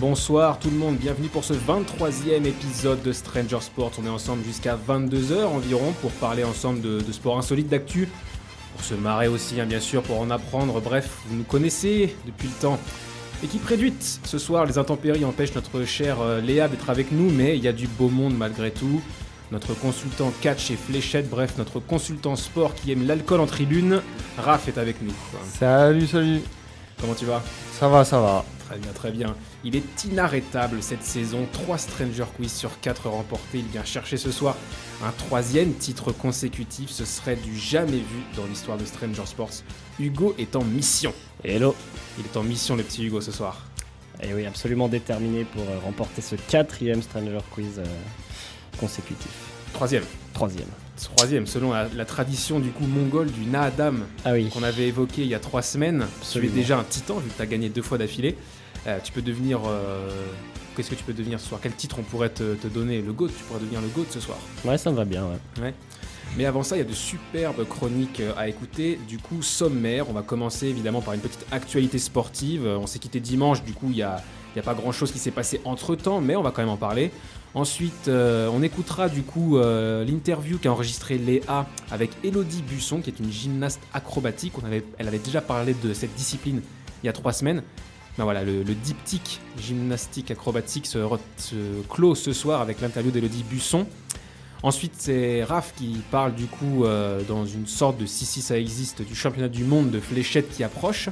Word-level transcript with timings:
bonsoir 0.00 0.58
tout 0.58 0.70
le 0.70 0.78
monde, 0.78 0.96
bienvenue 0.96 1.28
pour 1.28 1.44
ce 1.44 1.52
23e 1.52 2.46
épisode 2.46 3.02
de 3.02 3.12
Stranger 3.12 3.60
Sports. 3.60 3.92
On 4.00 4.06
est 4.06 4.08
ensemble 4.08 4.42
jusqu'à 4.44 4.74
22h 4.74 5.44
environ 5.44 5.92
pour 6.00 6.10
parler 6.12 6.42
ensemble 6.42 6.80
de, 6.80 7.00
de 7.00 7.12
sport 7.12 7.36
insolite 7.36 7.68
d'actu, 7.68 8.08
pour 8.74 8.82
se 8.82 8.94
marrer 8.94 9.28
aussi 9.28 9.60
hein, 9.60 9.66
bien 9.66 9.78
sûr, 9.78 10.02
pour 10.02 10.18
en 10.18 10.30
apprendre, 10.30 10.80
bref, 10.80 11.18
vous 11.26 11.36
nous 11.36 11.44
connaissez 11.44 12.16
depuis 12.24 12.48
le 12.48 12.54
temps. 12.54 12.78
Équipe 13.44 13.64
réduite, 13.66 14.20
ce 14.24 14.38
soir 14.38 14.64
les 14.64 14.78
intempéries 14.78 15.26
empêchent 15.26 15.54
notre 15.54 15.84
chère 15.84 16.22
euh, 16.22 16.40
Léa 16.40 16.68
d'être 16.68 16.88
avec 16.88 17.12
nous, 17.12 17.30
mais 17.30 17.58
il 17.58 17.62
y 17.62 17.68
a 17.68 17.72
du 17.74 17.86
beau 17.86 18.08
monde 18.08 18.34
malgré 18.34 18.70
tout. 18.70 19.02
Notre 19.52 19.74
consultant 19.74 20.32
catch 20.40 20.70
et 20.70 20.76
fléchette, 20.76 21.28
bref, 21.28 21.58
notre 21.58 21.78
consultant 21.78 22.36
sport 22.36 22.74
qui 22.74 22.90
aime 22.90 23.06
l'alcool 23.06 23.40
en 23.40 23.46
tribune, 23.46 24.00
Raph 24.38 24.66
est 24.68 24.78
avec 24.78 25.02
nous. 25.02 25.12
Salut, 25.58 26.06
salut. 26.06 26.40
Comment 26.98 27.14
tu 27.14 27.26
vas? 27.26 27.42
Ça 27.78 27.88
va, 27.88 28.02
ça 28.02 28.18
va. 28.18 28.44
Très 28.70 28.78
bien, 28.78 28.92
très 28.92 29.10
bien. 29.10 29.34
Il 29.64 29.74
est 29.74 30.04
inarrêtable 30.04 30.80
cette 30.80 31.02
saison. 31.02 31.44
3 31.52 31.76
Stranger 31.76 32.26
Quiz 32.36 32.52
sur 32.52 32.78
4 32.78 33.08
remportés. 33.08 33.58
Il 33.58 33.64
vient 33.64 33.82
chercher 33.84 34.16
ce 34.16 34.30
soir 34.30 34.56
un 35.04 35.10
troisième 35.10 35.74
titre 35.74 36.12
consécutif. 36.12 36.88
Ce 36.90 37.04
serait 37.04 37.34
du 37.34 37.58
jamais 37.58 37.96
vu 37.98 38.20
dans 38.36 38.46
l'histoire 38.46 38.78
de 38.78 38.84
Stranger 38.84 39.26
Sports. 39.26 39.64
Hugo 39.98 40.36
est 40.38 40.54
en 40.54 40.62
mission. 40.62 41.12
Hello 41.42 41.74
Il 42.20 42.24
est 42.26 42.36
en 42.36 42.44
mission, 42.44 42.76
le 42.76 42.84
petit 42.84 43.04
Hugo, 43.04 43.20
ce 43.20 43.32
soir. 43.32 43.66
Et 44.22 44.32
oui, 44.34 44.46
absolument 44.46 44.86
déterminé 44.86 45.42
pour 45.44 45.62
euh, 45.62 45.80
remporter 45.84 46.22
ce 46.22 46.36
quatrième 46.36 47.02
Stranger 47.02 47.40
Quiz 47.50 47.80
euh, 47.80 47.84
consécutif. 48.78 49.32
Troisième. 49.72 50.04
Troisième. 50.32 50.68
Troisième, 51.16 51.46
selon 51.46 51.72
la, 51.72 51.88
la 51.88 52.04
tradition 52.04 52.60
du 52.60 52.68
coup 52.70 52.84
mongole 52.84 53.30
du 53.32 53.46
Naadam 53.46 54.04
Ah 54.24 54.32
oui. 54.32 54.50
qu'on 54.50 54.62
avait 54.62 54.86
évoqué 54.86 55.22
il 55.22 55.28
y 55.28 55.34
a 55.34 55.38
trois 55.38 55.62
semaines. 55.62 56.06
Tu 56.30 56.44
es 56.44 56.48
déjà 56.48 56.78
un 56.78 56.84
titan 56.84 57.16
vu 57.18 57.30
que 57.30 57.36
tu 57.36 57.42
as 57.42 57.46
gagné 57.46 57.70
deux 57.70 57.80
fois 57.82 57.96
d'affilée. 57.98 58.36
Euh, 58.86 58.98
tu 59.02 59.12
peux 59.12 59.22
devenir. 59.22 59.60
euh, 59.66 60.08
Qu'est-ce 60.76 60.90
que 60.90 60.94
tu 60.94 61.04
peux 61.04 61.12
devenir 61.12 61.40
ce 61.40 61.48
soir? 61.48 61.60
Quel 61.62 61.74
titre 61.74 61.96
on 61.98 62.02
pourrait 62.02 62.30
te, 62.30 62.54
te 62.54 62.68
donner? 62.68 63.02
Le 63.02 63.12
GOAT, 63.12 63.28
tu 63.28 63.42
pourrais 63.44 63.60
devenir 63.60 63.80
le 63.80 63.88
GOAT 63.88 64.06
ce 64.08 64.20
soir. 64.20 64.38
Ouais, 64.64 64.78
ça 64.78 64.90
me 64.90 64.96
va 64.96 65.04
bien, 65.04 65.26
ouais. 65.60 65.74
Mais 66.36 66.46
avant 66.46 66.62
ça, 66.62 66.76
il 66.76 66.78
y 66.78 66.82
a 66.82 66.88
de 66.88 66.94
superbes 66.94 67.66
chroniques 67.68 68.20
euh, 68.20 68.32
à 68.36 68.48
écouter. 68.48 68.98
Du 69.08 69.18
coup, 69.18 69.42
sommaire, 69.42 70.08
on 70.08 70.12
va 70.12 70.22
commencer 70.22 70.68
évidemment 70.68 71.00
par 71.02 71.14
une 71.14 71.20
petite 71.20 71.44
actualité 71.50 71.98
sportive. 71.98 72.64
On 72.66 72.86
s'est 72.86 73.00
quitté 73.00 73.18
dimanche, 73.20 73.62
du 73.64 73.72
coup, 73.72 73.86
il 73.90 73.96
n'y 73.96 74.02
a, 74.02 74.22
a 74.56 74.62
pas 74.62 74.74
grand-chose 74.74 75.10
qui 75.10 75.18
s'est 75.18 75.32
passé 75.32 75.60
entre-temps, 75.64 76.20
mais 76.20 76.36
on 76.36 76.42
va 76.42 76.52
quand 76.52 76.62
même 76.62 76.70
en 76.70 76.76
parler. 76.76 77.10
Ensuite, 77.52 78.06
euh, 78.06 78.48
on 78.52 78.62
écoutera 78.62 79.08
du 79.08 79.22
coup 79.22 79.58
euh, 79.58 80.04
l'interview 80.04 80.56
qu'a 80.58 80.70
enregistré 80.70 81.18
Léa 81.18 81.66
avec 81.90 82.12
Elodie 82.22 82.62
Busson, 82.62 83.00
qui 83.00 83.10
est 83.10 83.18
une 83.18 83.32
gymnaste 83.32 83.80
acrobatique. 83.92 84.52
On 84.62 84.64
avait, 84.64 84.84
elle 84.98 85.08
avait 85.08 85.18
déjà 85.18 85.40
parlé 85.40 85.74
de 85.74 85.92
cette 85.92 86.14
discipline 86.14 86.62
il 87.02 87.06
y 87.06 87.08
a 87.08 87.12
trois 87.12 87.32
semaines. 87.32 87.64
Ben 88.20 88.24
voilà, 88.24 88.44
le, 88.44 88.62
diptyque 88.64 89.40
gymnastique 89.58 90.30
acrobatique 90.30 90.84
se 90.84 90.98
clôt 91.88 92.14
ce 92.14 92.34
soir 92.34 92.60
avec 92.60 92.82
l'interview 92.82 93.10
d'Elodie 93.10 93.44
Busson. 93.44 93.86
Ensuite, 94.62 94.92
c'est 94.98 95.42
Raph 95.42 95.72
qui 95.74 96.02
parle 96.10 96.34
du 96.34 96.44
coup 96.44 96.84
euh, 96.84 97.22
dans 97.26 97.46
une 97.46 97.66
sorte 97.66 97.96
de 97.96 98.04
si 98.04 98.26
si 98.26 98.42
ça 98.42 98.58
existe 98.58 99.00
du 99.00 99.14
championnat 99.14 99.48
du 99.48 99.64
monde 99.64 99.90
de 99.90 100.00
fléchettes 100.00 100.50
qui 100.50 100.62
approche. 100.62 101.08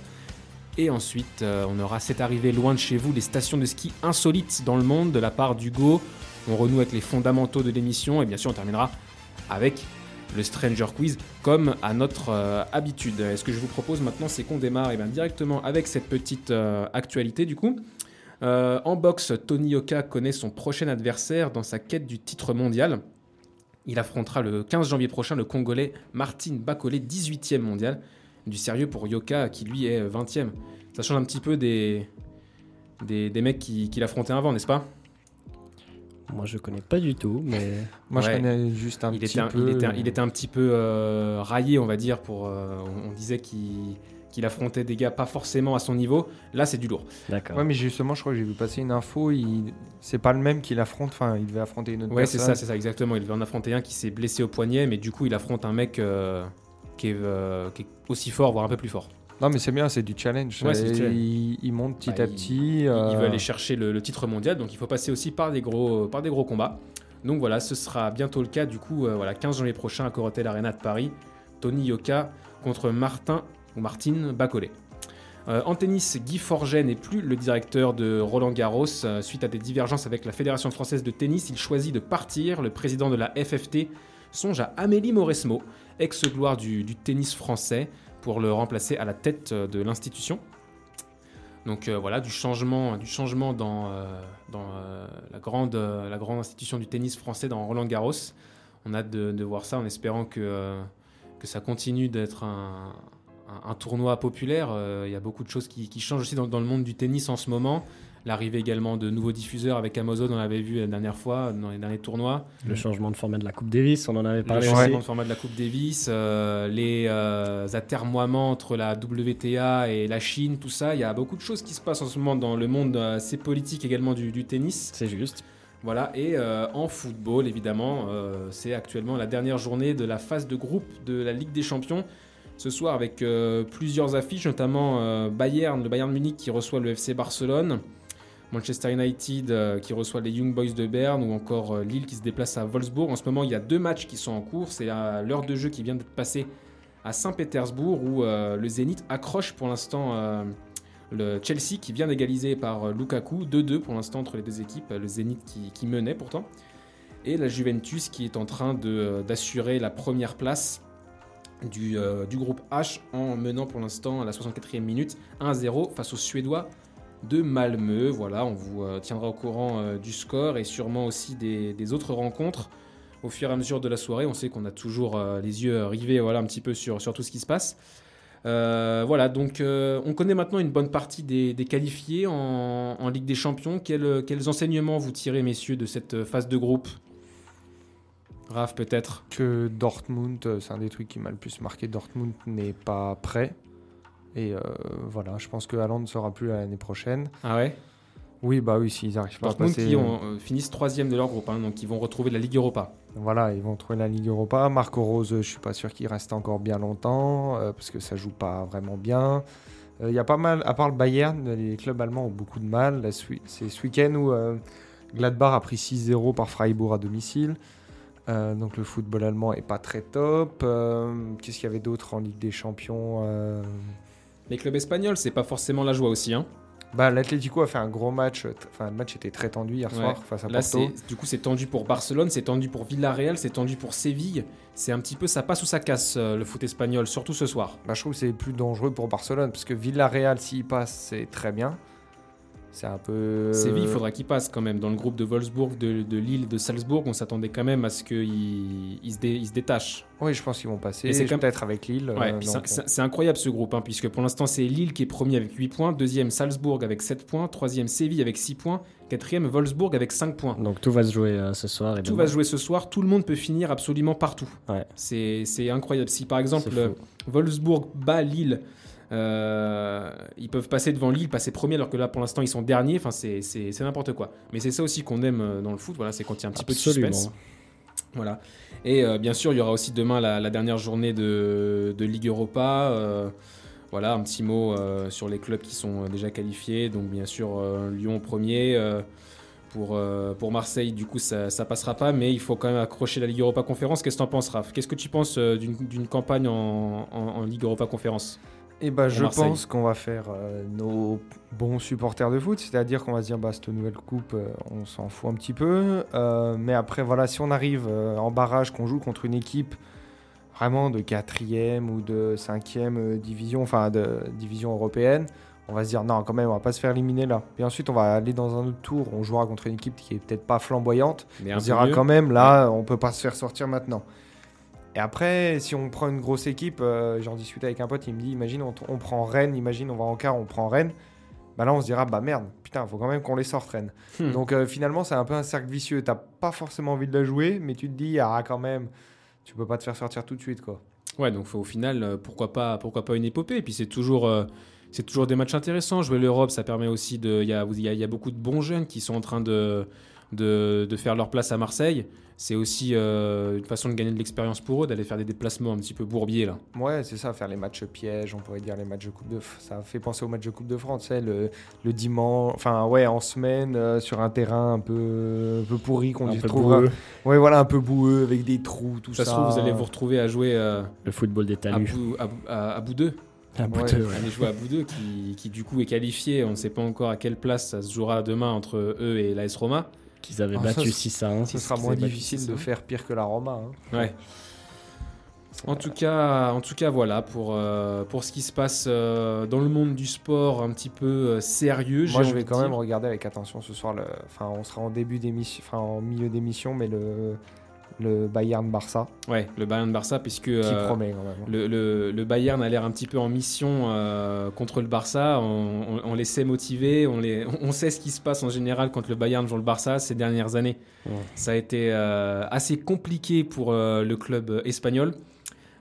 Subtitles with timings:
[0.76, 3.90] Et ensuite, euh, on aura cette arrivée loin de chez vous, les stations de ski
[4.02, 6.02] insolites dans le monde de la part d'Hugo.
[6.46, 8.90] On renoue avec les fondamentaux de l'émission et bien sûr, on terminera
[9.48, 9.82] avec
[10.36, 13.20] le Stranger Quiz comme à notre euh, habitude.
[13.20, 16.08] Et ce que je vous propose maintenant, c'est qu'on démarre eh bien, directement avec cette
[16.08, 17.76] petite euh, actualité du coup.
[18.42, 23.00] Euh, en boxe, Tony Yoka connaît son prochain adversaire dans sa quête du titre mondial.
[23.86, 28.00] Il affrontera le 15 janvier prochain le Congolais Martin Bakolé, 18e mondial.
[28.46, 30.50] Du sérieux pour Yoka, qui lui est 20e.
[30.94, 32.08] Ça change un petit peu des,
[33.06, 34.86] des, mecs qui, qui l'affrontaient avant, n'est-ce pas?
[36.32, 37.74] Moi, je connais pas du tout, mais
[38.10, 39.68] Moi, je connais juste un il, petit était un, peu.
[39.68, 42.20] il, était un, il était un petit peu euh, raillé, on va dire.
[42.20, 43.96] Pour, euh, on, on disait qu'il
[44.30, 46.28] qu'il affrontait des gars pas forcément à son niveau.
[46.52, 47.04] Là, c'est du lourd.
[47.28, 47.56] d'accord.
[47.56, 49.30] Ouais, mais justement, je crois que j'ai vu passer une info.
[49.30, 49.72] Il...
[50.00, 51.10] C'est pas le même qu'il affronte.
[51.10, 52.54] Enfin, il devait affronter une autre Ouais, c'est personne.
[52.54, 53.16] ça, c'est ça, exactement.
[53.16, 55.64] Il devait en affronter un qui s'est blessé au poignet, mais du coup, il affronte
[55.64, 56.46] un mec euh,
[56.96, 59.08] qui, est, euh, qui est aussi fort, voire un peu plus fort.
[59.40, 60.62] Non, mais c'est bien, c'est du challenge.
[60.64, 61.14] Ouais, c'est du Et challenge.
[61.14, 62.56] Il, il monte petit Bah, à il- petit.
[62.56, 65.30] Il- Il euh, veut aller chercher le, le titre mondial, donc il faut passer aussi
[65.30, 66.78] par des gros, par des gros combats.
[67.24, 68.66] Donc voilà, ce sera bientôt le cas.
[68.66, 71.10] Du coup, euh, voilà, 15 janvier prochain à Corotel Arena de Paris,
[71.60, 72.32] Tony Yoka
[72.64, 73.44] contre Martin
[73.76, 74.70] ou Martine Bacolé.
[75.48, 78.84] Euh, en tennis, Guy Forget n'est plus le directeur de Roland Garros.
[79.04, 82.60] Euh, suite à des divergences avec la Fédération française de tennis, il choisit de partir.
[82.60, 83.88] Le président de la FFT
[84.30, 85.62] songe à Amélie Mauresmo,
[86.00, 87.88] ex-gloire du, du tennis français,
[88.20, 90.38] pour le remplacer à la tête euh, de l'institution.
[91.66, 96.86] Donc euh, voilà, du changement, du changement dans, euh, la, grande, la grande institution du
[96.86, 98.12] tennis français dans Roland Garros.
[98.86, 100.80] On a hâte de, voir ça en espérant que,
[101.38, 102.94] que ça continue d'être un,
[103.78, 104.70] tournoi populaire.
[105.04, 107.36] Il y a beaucoup de choses qui, changent aussi dans le monde du tennis en
[107.36, 107.84] ce moment.
[108.26, 111.78] L'arrivée également de nouveaux diffuseurs avec Amazon, on l'avait vu la dernière fois dans les
[111.78, 112.46] derniers tournois.
[112.66, 114.96] Le changement de format de la Coupe Davis, on en avait Le parlé changement aussi.
[114.96, 120.20] de format de la Coupe Davis, euh, les euh, atermoiements entre la WTA et la
[120.20, 120.94] Chine, tout ça.
[120.94, 122.96] Il y a beaucoup de choses qui se passent en ce moment dans le monde
[122.96, 124.90] euh, assez politique également du, du tennis.
[124.92, 125.44] C'est juste.
[125.84, 128.08] Voilà, et euh, en football, évidemment,
[128.50, 132.04] c'est actuellement la dernière journée de la phase de groupe de la Ligue des Champions.
[132.56, 136.90] Ce soir, avec euh, plusieurs affiches, notamment euh, Bayern, le Bayern Munich qui reçoit le
[136.90, 137.78] FC Barcelone,
[138.52, 142.14] Manchester United euh, qui reçoit les Young Boys de Berne, ou encore euh, Lille qui
[142.14, 143.10] se déplace à Wolfsburg.
[143.10, 144.72] En ce moment, il y a deux matchs qui sont en cours.
[144.72, 146.46] C'est l'heure de jeu qui vient d'être passée
[147.04, 150.44] à Saint-Pétersbourg, où euh, le Zénith accroche pour l'instant
[151.10, 155.06] le Chelsea qui vient d'égaliser par Lukaku, 2-2 pour l'instant entre les deux équipes, le
[155.06, 155.42] Zénith
[155.72, 156.44] qui, menait pourtant,
[157.24, 160.82] et la Juventus qui est en train d'assurer la première place
[161.62, 161.96] du,
[162.28, 166.68] du groupe H en menant pour l'instant à la 64e minute 1-0 face aux Suédois
[167.22, 168.08] de Malmö.
[168.08, 172.14] Voilà, on vous euh, tiendra au courant euh, du score et sûrement aussi des, autres
[172.14, 172.70] rencontres
[173.22, 174.26] au fur et à mesure de la soirée.
[174.26, 177.22] On sait qu'on a toujours euh, les yeux rivés voilà, un petit peu sur, tout
[177.22, 177.76] ce qui se passe.
[178.44, 183.78] Voilà, donc on connaît maintenant une bonne partie des, qualifiés en, Ligue des Champions.
[183.78, 186.88] Quels, enseignements vous tirez, messieurs, de cette phase de groupe?
[188.48, 191.88] Raph, peut-être Que Dortmund, c'est un des trucs qui m'a le plus marqué.
[191.88, 193.52] Dortmund n'est pas prêt.
[194.36, 194.60] Et euh,
[195.08, 197.28] voilà, je pense que Haaland ne sera plus l'année prochaine.
[197.42, 197.76] Ah ouais?
[198.42, 199.86] Oui, bah oui, s'ils arrivent pas à passer.
[199.86, 202.56] qui ont, euh, finissent troisième de leur groupe, hein, donc ils vont retrouver la Ligue
[202.56, 202.92] Europa.
[203.16, 204.68] Voilà, ils vont trouver la Ligue Europa.
[204.68, 208.14] Marco Rose, je suis pas sûr qu'il reste encore bien longtemps euh, parce que ça
[208.14, 209.42] joue pas vraiment bien.
[210.00, 212.64] Il y a pas mal, à part le Bayern, les clubs allemands ont beaucoup de
[212.64, 213.02] mal.
[213.12, 214.32] C'est ce week-end où
[215.12, 217.56] Gladbach a pris 6-0 par Freiburg à domicile.
[218.28, 220.62] Euh, donc le football allemand est pas très top.
[220.62, 223.22] Euh, Qu'est-ce qu'il y avait d'autre en Ligue des Champions?
[223.22, 223.62] Euh,
[224.50, 226.32] Les clubs espagnols, c'est pas forcément la joie aussi.
[226.34, 226.46] Hein.
[226.94, 228.46] bah, L'Atlético a fait un gros match.
[228.46, 229.96] euh, Enfin, le match était très tendu hier Ouais.
[229.98, 230.90] soir face à Là, Porto.
[231.06, 234.44] du coup, c'est tendu pour Barcelone, c'est tendu pour Villarreal, c'est tendu pour Séville.
[234.74, 237.46] C'est un petit peu ça passe ou ça casse euh, le foot espagnol, surtout ce
[237.46, 237.76] soir.
[237.86, 241.28] Bah, je trouve que c'est plus dangereux pour Barcelone parce que Villarreal, s'il passe, c'est
[241.30, 241.76] très bien.
[242.78, 243.52] C'est un peu.
[243.52, 244.78] Séville, il faudra qu'il passe quand même.
[244.78, 247.90] Dans le groupe de Wolfsburg, de, de Lille, de Salzbourg, on s'attendait quand même à
[247.90, 250.06] ce qu'ils ils se, dé- ils se détachent.
[250.20, 251.08] Oui, je pense qu'ils vont passer.
[251.08, 252.08] Et c'est comme- peut-être avec Lille.
[252.16, 255.06] Ouais, euh, donc, c'est- incroyable ce groupe, hein, puisque pour l'instant c'est Lille qui est
[255.06, 259.46] premier avec 8 points, deuxième Salzbourg avec 7 points, troisième Séville avec 6 points, quatrième
[259.48, 260.56] Wolfsburg avec 5 points.
[260.62, 261.98] Donc tout va se jouer euh, ce soir.
[261.98, 262.22] Et Tout demain.
[262.22, 264.48] va se jouer ce soir, tout le monde peut finir absolument partout.
[264.68, 264.84] Ouais.
[264.94, 266.08] C'est c'est incroyable.
[266.10, 266.70] Si par exemple.
[267.26, 268.60] Wolfsburg bat Lille,
[269.12, 272.62] euh, ils peuvent passer devant Lille, passer premier, alors que là pour l'instant ils sont
[272.62, 272.96] derniers.
[272.96, 274.32] Enfin, c'est c'est- c'est n'importe quoi.
[274.52, 275.96] Mais c'est ça aussi qu'on aime euh, dans le foot.
[275.96, 277.30] Voilà, c'est quand il y a un petit peu de suspense.
[278.14, 278.40] Voilà.
[278.84, 282.04] Et euh, bien sûr, il y aura aussi demain la, la dernière journée de, de
[282.04, 282.90] Ligue Europa.
[282.92, 283.28] Euh,
[283.90, 284.74] voilà, un petit mot
[285.08, 286.90] sur les clubs qui sont déjà qualifiés.
[286.90, 288.78] Donc, bien sûr, Lyon premier.
[289.70, 292.12] pour, euh, pour Marseille, du coup, ça, ça passera pas.
[292.12, 294.02] Mais il faut quand même accrocher la Ligue Europa Conférence.
[294.02, 294.72] Qu'est-ce que tu en penses, Raph?
[294.72, 298.38] Qu'est-ce que tu penses euh, d'une d'une campagne en, en- en Ligue Europa Conférence?
[298.80, 299.44] Et bah, je Marseille.
[299.48, 301.20] pense qu'on va faire euh, nos
[301.52, 304.84] bons supporters de foot, c'est-à-dire qu'on va se dire, bah, cette nouvelle coupe, euh, on
[304.84, 306.04] s'en fout un petit peu.
[306.14, 309.74] Euh, mais après, voilà, si on arrive en barrage, qu'on joue contre une équipe
[310.58, 315.26] vraiment de quatrième ou de cinquième euh, division, enfin de division européenne,
[315.68, 317.42] on va se dire, non, quand même, on va pas se faire éliminer là.
[317.58, 320.14] Et ensuite, on va aller dans un autre tour, on jouera contre une équipe qui
[320.14, 321.26] est peut-être pas flamboyante.
[321.44, 321.94] Mais On se dira mieux.
[321.94, 324.02] quand même, là, on peut pas se faire sortir maintenant.
[324.94, 328.14] Et après, si on prend une grosse équipe, euh, j'en discutais avec un pote, il
[328.14, 330.92] me dit, imagine, on, on prend Rennes, imagine, on va en quart, on prend Rennes.
[331.56, 333.92] Bah là, on se dira, bah merde, putain, faut quand même qu'on les sorte, Rennes.
[334.20, 334.30] Hmm.
[334.32, 336.02] Donc euh, finalement, c'est un peu un cercle vicieux.
[336.02, 338.88] T'as pas forcément envie de la jouer, mais tu te dis, ah, quand même,
[339.44, 340.80] tu peux pas te faire sortir tout de suite, quoi.
[341.18, 343.86] Ouais, donc faut- au final, euh, pourquoi pas, pourquoi pas une épopée Et puis c'est
[343.86, 344.44] toujours, euh,
[344.92, 346.02] c'est toujours des matchs intéressants.
[346.02, 347.42] Jouer l'Europe, ça permet aussi de.
[347.42, 349.14] Il y a, il y a- il y a beaucoup de bons jeunes qui sont
[349.16, 349.88] en train de,
[350.32, 352.06] de, de faire leur place à Marseille.
[352.40, 355.72] C'est aussi euh, une façon de gagner de l'expérience pour eux, d'aller faire des déplacements
[355.72, 356.56] un petit peu bourbiers là.
[356.78, 359.40] Ouais, c'est ça, faire les matchs pièges, on pourrait dire les matchs de Coupe de
[359.40, 359.64] France.
[359.68, 361.50] Ça fait penser aux matchs de Coupe de France, tu sais, le,
[361.84, 366.12] le dimanche, enfin ouais, en semaine, euh, sur un terrain un peu, un peu pourri
[366.12, 366.88] qu'on y boueux.
[367.24, 369.24] Ouais, voilà, un peu boueux, avec des trous, tout ça.
[369.24, 371.92] Ça se trouve, vous allez vous retrouver à jouer euh, Le football des à, talus.
[371.92, 373.14] bout, à, bout- à- à bout d'eux.
[373.58, 373.92] À bout Ouais.
[373.92, 374.14] de- ouais.
[374.16, 376.44] Allez jouer à bout d'eux, qui, qui du coup est qualifié.
[376.44, 379.34] On ne sait pas encore à quelle place ça se jouera demain entre eux et
[379.34, 379.90] l'AS Roma.
[380.22, 381.44] Qu'ils avaient Ah, ça, battu c'est- 6 à 1.
[381.46, 383.60] Ce sera moins difficile de faire pire que la Roma.
[383.92, 383.96] hein.
[383.96, 384.14] Ouais.
[385.66, 389.44] En tout cas, en tout cas voilà pour, euh, pour ce qui se passe euh,
[389.46, 392.06] dans le monde du sport un petit peu euh, sérieux.
[392.12, 393.92] Moi, je vais quand même regarder avec attention ce soir.
[393.94, 394.04] Le...
[394.26, 397.36] Enfin, on sera en début d'émission, enfin en milieu d'émission, mais le,
[398.00, 401.34] le Bayern Barça Ouais, le Bayern Barça puisque qui euh, promet quand même.
[401.48, 405.40] le, le- le Bayern a l'air un petit peu en mission euh, contre le Barça.
[405.40, 408.48] On, on- on les sait motivés, on, les, on sait ce qui se passe en
[408.50, 410.76] général quand le Bayern joue le Barça ces dernières années.
[411.06, 411.12] Ouais.
[411.34, 415.14] Ça a été euh, assez compliqué pour le club espagnol,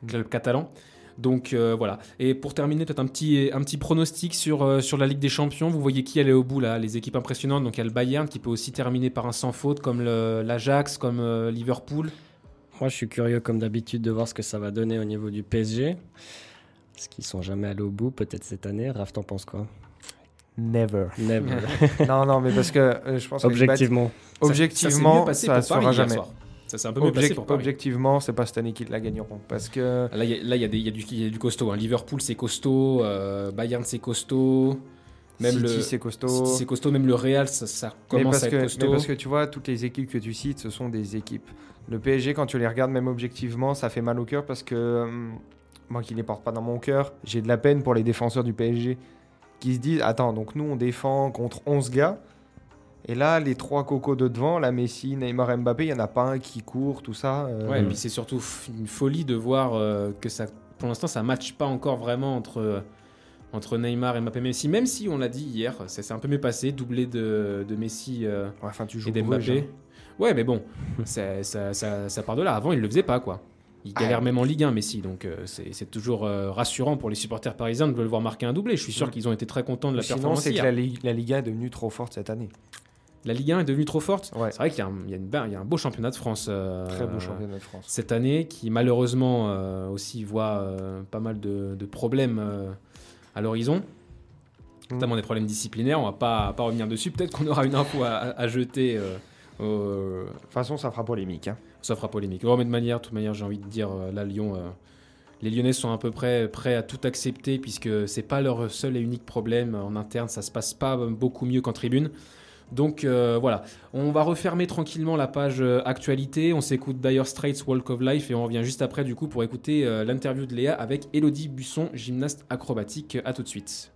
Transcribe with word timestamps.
le 0.03 0.07
club 0.07 0.29
catalan. 0.29 0.69
Donc 1.17 1.53
euh, 1.53 1.75
voilà. 1.75 1.99
Et 2.19 2.35
pour 2.35 2.53
terminer, 2.53 2.85
peut-être 2.85 2.99
un 2.99 3.07
petit, 3.07 3.49
un 3.53 3.61
petit 3.61 3.77
pronostic 3.77 4.35
sur, 4.35 4.63
euh, 4.63 4.81
sur 4.81 4.97
la 4.97 5.07
Ligue 5.07 5.19
des 5.19 5.29
Champions. 5.29 5.69
Vous 5.69 5.81
voyez 5.81 6.03
qui 6.03 6.19
aller 6.19 6.31
au 6.31 6.43
bout 6.43 6.59
là? 6.59 6.77
Les 6.77 6.95
équipes 6.97 7.15
impressionnantes. 7.15 7.63
Donc 7.63 7.75
il 7.77 7.79
y 7.79 7.81
a 7.81 7.85
le 7.85 7.89
Bayern 7.91 8.27
qui 8.27 8.39
peut 8.39 8.49
aussi 8.51 8.71
terminer 8.71 9.09
par 9.09 9.25
un 9.25 9.31
sans 9.31 9.51
faute, 9.51 9.79
comme 9.79 10.01
l'Ajax, 10.01 10.97
comme 10.97 11.19
euh, 11.19 11.49
Liverpool. 11.51 12.11
Moi, 12.79 12.89
je 12.89 12.95
suis 12.95 13.07
curieux, 13.09 13.39
comme 13.39 13.57
d'habitude, 13.57 14.03
de 14.03 14.11
voir 14.11 14.27
ce 14.27 14.35
que 14.35 14.43
ça 14.43 14.59
va 14.59 14.69
donner 14.69 14.99
au 14.99 15.03
niveau 15.03 15.31
du 15.31 15.41
PSG. 15.41 15.97
Parce 16.93 17.07
qu'ils 17.07 17.25
sont 17.25 17.41
jamais 17.41 17.67
allés 17.67 17.81
au 17.81 17.89
bout, 17.89 18.11
peut-être 18.11 18.43
cette 18.43 18.67
année? 18.67 18.91
Raph, 18.91 19.13
t'en 19.13 19.23
penses 19.23 19.45
quoi? 19.45 19.65
Never. 20.59 21.07
Never. 21.19 21.55
non, 22.07 22.25
non, 22.25 22.39
mais 22.41 22.51
parce 22.51 22.71
que 22.71 22.79
euh, 22.79 23.19
je 23.19 23.27
pense 23.27 23.41
que 23.43 23.47
Objectivement. 23.47 24.07
Ça- 24.07 24.11
ça 24.11 24.39
s'est 24.39 24.45
objectivement, 24.51 25.23
passé 25.25 25.45
ça 25.47 25.55
pour 25.55 25.63
se 25.63 25.69
Paris 25.69 25.81
fera 25.85 25.93
hier 25.93 26.03
jamais. 26.03 26.15
soir. 26.15 26.29
Ça 26.67 26.77
s'est 26.77 26.87
un 26.87 26.93
peu 26.93 26.99
mieux 27.01 27.07
Object- 27.07 27.21
passé 27.29 27.33
pour 27.35 27.45
Paris. 27.45 27.59
objectivement, 27.59 28.19
c'est 28.19 28.33
pas 28.33 28.45
cette 28.45 28.57
année 28.57 28.73
qu'ils 28.73 28.89
la 28.89 28.99
gagneront. 28.99 29.39
Parce 29.47 29.69
que 29.69 30.07
Là, 30.13 30.23
il 30.25 30.31
y, 30.31 30.33
y, 30.35 30.57
y 30.59 30.63
a 30.65 30.67
du- 30.67 30.77
il 30.77 31.23
y 31.23 31.25
a 31.25 31.29
du 31.29 31.39
costaud. 31.39 31.71
hein. 31.71 31.77
Liverpool, 31.77 32.21
c'est 32.21 32.35
costaud. 32.35 33.03
euh, 33.03 33.51
Bayern, 33.51 33.83
c'est 33.85 33.99
costaud. 33.99 34.77
Même 35.39 35.51
City, 35.53 35.63
le 35.63 35.81
c'est 35.81 35.99
costaud. 35.99 36.45
C'est 36.45 36.65
costaud. 36.65 36.91
Même 36.91 37.05
le 37.07 37.13
Real, 37.15 37.47
ça, 37.47 37.93
commence 38.09 38.43
à 38.43 38.47
être 38.47 38.51
que, 38.51 38.55
mais 38.57 38.61
costaud. 38.63 38.91
parce 38.91 39.05
que 39.05 39.13
tu 39.13 39.27
vois, 39.27 39.47
toutes 39.47 39.67
les 39.67 39.85
équipes 39.85 40.09
que 40.09 40.17
tu 40.17 40.33
cites, 40.33 40.59
ce 40.59 40.69
sont 40.69 40.89
des 40.89 41.15
équipes. 41.15 41.47
Le 41.89 41.99
PSG, 41.99 42.33
quand 42.33 42.47
tu 42.47 42.57
les 42.59 42.67
regardes, 42.67 42.91
même 42.91 43.07
objectivement, 43.07 43.73
ça 43.73 43.89
fait 43.89 44.01
mal 44.01 44.19
au 44.19 44.25
cœur 44.25 44.45
parce 44.45 44.63
que 44.63 45.03
hum, 45.03 45.33
moi 45.89 46.01
qui 46.01 46.15
les 46.15 46.23
porte 46.23 46.43
pas 46.43 46.51
dans 46.51 46.61
mon 46.63 46.79
cœur, 46.79 47.13
j'ai 47.23 47.41
de 47.41 47.47
la 47.47 47.57
peine 47.57 47.81
pour 47.83 47.93
les 47.93 48.03
défenseurs 48.03 48.43
du 48.43 48.51
PSG 48.53 48.97
qui 49.59 49.75
se 49.75 49.79
disent 49.79 50.01
Attends, 50.01 50.33
donc 50.33 50.55
nous 50.55 50.65
on 50.65 50.75
défend 50.75 51.31
contre 51.31 51.61
11 51.65 51.91
gars. 51.91 52.19
Et 53.09 53.15
là, 53.15 53.39
les 53.39 53.55
trois 53.55 53.85
cocos 53.85 54.15
de 54.17 54.27
devant, 54.27 54.59
la 54.59 54.71
Messi, 54.71 55.15
Neymar, 55.15 55.57
Mbappé, 55.57 55.85
il 55.85 55.87
n'y 55.87 55.93
en 55.93 55.99
a 55.99 56.07
pas 56.07 56.23
un 56.23 56.39
qui 56.39 56.61
court, 56.61 57.01
tout 57.01 57.13
ça. 57.13 57.45
euh, 57.45 57.69
Ouais, 57.69 57.81
et 57.81 57.83
puis 57.85 57.95
c'est 57.95 58.09
surtout 58.09 58.41
une 58.77 58.87
folie 58.87 59.23
de 59.23 59.33
voir 59.35 59.75
euh, 59.75 60.11
que 60.19 60.27
ça, 60.27 60.45
pour 60.77 60.89
l'instant, 60.89 61.07
ça 61.07 61.23
matche 61.23 61.53
pas 61.53 61.65
encore 61.65 61.95
vraiment 61.95 62.35
entre, 62.35 62.57
euh, 62.59 62.79
entre 63.53 63.77
Neymar 63.77 64.17
et 64.17 64.21
Mbappé. 64.21 64.41
Même 64.41 64.51
si, 64.53 64.67
même 64.67 64.85
si 64.85 65.07
on 65.07 65.17
l'a 65.17 65.29
dit 65.29 65.43
hier, 65.45 65.73
ça 65.87 66.03
s'est 66.03 66.13
un 66.13 66.19
peu 66.19 66.27
mieux 66.27 66.41
passé, 66.41 66.73
doublé 66.73 67.05
de, 67.05 67.65
de 67.65 67.75
Messi 67.77 68.25
euh, 68.25 68.49
Enfin, 68.61 68.85
tu 68.85 68.99
joues 68.99 69.09
et 69.09 69.11
d'Mbappé. 69.13 69.59
hein. 69.59 69.73
Ouais, 70.19 70.33
mais 70.33 70.43
bon, 70.43 70.61
ça, 71.05 71.43
ça, 71.43 71.73
ça, 71.73 72.09
ça 72.09 72.23
part 72.23 72.35
de 72.35 72.41
là. 72.41 72.55
Avant, 72.55 72.73
il 72.73 72.79
le 72.81 72.87
faisait 72.89 73.03
pas, 73.03 73.21
quoi. 73.21 73.41
Il 73.85 73.93
galère 73.93 74.21
même 74.21 74.37
en 74.37 74.43
Ligue 74.43 74.65
1, 74.65 74.71
Messi. 74.71 74.99
Donc 74.99 75.23
euh, 75.23 75.37
c'est 75.45 75.89
toujours 75.89 76.25
euh, 76.25 76.51
rassurant 76.51 76.97
pour 76.97 77.09
les 77.09 77.15
supporters 77.15 77.55
parisiens 77.55 77.87
de 77.87 77.95
le 77.95 78.07
voir 78.07 78.19
marquer 78.21 78.45
un 78.45 78.51
doublé. 78.51 78.75
Je 78.75 78.83
suis 78.83 78.91
sûr 78.91 79.07
Mm. 79.07 79.11
qu'ils 79.11 79.27
ont 79.29 79.31
été 79.31 79.45
très 79.45 79.63
contents 79.63 79.91
de 79.93 79.95
la 79.95 80.01
Sinon, 80.03 80.15
performance. 80.17 80.41
c'est 80.41 80.53
que 80.53 80.61
la 81.05 81.13
Liga 81.13 81.37
est 81.37 81.41
devenue 81.43 81.69
trop 81.69 81.89
forte 81.89 82.11
cette 82.11 82.29
année. 82.29 82.49
La 83.25 83.33
Ligue 83.33 83.51
1 83.51 83.59
est 83.59 83.63
devenue 83.65 83.85
trop 83.85 83.99
forte. 83.99 84.31
Ouais. 84.35 84.51
C'est 84.51 84.57
vrai 84.57 84.69
qu'il 84.69 84.79
y, 84.79 84.81
a 84.81 84.85
un- 84.87 85.07
y 85.07 85.51
y 85.51 85.55
a 85.55 85.63
beau 85.63 85.77
championnat 85.77 86.11
de 86.11 86.15
France. 86.15 86.47
euh, 86.49 86.87
Très 86.87 87.05
beau 87.07 87.19
championnat 87.19 87.55
de 87.55 87.59
France. 87.61 87.83
Cette 87.87 88.11
année, 88.11 88.47
qui 88.47 88.69
malheureusement 88.69 89.49
euh, 89.49 89.89
aussi 89.89 90.23
voit 90.23 90.59
euh, 90.59 91.01
pas 91.09 91.19
mal 91.19 91.39
de, 91.39 91.75
de 91.75 91.85
problèmes 91.85 92.39
euh, 92.39 92.71
à 93.35 93.41
l'horizon, 93.41 93.81
Mm. 94.89 94.93
notamment 94.93 95.15
des 95.17 95.21
problèmes 95.21 95.45
disciplinaires. 95.45 95.99
On 95.99 96.05
va 96.05 96.13
pas, 96.13 96.53
pas 96.53 96.63
revenir 96.63 96.87
dessus. 96.87 97.11
Peut-être 97.11 97.37
qu'on 97.37 97.45
aura 97.47 97.65
une 97.65 97.75
info 97.75 98.03
à, 98.05 98.47
jeter. 98.47 98.97
De 99.59 100.25
toute 100.41 100.51
façon, 100.51 100.77
ça 100.77 100.91
fera 100.91 101.03
polémique. 101.03 101.49
hein. 101.49 101.57
ça 101.81 101.95
fera 101.97 102.09
polémique. 102.09 102.43
Oh, 102.45 102.55
mais 102.55 102.63
de 102.63 102.69
manière, 102.69 102.99
de 102.99 103.03
toute 103.03 103.13
manière, 103.13 103.33
j'ai 103.33 103.43
envie 103.43 103.57
de 103.57 103.67
dire, 103.67 103.89
là, 104.13 104.23
Lyon, 104.23 104.53
les 105.41 105.49
Lyonnais 105.49 105.73
sont 105.73 105.91
à 105.91 105.97
peu 105.97 106.09
près 106.11 106.47
prêts 106.47 106.75
à 106.75 106.83
tout 106.83 106.99
accepter 107.03 107.59
puisque 107.59 108.07
c'est 108.07 108.21
pas 108.23 108.39
leur 108.39 108.71
seul 108.71 108.95
et 108.95 109.01
unique 109.01 109.25
problème 109.25 109.75
en 109.75 109.95
interne. 109.97 110.29
Ça 110.29 110.41
se 110.41 110.51
passe 110.51 110.73
pas 110.73 110.95
beaucoup 110.95 111.45
mieux 111.45 111.59
qu'en 111.61 111.73
tribune. 111.73 112.09
Donc 112.71 113.03
euh, 113.03 113.37
voilà, 113.39 113.63
on 113.93 114.11
va 114.11 114.23
refermer 114.23 114.67
tranquillement 114.67 115.15
la 115.15 115.27
page 115.27 115.61
euh, 115.61 115.81
actualité. 115.85 116.53
On 116.53 116.61
s'écoute 116.61 116.99
Dire 116.99 117.25
Straits 117.25 117.65
Walk 117.65 117.89
of 117.89 118.01
Life 118.01 118.29
et 118.29 118.35
on 118.35 118.43
revient 118.43 118.63
juste 118.63 118.81
après 118.81 119.03
du 119.03 119.15
coup 119.15 119.27
pour 119.27 119.43
écouter 119.43 119.85
euh, 119.85 120.03
l'interview 120.03 120.45
de 120.45 120.53
Léa 120.53 120.73
avec 120.73 121.07
Elodie 121.13 121.47
Busson, 121.47 121.89
gymnaste 121.93 122.45
acrobatique. 122.49 123.17
À 123.23 123.33
tout 123.33 123.43
de 123.43 123.47
suite. 123.47 123.91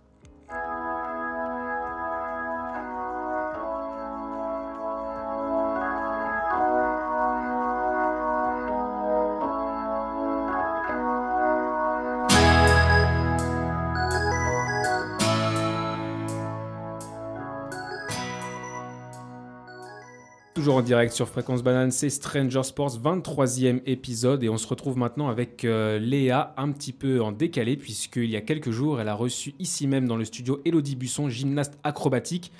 En 20.82 20.84
direct 20.84 21.14
sur 21.14 21.28
Fréquence 21.28 21.62
Banane, 21.62 21.92
c'est 21.92 22.10
Stranger 22.10 22.64
Sports, 22.64 22.98
23e 22.98 23.82
épisode. 23.86 24.42
Et 24.42 24.48
on 24.48 24.58
se 24.58 24.66
retrouve 24.66 24.98
maintenant 24.98 25.28
avec 25.28 25.64
euh, 25.64 26.00
Léa, 26.00 26.54
un 26.56 26.72
petit 26.72 26.92
peu 26.92 27.22
en 27.22 27.30
décalé, 27.30 27.76
puisqu'il 27.76 28.28
y 28.28 28.34
a 28.34 28.40
quelques 28.40 28.72
jours, 28.72 29.00
elle 29.00 29.08
a 29.08 29.14
reçu 29.14 29.54
ici 29.60 29.86
même 29.86 30.08
dans 30.08 30.16
le 30.16 30.24
studio 30.24 30.60
Elodie 30.64 30.96
Busson, 30.96 31.28
gymnaste 31.28 31.78
acrobatique. 31.84 32.50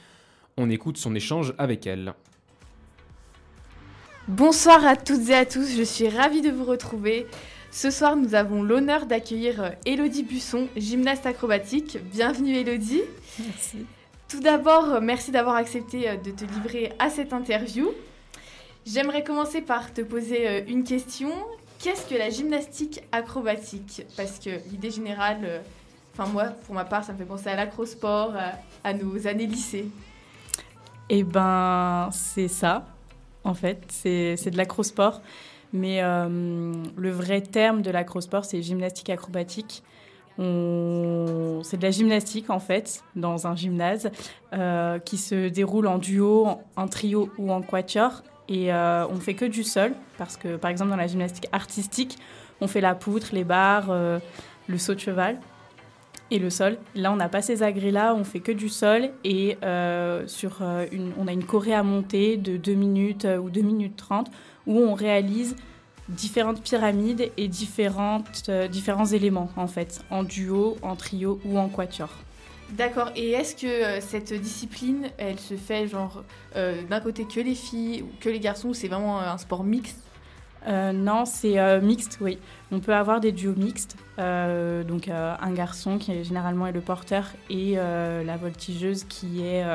On 0.56 0.70
écoute 0.70 0.98
son 0.98 1.16
échange 1.16 1.52
avec 1.58 1.84
elle. 1.84 2.14
Bonsoir 4.28 4.86
à 4.86 4.94
toutes 4.94 5.28
et 5.28 5.34
à 5.34 5.44
tous, 5.44 5.76
je 5.76 5.82
suis 5.82 6.08
ravie 6.08 6.42
de 6.42 6.50
vous 6.52 6.64
retrouver. 6.64 7.26
Ce 7.72 7.90
soir, 7.90 8.14
nous 8.14 8.36
avons 8.36 8.62
l'honneur 8.62 9.06
d'accueillir 9.06 9.64
euh, 9.64 9.70
Élodie 9.84 10.22
Busson, 10.22 10.68
gymnaste 10.76 11.26
acrobatique. 11.26 11.98
Bienvenue 12.12 12.54
Élodie. 12.54 13.02
Merci. 13.40 13.78
Tout 14.28 14.40
d'abord, 14.40 14.92
euh, 14.92 15.00
merci 15.02 15.32
d'avoir 15.32 15.56
accepté 15.56 16.08
euh, 16.08 16.16
de 16.16 16.30
te 16.30 16.44
livrer 16.44 16.92
à 17.00 17.10
cette 17.10 17.32
interview. 17.32 17.90
J'aimerais 18.84 19.22
commencer 19.22 19.62
par 19.62 19.92
te 19.94 20.00
poser 20.00 20.48
euh, 20.48 20.60
une 20.66 20.82
question. 20.82 21.30
Qu'est-ce 21.78 22.08
que 22.08 22.16
la 22.16 22.30
gymnastique 22.30 23.02
acrobatique? 23.12 24.04
Parce 24.16 24.40
que 24.40 24.50
l'idée 24.70 24.90
générale, 24.90 25.40
euh, 25.44 25.60
enfin 26.12 26.28
moi, 26.30 26.46
pour 26.66 26.74
ma 26.74 26.84
part, 26.84 27.04
ça 27.04 27.12
me 27.12 27.18
fait 27.18 27.24
penser 27.24 27.48
à 27.48 27.54
l'acrosport, 27.54 28.34
à, 28.34 28.52
à 28.82 28.92
nos 28.92 29.26
années 29.28 29.46
lycée. 29.46 29.86
Eh 31.08 31.22
ben, 31.22 32.08
c'est 32.12 32.48
ça, 32.48 32.86
en 33.44 33.54
fait. 33.54 33.84
C'est 33.88 34.50
de 34.50 34.56
l'acrosport. 34.56 35.22
Mais 35.72 36.02
euh, 36.02 36.74
le 36.96 37.10
vrai 37.10 37.40
terme 37.40 37.82
de 37.82 37.90
l'acrosport, 37.90 38.44
c'est 38.44 38.62
gymnastique 38.62 39.10
acrobatique. 39.10 39.82
C'est 40.38 40.42
de 40.42 41.82
la 41.82 41.90
gymnastique, 41.90 42.50
en 42.50 42.58
fait, 42.58 43.04
dans 43.14 43.46
un 43.46 43.54
gymnase, 43.54 44.10
qui 45.04 45.18
se 45.18 45.48
déroule 45.48 45.86
en 45.86 45.98
duo, 45.98 46.46
en, 46.46 46.62
en 46.76 46.88
trio 46.88 47.30
ou 47.38 47.52
en 47.52 47.62
quatuor. 47.62 48.22
Et 48.48 48.72
euh, 48.72 49.06
on 49.08 49.16
fait 49.16 49.34
que 49.34 49.44
du 49.44 49.62
sol, 49.62 49.92
parce 50.18 50.36
que, 50.36 50.56
par 50.56 50.70
exemple, 50.70 50.90
dans 50.90 50.96
la 50.96 51.06
gymnastique 51.06 51.46
artistique, 51.52 52.18
on 52.60 52.66
fait 52.66 52.80
la 52.80 52.94
poutre, 52.94 53.28
les 53.32 53.44
barres, 53.44 53.90
euh, 53.90 54.18
le 54.66 54.78
saut 54.78 54.94
de 54.94 55.00
cheval 55.00 55.38
et 56.30 56.38
le 56.38 56.50
sol. 56.50 56.78
Là, 56.94 57.12
on 57.12 57.16
n'a 57.16 57.28
pas 57.28 57.42
ces 57.42 57.62
agrès-là, 57.62 58.14
on 58.14 58.24
fait 58.24 58.40
que 58.40 58.52
du 58.52 58.68
sol 58.68 59.10
et 59.24 59.58
euh, 59.62 60.26
sur 60.26 60.62
une, 60.92 61.12
on 61.18 61.28
a 61.28 61.32
une 61.32 61.44
choré 61.44 61.74
à 61.74 61.82
monter 61.82 62.36
de 62.36 62.56
2 62.56 62.72
minutes 62.72 63.26
ou 63.40 63.50
2 63.50 63.60
minutes 63.60 63.96
30 63.96 64.30
où 64.66 64.78
on 64.78 64.94
réalise 64.94 65.56
différentes 66.08 66.62
pyramides 66.62 67.30
et 67.36 67.48
différentes, 67.48 68.50
différents 68.70 69.06
éléments 69.06 69.50
en 69.56 69.66
fait, 69.66 70.00
en 70.10 70.24
duo, 70.24 70.76
en 70.82 70.96
trio 70.96 71.38
ou 71.44 71.58
en 71.58 71.68
quatuor. 71.68 72.10
D'accord. 72.72 73.10
Et 73.16 73.32
est-ce 73.32 73.54
que 73.54 73.66
euh, 73.66 74.00
cette 74.00 74.32
discipline, 74.32 75.08
elle 75.18 75.38
se 75.38 75.54
fait 75.54 75.86
genre 75.86 76.24
euh, 76.56 76.82
d'un 76.88 77.00
côté 77.00 77.26
que 77.26 77.40
les 77.40 77.54
filles 77.54 78.02
ou 78.02 78.10
que 78.18 78.30
les 78.30 78.40
garçons 78.40 78.68
ou 78.68 78.74
c'est 78.74 78.88
vraiment 78.88 79.20
euh, 79.20 79.28
un 79.28 79.38
sport 79.38 79.62
mixte? 79.62 79.98
Non, 80.68 81.24
c'est 81.24 81.80
mixte, 81.80 82.18
oui. 82.20 82.38
On 82.70 82.78
peut 82.78 82.94
avoir 82.94 83.18
des 83.18 83.32
duos 83.32 83.56
mixtes. 83.56 83.96
donc 84.16 85.08
un 85.08 85.52
garçon 85.52 85.98
qui 85.98 86.12
est, 86.12 86.22
généralement 86.22 86.68
est 86.68 86.72
le 86.72 86.80
porteur 86.80 87.24
et 87.50 87.74
la 87.74 88.36
voltigeuse 88.36 89.02
qui 89.02 89.42
est, 89.42 89.66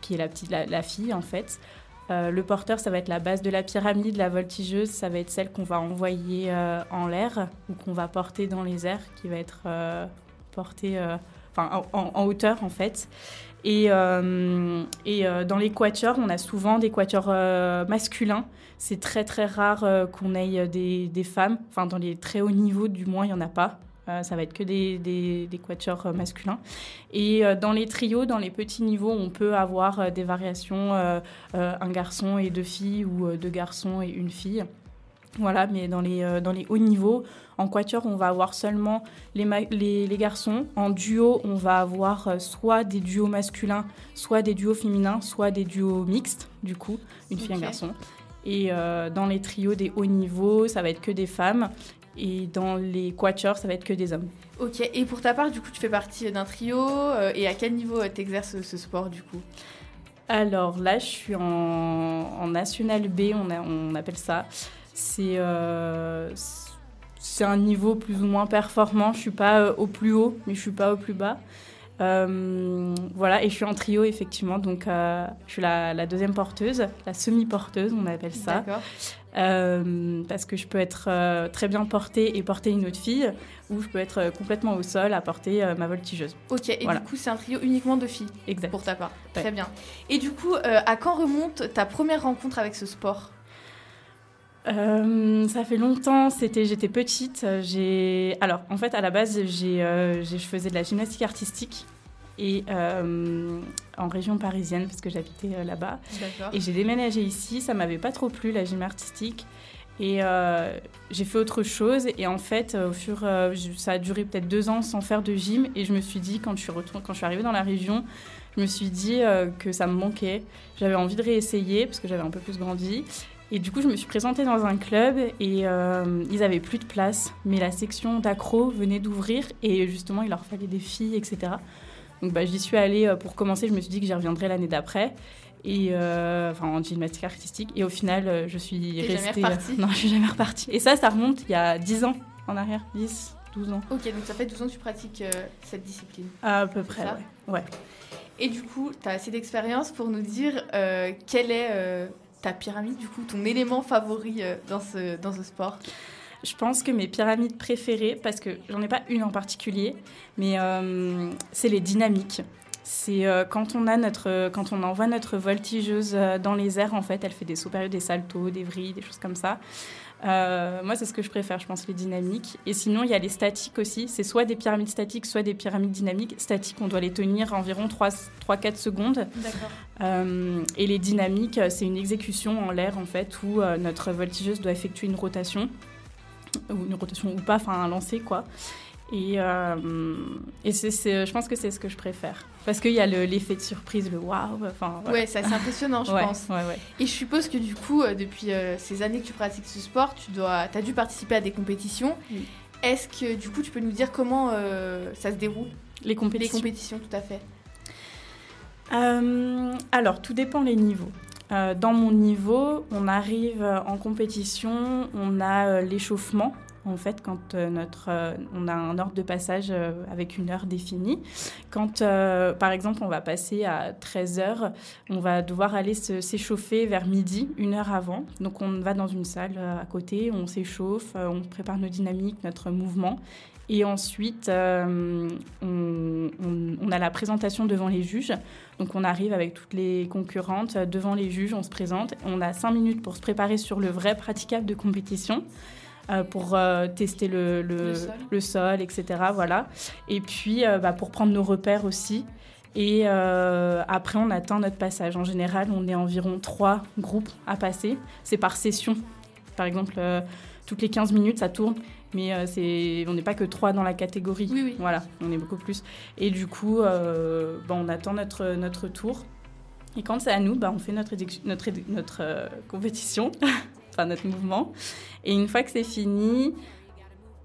qui 0.00 0.14
est 0.14 0.16
la, 0.16 0.28
petite, 0.28 0.50
la, 0.50 0.82
fille 0.82 1.12
en 1.12 1.20
fait. 1.20 1.60
Le 2.08 2.40
porteur, 2.40 2.80
ça 2.80 2.88
va 2.88 2.96
être 2.96 3.08
la 3.08 3.18
base 3.18 3.42
de 3.42 3.50
la 3.50 3.62
pyramide. 3.62 4.16
La 4.16 4.30
voltigeuse, 4.30 4.88
ça 4.88 5.10
va 5.10 5.18
être 5.18 5.28
celle 5.28 5.52
qu'on 5.52 5.64
va 5.64 5.78
envoyer 5.78 6.50
en 6.90 7.06
l'air 7.06 7.48
ou 7.68 7.74
qu'on 7.74 7.92
va 7.92 8.08
porter 8.08 8.46
dans 8.46 8.62
les 8.62 8.86
airs, 8.86 9.02
qui 9.20 9.28
va 9.28 9.36
être 9.36 9.68
portée 10.52 10.98
en, 11.56 12.24
hauteur 12.24 12.62
en 12.62 12.68
fait. 12.68 13.08
Et, 13.64 13.86
euh, 13.90 14.84
euh, 15.06 15.44
dans 15.44 15.56
les 15.56 15.70
quatuors, 15.70 16.16
on 16.18 16.28
a 16.28 16.38
souvent 16.38 16.78
des 16.78 16.90
quatuors 16.90 17.26
euh, 17.28 17.84
masculins. 17.86 18.44
C'est 18.78 19.00
très 19.00 19.24
très 19.24 19.44
rare 19.44 19.84
qu'on 20.10 20.34
ait 20.34 20.66
des, 20.66 21.24
femmes. 21.24 21.58
Enfin, 21.68 21.84
dans 21.84 21.98
les 21.98 22.16
très 22.16 22.40
hauts 22.40 22.50
niveaux, 22.50 22.88
du 22.88 23.04
moins, 23.04 23.26
il 23.26 23.28
n'y 23.28 23.34
en 23.34 23.40
a 23.42 23.48
pas. 23.48 23.78
Ça 24.22 24.34
va 24.34 24.42
être 24.42 24.54
que 24.54 24.62
des, 24.62 24.98
des, 24.98 25.58
quatuors 25.58 26.14
masculins. 26.14 26.58
Et 27.12 27.42
dans 27.60 27.72
les 27.72 27.84
trios, 27.84 28.24
dans 28.24 28.38
les 28.38 28.48
petits 28.48 28.82
niveaux, 28.82 29.10
on 29.12 29.28
peut 29.28 29.54
avoir 29.54 30.10
des 30.10 30.24
variations, 30.24 30.94
un 31.52 31.90
garçon 31.90 32.38
et 32.38 32.48
deux 32.48 32.62
filles 32.62 33.04
ou 33.04 33.36
deux 33.36 33.50
garçons 33.50 34.00
et 34.00 34.08
une 34.08 34.30
fille. 34.30 34.64
Voilà, 35.38 35.66
mais 35.66 35.86
dans 35.88 36.00
les, 36.00 36.22
euh, 36.22 36.40
dans 36.40 36.52
les 36.52 36.66
hauts 36.68 36.76
niveaux, 36.78 37.22
en 37.56 37.68
quatuor, 37.68 38.04
on 38.04 38.16
va 38.16 38.28
avoir 38.28 38.52
seulement 38.52 39.04
les, 39.34 39.46
les, 39.70 40.06
les 40.06 40.16
garçons. 40.18 40.66
En 40.76 40.90
duo, 40.90 41.40
on 41.44 41.54
va 41.54 41.78
avoir 41.78 42.26
euh, 42.28 42.38
soit 42.38 42.82
des 42.84 43.00
duos 43.00 43.26
masculins, 43.28 43.84
soit 44.14 44.42
des 44.42 44.54
duos 44.54 44.74
féminins, 44.74 45.20
soit 45.20 45.50
des 45.50 45.64
duos 45.64 46.04
mixtes, 46.04 46.48
du 46.62 46.74
coup, 46.74 46.98
une 47.30 47.38
fille, 47.38 47.50
Ok. 47.54 47.58
un 47.58 47.60
garçon. 47.60 47.90
Et 48.44 48.68
euh, 48.72 49.08
dans 49.10 49.26
les 49.26 49.40
trios 49.40 49.74
des 49.74 49.92
hauts 49.94 50.06
niveaux, 50.06 50.66
ça 50.66 50.82
va 50.82 50.90
être 50.90 51.00
que 51.00 51.12
des 51.12 51.26
femmes. 51.26 51.70
Et 52.18 52.48
dans 52.52 52.74
les 52.76 53.12
quatuors, 53.12 53.56
ça 53.56 53.68
va 53.68 53.74
être 53.74 53.84
que 53.84 53.92
des 53.92 54.12
hommes. 54.12 54.28
Ok. 54.58 54.80
Et 54.92 55.04
pour 55.04 55.20
ta 55.20 55.32
part, 55.32 55.50
du 55.50 55.60
coup, 55.60 55.68
tu 55.72 55.80
fais 55.80 55.88
partie 55.88 56.30
d'un 56.32 56.44
trio 56.44 56.76
euh, 56.80 57.30
et 57.36 57.46
à 57.46 57.54
quel 57.54 57.74
niveau 57.74 58.00
tu 58.12 58.20
exerces 58.20 58.60
ce 58.62 58.76
sport 58.76 59.08
du 59.10 59.22
coup? 59.22 59.40
Alors 60.28 60.78
là, 60.78 60.98
je 60.98 61.06
suis 61.06 61.34
en, 61.36 61.40
en 61.42 62.46
National 62.48 63.08
B, 63.08 63.32
on, 63.34 63.50
a- 63.50 63.60
on 63.62 63.94
appelle 63.94 64.16
ça. 64.16 64.46
C'est 65.02 65.38
euh, 65.38 66.30
c'est 67.18 67.44
un 67.44 67.56
niveau 67.56 67.94
plus 67.94 68.22
ou 68.22 68.26
moins 68.26 68.46
performant. 68.46 69.12
Je 69.14 69.18
suis 69.20 69.30
pas 69.30 69.60
euh, 69.60 69.74
au 69.78 69.86
plus 69.86 70.12
haut, 70.12 70.36
mais 70.46 70.54
je 70.54 70.60
suis 70.60 70.72
pas 70.72 70.92
au 70.92 70.96
plus 70.98 71.14
bas. 71.14 71.38
Euh, 72.02 72.94
voilà, 73.14 73.42
et 73.42 73.50
je 73.50 73.54
suis 73.54 73.64
en 73.66 73.74
trio 73.74 74.04
effectivement, 74.04 74.58
donc 74.58 74.86
euh, 74.86 75.26
je 75.46 75.52
suis 75.52 75.60
la, 75.62 75.92
la 75.92 76.06
deuxième 76.06 76.32
porteuse, 76.32 76.86
la 77.06 77.12
semi-porteuse, 77.12 77.92
on 77.92 78.06
appelle 78.06 78.34
ça. 78.34 78.60
D'accord. 78.60 78.80
Euh, 79.36 80.22
parce 80.26 80.46
que 80.46 80.56
je 80.56 80.66
peux 80.66 80.78
être 80.78 81.10
très 81.50 81.68
bien 81.68 81.84
portée 81.84 82.38
et 82.38 82.42
porter 82.42 82.70
une 82.70 82.86
autre 82.86 82.96
fille, 82.98 83.30
ou 83.68 83.82
je 83.82 83.88
peux 83.88 83.98
être 83.98 84.32
complètement 84.36 84.76
au 84.76 84.82
sol 84.82 85.12
à 85.12 85.20
porter 85.20 85.62
ma 85.76 85.86
voltigeuse. 85.86 86.34
Ok. 86.48 86.70
Et 86.70 86.78
Voilà. 86.84 87.00
du 87.00 87.06
coup, 87.06 87.16
c'est 87.16 87.28
un 87.30 87.36
trio 87.36 87.58
uniquement 87.60 87.98
de 87.98 88.06
filles 88.06 88.32
Exact. 88.48 88.70
pour 88.70 88.82
ta 88.82 88.94
part. 88.94 89.10
Ouais. 89.36 89.42
Très 89.42 89.50
bien. 89.52 89.68
Et 90.08 90.16
du 90.18 90.30
coup, 90.30 90.54
à 90.64 90.96
quand 90.96 91.16
remonte 91.16 91.72
ta 91.74 91.84
première 91.84 92.22
rencontre 92.22 92.58
avec 92.58 92.74
ce 92.74 92.86
sport? 92.86 93.30
Euh, 94.68 95.48
ça 95.48 95.64
fait 95.64 95.78
longtemps, 95.78 96.28
c'était 96.28 96.66
j'étais 96.66 96.88
petite. 96.88 97.46
J'ai 97.62 98.36
alors 98.40 98.60
en 98.68 98.76
fait 98.76 98.94
à 98.94 99.00
la 99.00 99.10
base 99.10 99.40
j'ai 99.46 99.82
euh, 99.82 100.22
je 100.22 100.36
faisais 100.36 100.68
de 100.68 100.74
la 100.74 100.82
gymnastique 100.82 101.22
artistique 101.22 101.86
et 102.38 102.64
euh, 102.70 103.58
en 103.96 104.08
région 104.08 104.36
parisienne 104.36 104.86
parce 104.86 105.00
que 105.00 105.08
j'habitais 105.08 105.64
là-bas 105.64 105.98
et 106.52 106.60
j'ai 106.60 106.72
déménagé 106.72 107.22
ici. 107.22 107.62
Ça 107.62 107.72
m'avait 107.72 107.98
pas 107.98 108.12
trop 108.12 108.28
plu 108.28 108.52
la 108.52 108.64
gym 108.64 108.82
artistique 108.82 109.46
et 109.98 110.20
j'ai 111.10 111.24
fait 111.24 111.38
autre 111.38 111.62
chose 111.62 112.06
et 112.16 112.26
en 112.26 112.38
fait 112.38 112.74
au 112.74 112.92
fur 112.92 113.26
ça 113.76 113.92
a 113.92 113.98
duré 113.98 114.24
peut-être 114.24 114.48
deux 114.48 114.68
ans 114.68 114.82
sans 114.82 115.00
faire 115.00 115.22
de 115.22 115.34
gym 115.34 115.68
et 115.74 115.84
je 115.86 115.92
me 115.94 116.00
suis 116.02 116.20
dit 116.20 116.38
quand 116.38 116.54
je 116.56 116.62
suis 116.62 116.72
retourn- 116.72 117.02
quand 117.02 117.12
je 117.12 117.18
suis 117.18 117.26
arrivée 117.26 117.42
dans 117.42 117.52
la 117.52 117.62
région 117.62 118.04
je 118.56 118.62
me 118.62 118.66
suis 118.66 118.90
dit 118.90 119.20
que 119.58 119.70
ça 119.72 119.86
me 119.86 119.92
manquait. 119.92 120.42
J'avais 120.78 120.96
envie 120.96 121.14
de 121.16 121.22
réessayer 121.22 121.86
parce 121.86 122.00
que 122.00 122.08
j'avais 122.08 122.22
un 122.22 122.30
peu 122.30 122.40
plus 122.40 122.58
grandi. 122.58 123.04
Et 123.52 123.58
du 123.58 123.72
coup, 123.72 123.82
je 123.82 123.88
me 123.88 123.96
suis 123.96 124.06
présentée 124.06 124.44
dans 124.44 124.64
un 124.64 124.76
club 124.76 125.16
et 125.40 125.66
euh, 125.66 126.24
ils 126.30 126.42
avaient 126.42 126.60
plus 126.60 126.78
de 126.78 126.84
place, 126.84 127.32
mais 127.44 127.58
la 127.58 127.72
section 127.72 128.20
d'accro 128.20 128.70
venait 128.70 129.00
d'ouvrir 129.00 129.44
et 129.62 129.88
justement, 129.88 130.22
il 130.22 130.30
leur 130.30 130.44
fallait 130.44 130.68
des 130.68 130.78
filles, 130.78 131.16
etc. 131.16 131.52
Donc, 132.22 132.32
bah, 132.32 132.44
j'y 132.44 132.60
suis 132.60 132.76
allée 132.76 133.06
euh, 133.06 133.16
pour 133.16 133.34
commencer. 133.34 133.66
Je 133.66 133.72
me 133.72 133.80
suis 133.80 133.90
dit 133.90 134.00
que 134.00 134.06
j'y 134.06 134.14
reviendrai 134.14 134.48
l'année 134.48 134.68
d'après. 134.68 135.14
Et 135.62 135.88
euh, 135.90 136.52
enfin 136.52 136.68
en 136.68 136.82
gymnastique 136.82 137.24
artistique 137.24 137.68
et 137.76 137.84
au 137.84 137.90
final 137.90 138.48
je 138.48 138.56
suis 138.56 139.02
restée 139.02 139.42
jamais 139.42 139.46
repartie 139.46 139.74
non 139.78 139.88
je 139.88 139.94
suis 139.94 140.08
jamais 140.08 140.26
repartie 140.26 140.70
et 140.70 140.80
ça 140.80 140.96
ça 140.96 141.10
remonte 141.10 141.42
il 141.42 141.50
y 141.50 141.54
a 141.54 141.78
10 141.78 142.04
ans 142.04 142.14
en 142.48 142.56
arrière 142.56 142.80
10 142.94 143.36
12 143.54 143.72
ans 143.72 143.80
Ok, 143.90 144.04
donc 144.04 144.24
ça 144.24 144.34
fait 144.34 144.46
12 144.46 144.62
ans 144.62 144.66
que 144.66 144.72
tu 144.72 144.78
pratiques 144.78 145.22
euh, 145.22 145.30
cette 145.62 145.82
discipline. 145.82 146.26
à 146.42 146.66
peu 146.66 146.82
près 146.82 147.04
ouais. 147.04 147.54
ouais 147.54 147.64
Et 148.38 148.48
du 148.48 148.62
coup, 148.62 148.90
tu 149.00 149.08
as 149.08 149.12
assez 149.12 149.30
d'expérience 149.30 149.90
pour 149.90 150.08
nous 150.08 150.22
dire 150.22 150.64
euh, 150.74 151.12
quelle 151.26 151.50
est 151.50 152.08
ta 152.42 152.52
pyramide, 152.52 152.96
du 152.96 153.08
coup, 153.08 153.22
ton 153.22 153.44
élément 153.44 153.82
favori 153.82 154.36
euh, 154.40 154.56
dans, 154.68 154.80
ce, 154.80 155.16
dans 155.16 155.32
ce 155.32 155.42
sport? 155.42 155.78
Je 156.42 156.54
pense 156.56 156.82
que 156.82 156.90
mes 156.90 157.06
pyramides 157.06 157.58
préférées, 157.58 158.18
parce 158.20 158.40
que 158.40 158.50
j'en 158.70 158.80
ai 158.80 158.88
pas 158.88 159.02
une 159.08 159.22
en 159.22 159.28
particulier, 159.28 159.94
mais 160.38 160.58
euh, 160.58 161.30
c'est 161.52 161.68
les 161.68 161.80
dynamiques. 161.80 162.42
C'est 162.82 163.26
euh, 163.26 163.44
quand 163.44 163.76
on 163.76 163.86
a 163.86 163.96
notre, 163.96 164.48
quand 164.48 164.72
on 164.72 164.82
envoie 164.82 165.06
notre 165.06 165.36
voltigeuse 165.36 166.12
euh, 166.14 166.38
dans 166.38 166.54
les 166.54 166.80
airs, 166.80 166.94
en 166.94 167.02
fait, 167.02 167.22
elle 167.24 167.32
fait 167.32 167.44
des 167.44 167.56
sauts 167.56 167.68
périlleux, 167.68 167.90
des 167.90 168.00
saltos, 168.00 168.50
des 168.50 168.64
vrilles, 168.64 168.94
des 168.94 169.02
choses 169.02 169.18
comme 169.18 169.36
ça. 169.36 169.60
Euh, 170.24 170.82
moi, 170.82 170.96
c'est 170.96 171.06
ce 171.06 171.12
que 171.12 171.22
je 171.22 171.30
préfère, 171.30 171.58
je 171.58 171.66
pense, 171.66 171.86
les 171.86 171.94
dynamiques. 171.94 172.58
Et 172.66 172.74
sinon, 172.74 173.02
il 173.02 173.10
y 173.10 173.14
a 173.14 173.18
les 173.18 173.28
statiques 173.28 173.78
aussi. 173.78 174.08
C'est 174.08 174.22
soit 174.22 174.44
des 174.44 174.56
pyramides 174.56 174.88
statiques, 174.88 175.26
soit 175.26 175.42
des 175.42 175.54
pyramides 175.54 175.90
dynamiques. 175.90 176.34
Statiques, 176.38 176.76
on 176.80 176.88
doit 176.88 177.00
les 177.00 177.12
tenir 177.12 177.54
environ 177.54 177.88
3-4 177.88 178.76
secondes. 178.76 179.26
Euh, 180.02 180.62
et 180.76 180.86
les 180.86 180.98
dynamiques, 180.98 181.58
euh, 181.58 181.68
c'est 181.68 181.84
une 181.84 181.96
exécution 181.96 182.58
en 182.66 182.70
l'air 182.70 182.96
en 182.96 183.04
fait 183.04 183.38
où 183.42 183.60
euh, 183.60 183.76
notre 183.76 184.12
voltigeuse 184.12 184.60
doit 184.60 184.72
effectuer 184.72 185.06
une 185.06 185.14
rotation, 185.14 185.68
ou 186.70 186.86
une 186.86 186.94
rotation 186.94 187.32
ou 187.32 187.40
pas, 187.40 187.56
enfin 187.56 187.72
un 187.72 187.88
lancer 187.88 188.20
quoi. 188.20 188.44
Et, 189.12 189.34
euh, 189.40 190.14
et 190.64 190.72
c'est, 190.72 190.90
c'est- 190.92 191.26
je 191.26 191.32
pense 191.32 191.48
que 191.48 191.56
c'est 191.56 191.70
ce 191.72 191.80
que 191.80 191.88
je 191.88 191.96
préfère. 191.96 192.46
Parce 192.64 192.78
qu'il 192.78 192.92
y 192.92 193.00
a 193.00 193.06
le- 193.06 193.24
l'effet 193.24 193.56
de 193.56 193.60
surprise, 193.60 194.08
le 194.10 194.18
waouh. 194.18 194.64
Enfin, 194.66 195.02
Ouais, 195.10 195.26
c'est 195.26 195.40
assez 195.40 195.52
impressionnant, 195.52 196.04
je 196.04 196.12
ouais, 196.12 196.22
pense. 196.22 196.46
ouais, 196.48 196.56
ouais. 196.64 196.78
Et 197.00 197.06
je 197.06 197.10
suppose 197.10 197.48
que 197.48 197.58
du 197.58 197.74
coup, 197.74 198.02
euh, 198.02 198.14
depuis 198.14 198.52
euh, 198.52 198.78
ces 198.78 199.02
années 199.02 199.20
que 199.20 199.26
tu 199.26 199.32
pratiques 199.32 199.66
ce 199.66 199.80
sport, 199.80 200.14
tu 200.14 200.30
dois, 200.30 200.68
as 200.72 200.82
dû 200.82 200.92
participer 200.92 201.34
à 201.36 201.40
des 201.40 201.50
compétitions. 201.50 202.16
Oui. 202.30 202.46
Est-ce 202.84 203.08
que 203.08 203.34
du 203.34 203.50
coup, 203.50 203.62
tu 203.62 203.70
peux 203.72 203.80
nous 203.80 203.90
dire 203.90 204.12
comment 204.12 204.50
euh, 204.52 205.10
ça 205.14 205.30
se 205.32 205.36
déroule? 205.36 205.66
Les 206.02 206.10
Les 206.10 206.14
compétitions. 206.14 206.58
compétitions, 206.58 206.98
tout 207.00 207.14
à 207.16 207.20
fait. 207.20 207.40
Alors, 209.92 210.22
tout 210.22 210.34
dépend 210.34 210.62
les 210.62 210.76
niveaux. 210.76 211.10
Dans 211.50 211.92
mon 211.92 212.12
niveau, 212.12 212.86
on 212.92 213.08
arrive 213.08 213.62
en 213.86 213.96
compétition, 213.96 215.08
on 215.14 215.40
a 215.40 215.80
l'échauffement. 215.80 216.54
En 216.86 216.96
fait, 216.96 217.20
quand 217.22 217.54
euh, 217.54 217.68
notre, 217.68 218.06
euh, 218.08 218.32
on 218.54 218.66
a 218.66 218.72
un 218.72 218.98
ordre 218.98 219.12
de 219.12 219.20
passage 219.22 219.66
euh, 219.70 219.92
avec 220.10 220.38
une 220.38 220.48
heure 220.48 220.64
définie. 220.64 221.18
Quand, 221.70 222.02
par 222.58 222.72
exemple, 222.72 223.02
on 223.02 223.08
va 223.08 223.20
passer 223.20 223.64
à 223.64 223.92
13 223.92 224.38
heures, 224.38 224.72
on 225.08 225.20
va 225.20 225.42
devoir 225.42 225.74
aller 225.74 225.94
s'échauffer 225.94 226.86
vers 226.86 227.06
midi, 227.06 227.48
une 227.58 227.74
heure 227.74 227.92
avant. 227.92 228.24
Donc, 228.40 228.62
on 228.62 228.80
va 228.80 228.94
dans 228.94 229.06
une 229.06 229.24
salle 229.24 229.58
à 229.58 229.84
côté, 229.84 230.30
on 230.32 230.46
s'échauffe, 230.46 231.14
on 231.14 231.42
prépare 231.42 231.78
nos 231.78 231.88
dynamiques, 231.88 232.42
notre 232.42 232.70
mouvement. 232.70 233.18
Et 233.68 233.84
ensuite, 233.84 234.50
on, 234.50 235.28
a 236.90 236.98
la 236.98 237.10
présentation 237.10 237.66
devant 237.66 237.86
les 237.86 238.02
juges. 238.02 238.32
Donc 238.80 238.96
on 238.96 239.04
arrive 239.04 239.32
avec 239.32 239.54
toutes 239.54 239.74
les 239.74 240.08
concurrentes 240.08 240.76
devant 240.76 241.14
les 241.14 241.30
juges, 241.30 241.54
on 241.54 241.62
se 241.62 241.68
présente. 241.68 242.14
On 242.26 242.40
a 242.40 242.52
cinq 242.52 242.72
minutes 242.72 243.00
pour 243.00 243.14
se 243.14 243.20
préparer 243.20 243.58
sur 243.58 243.78
le 243.78 243.86
vrai 243.86 244.16
praticable 244.16 244.66
de 244.66 244.74
compétition, 244.74 245.44
euh, 246.10 246.24
pour 246.24 246.54
euh, 246.54 246.88
tester 246.88 247.28
le, 247.28 247.62
le, 247.62 247.76
Le 247.76 247.94
sol. 247.94 248.14
le 248.30 248.40
sol, 248.40 248.80
etc. 248.80 249.04
Voilà. 249.34 249.68
Et 250.08 250.20
puis 250.20 250.66
euh, 250.66 250.78
bah, 250.78 250.92
pour 250.92 251.10
prendre 251.10 251.32
nos 251.32 251.42
repères 251.42 251.84
aussi. 251.84 252.24
Et 252.76 253.04
après, 253.08 254.18
on 254.20 254.30
attend 254.30 254.60
notre 254.60 254.76
passage. 254.76 255.16
En 255.16 255.24
général, 255.24 255.70
on 255.74 255.88
est 255.88 255.96
environ 255.96 256.38
trois 256.38 256.84
groupes 257.00 257.28
à 257.48 257.56
passer. 257.56 257.98
C'est 258.22 258.36
par 258.36 258.56
session. 258.56 258.96
Par 259.56 259.66
exemple, 259.66 259.94
toutes 260.66 260.80
les 260.80 260.88
15 260.88 261.10
minutes, 261.10 261.40
ça 261.40 261.48
tourne. 261.48 261.74
Mais 262.14 262.32
euh, 262.32 262.46
c'est, 262.46 263.04
on 263.08 263.14
n'est 263.14 263.22
pas 263.22 263.34
que 263.34 263.44
trois 263.44 263.72
dans 263.72 263.82
la 263.82 263.94
catégorie. 263.94 264.48
Oui, 264.50 264.62
oui. 264.64 264.76
Voilà, 264.78 265.02
on 265.20 265.30
est 265.30 265.38
beaucoup 265.38 265.56
plus. 265.56 265.82
Et 266.18 266.30
du 266.30 266.46
coup, 266.46 266.80
euh, 266.80 267.58
bah, 267.68 267.74
on 267.78 267.88
attend 267.88 268.14
notre, 268.14 268.54
notre 268.54 268.88
tour. 268.88 269.24
Et 269.96 270.02
quand 270.02 270.20
c'est 270.20 270.32
à 270.32 270.40
nous, 270.40 270.56
bah, 270.56 270.72
on 270.74 270.78
fait 270.78 270.92
notre, 270.92 271.14
notre, 271.44 271.70
notre 271.88 272.18
euh, 272.20 272.48
compétition, 272.68 273.30
enfin 273.90 274.06
notre 274.06 274.26
mouvement. 274.26 274.72
Et 275.24 275.34
une 275.34 275.48
fois 275.48 275.62
que 275.62 275.70
c'est 275.70 275.84
fini, 275.84 276.54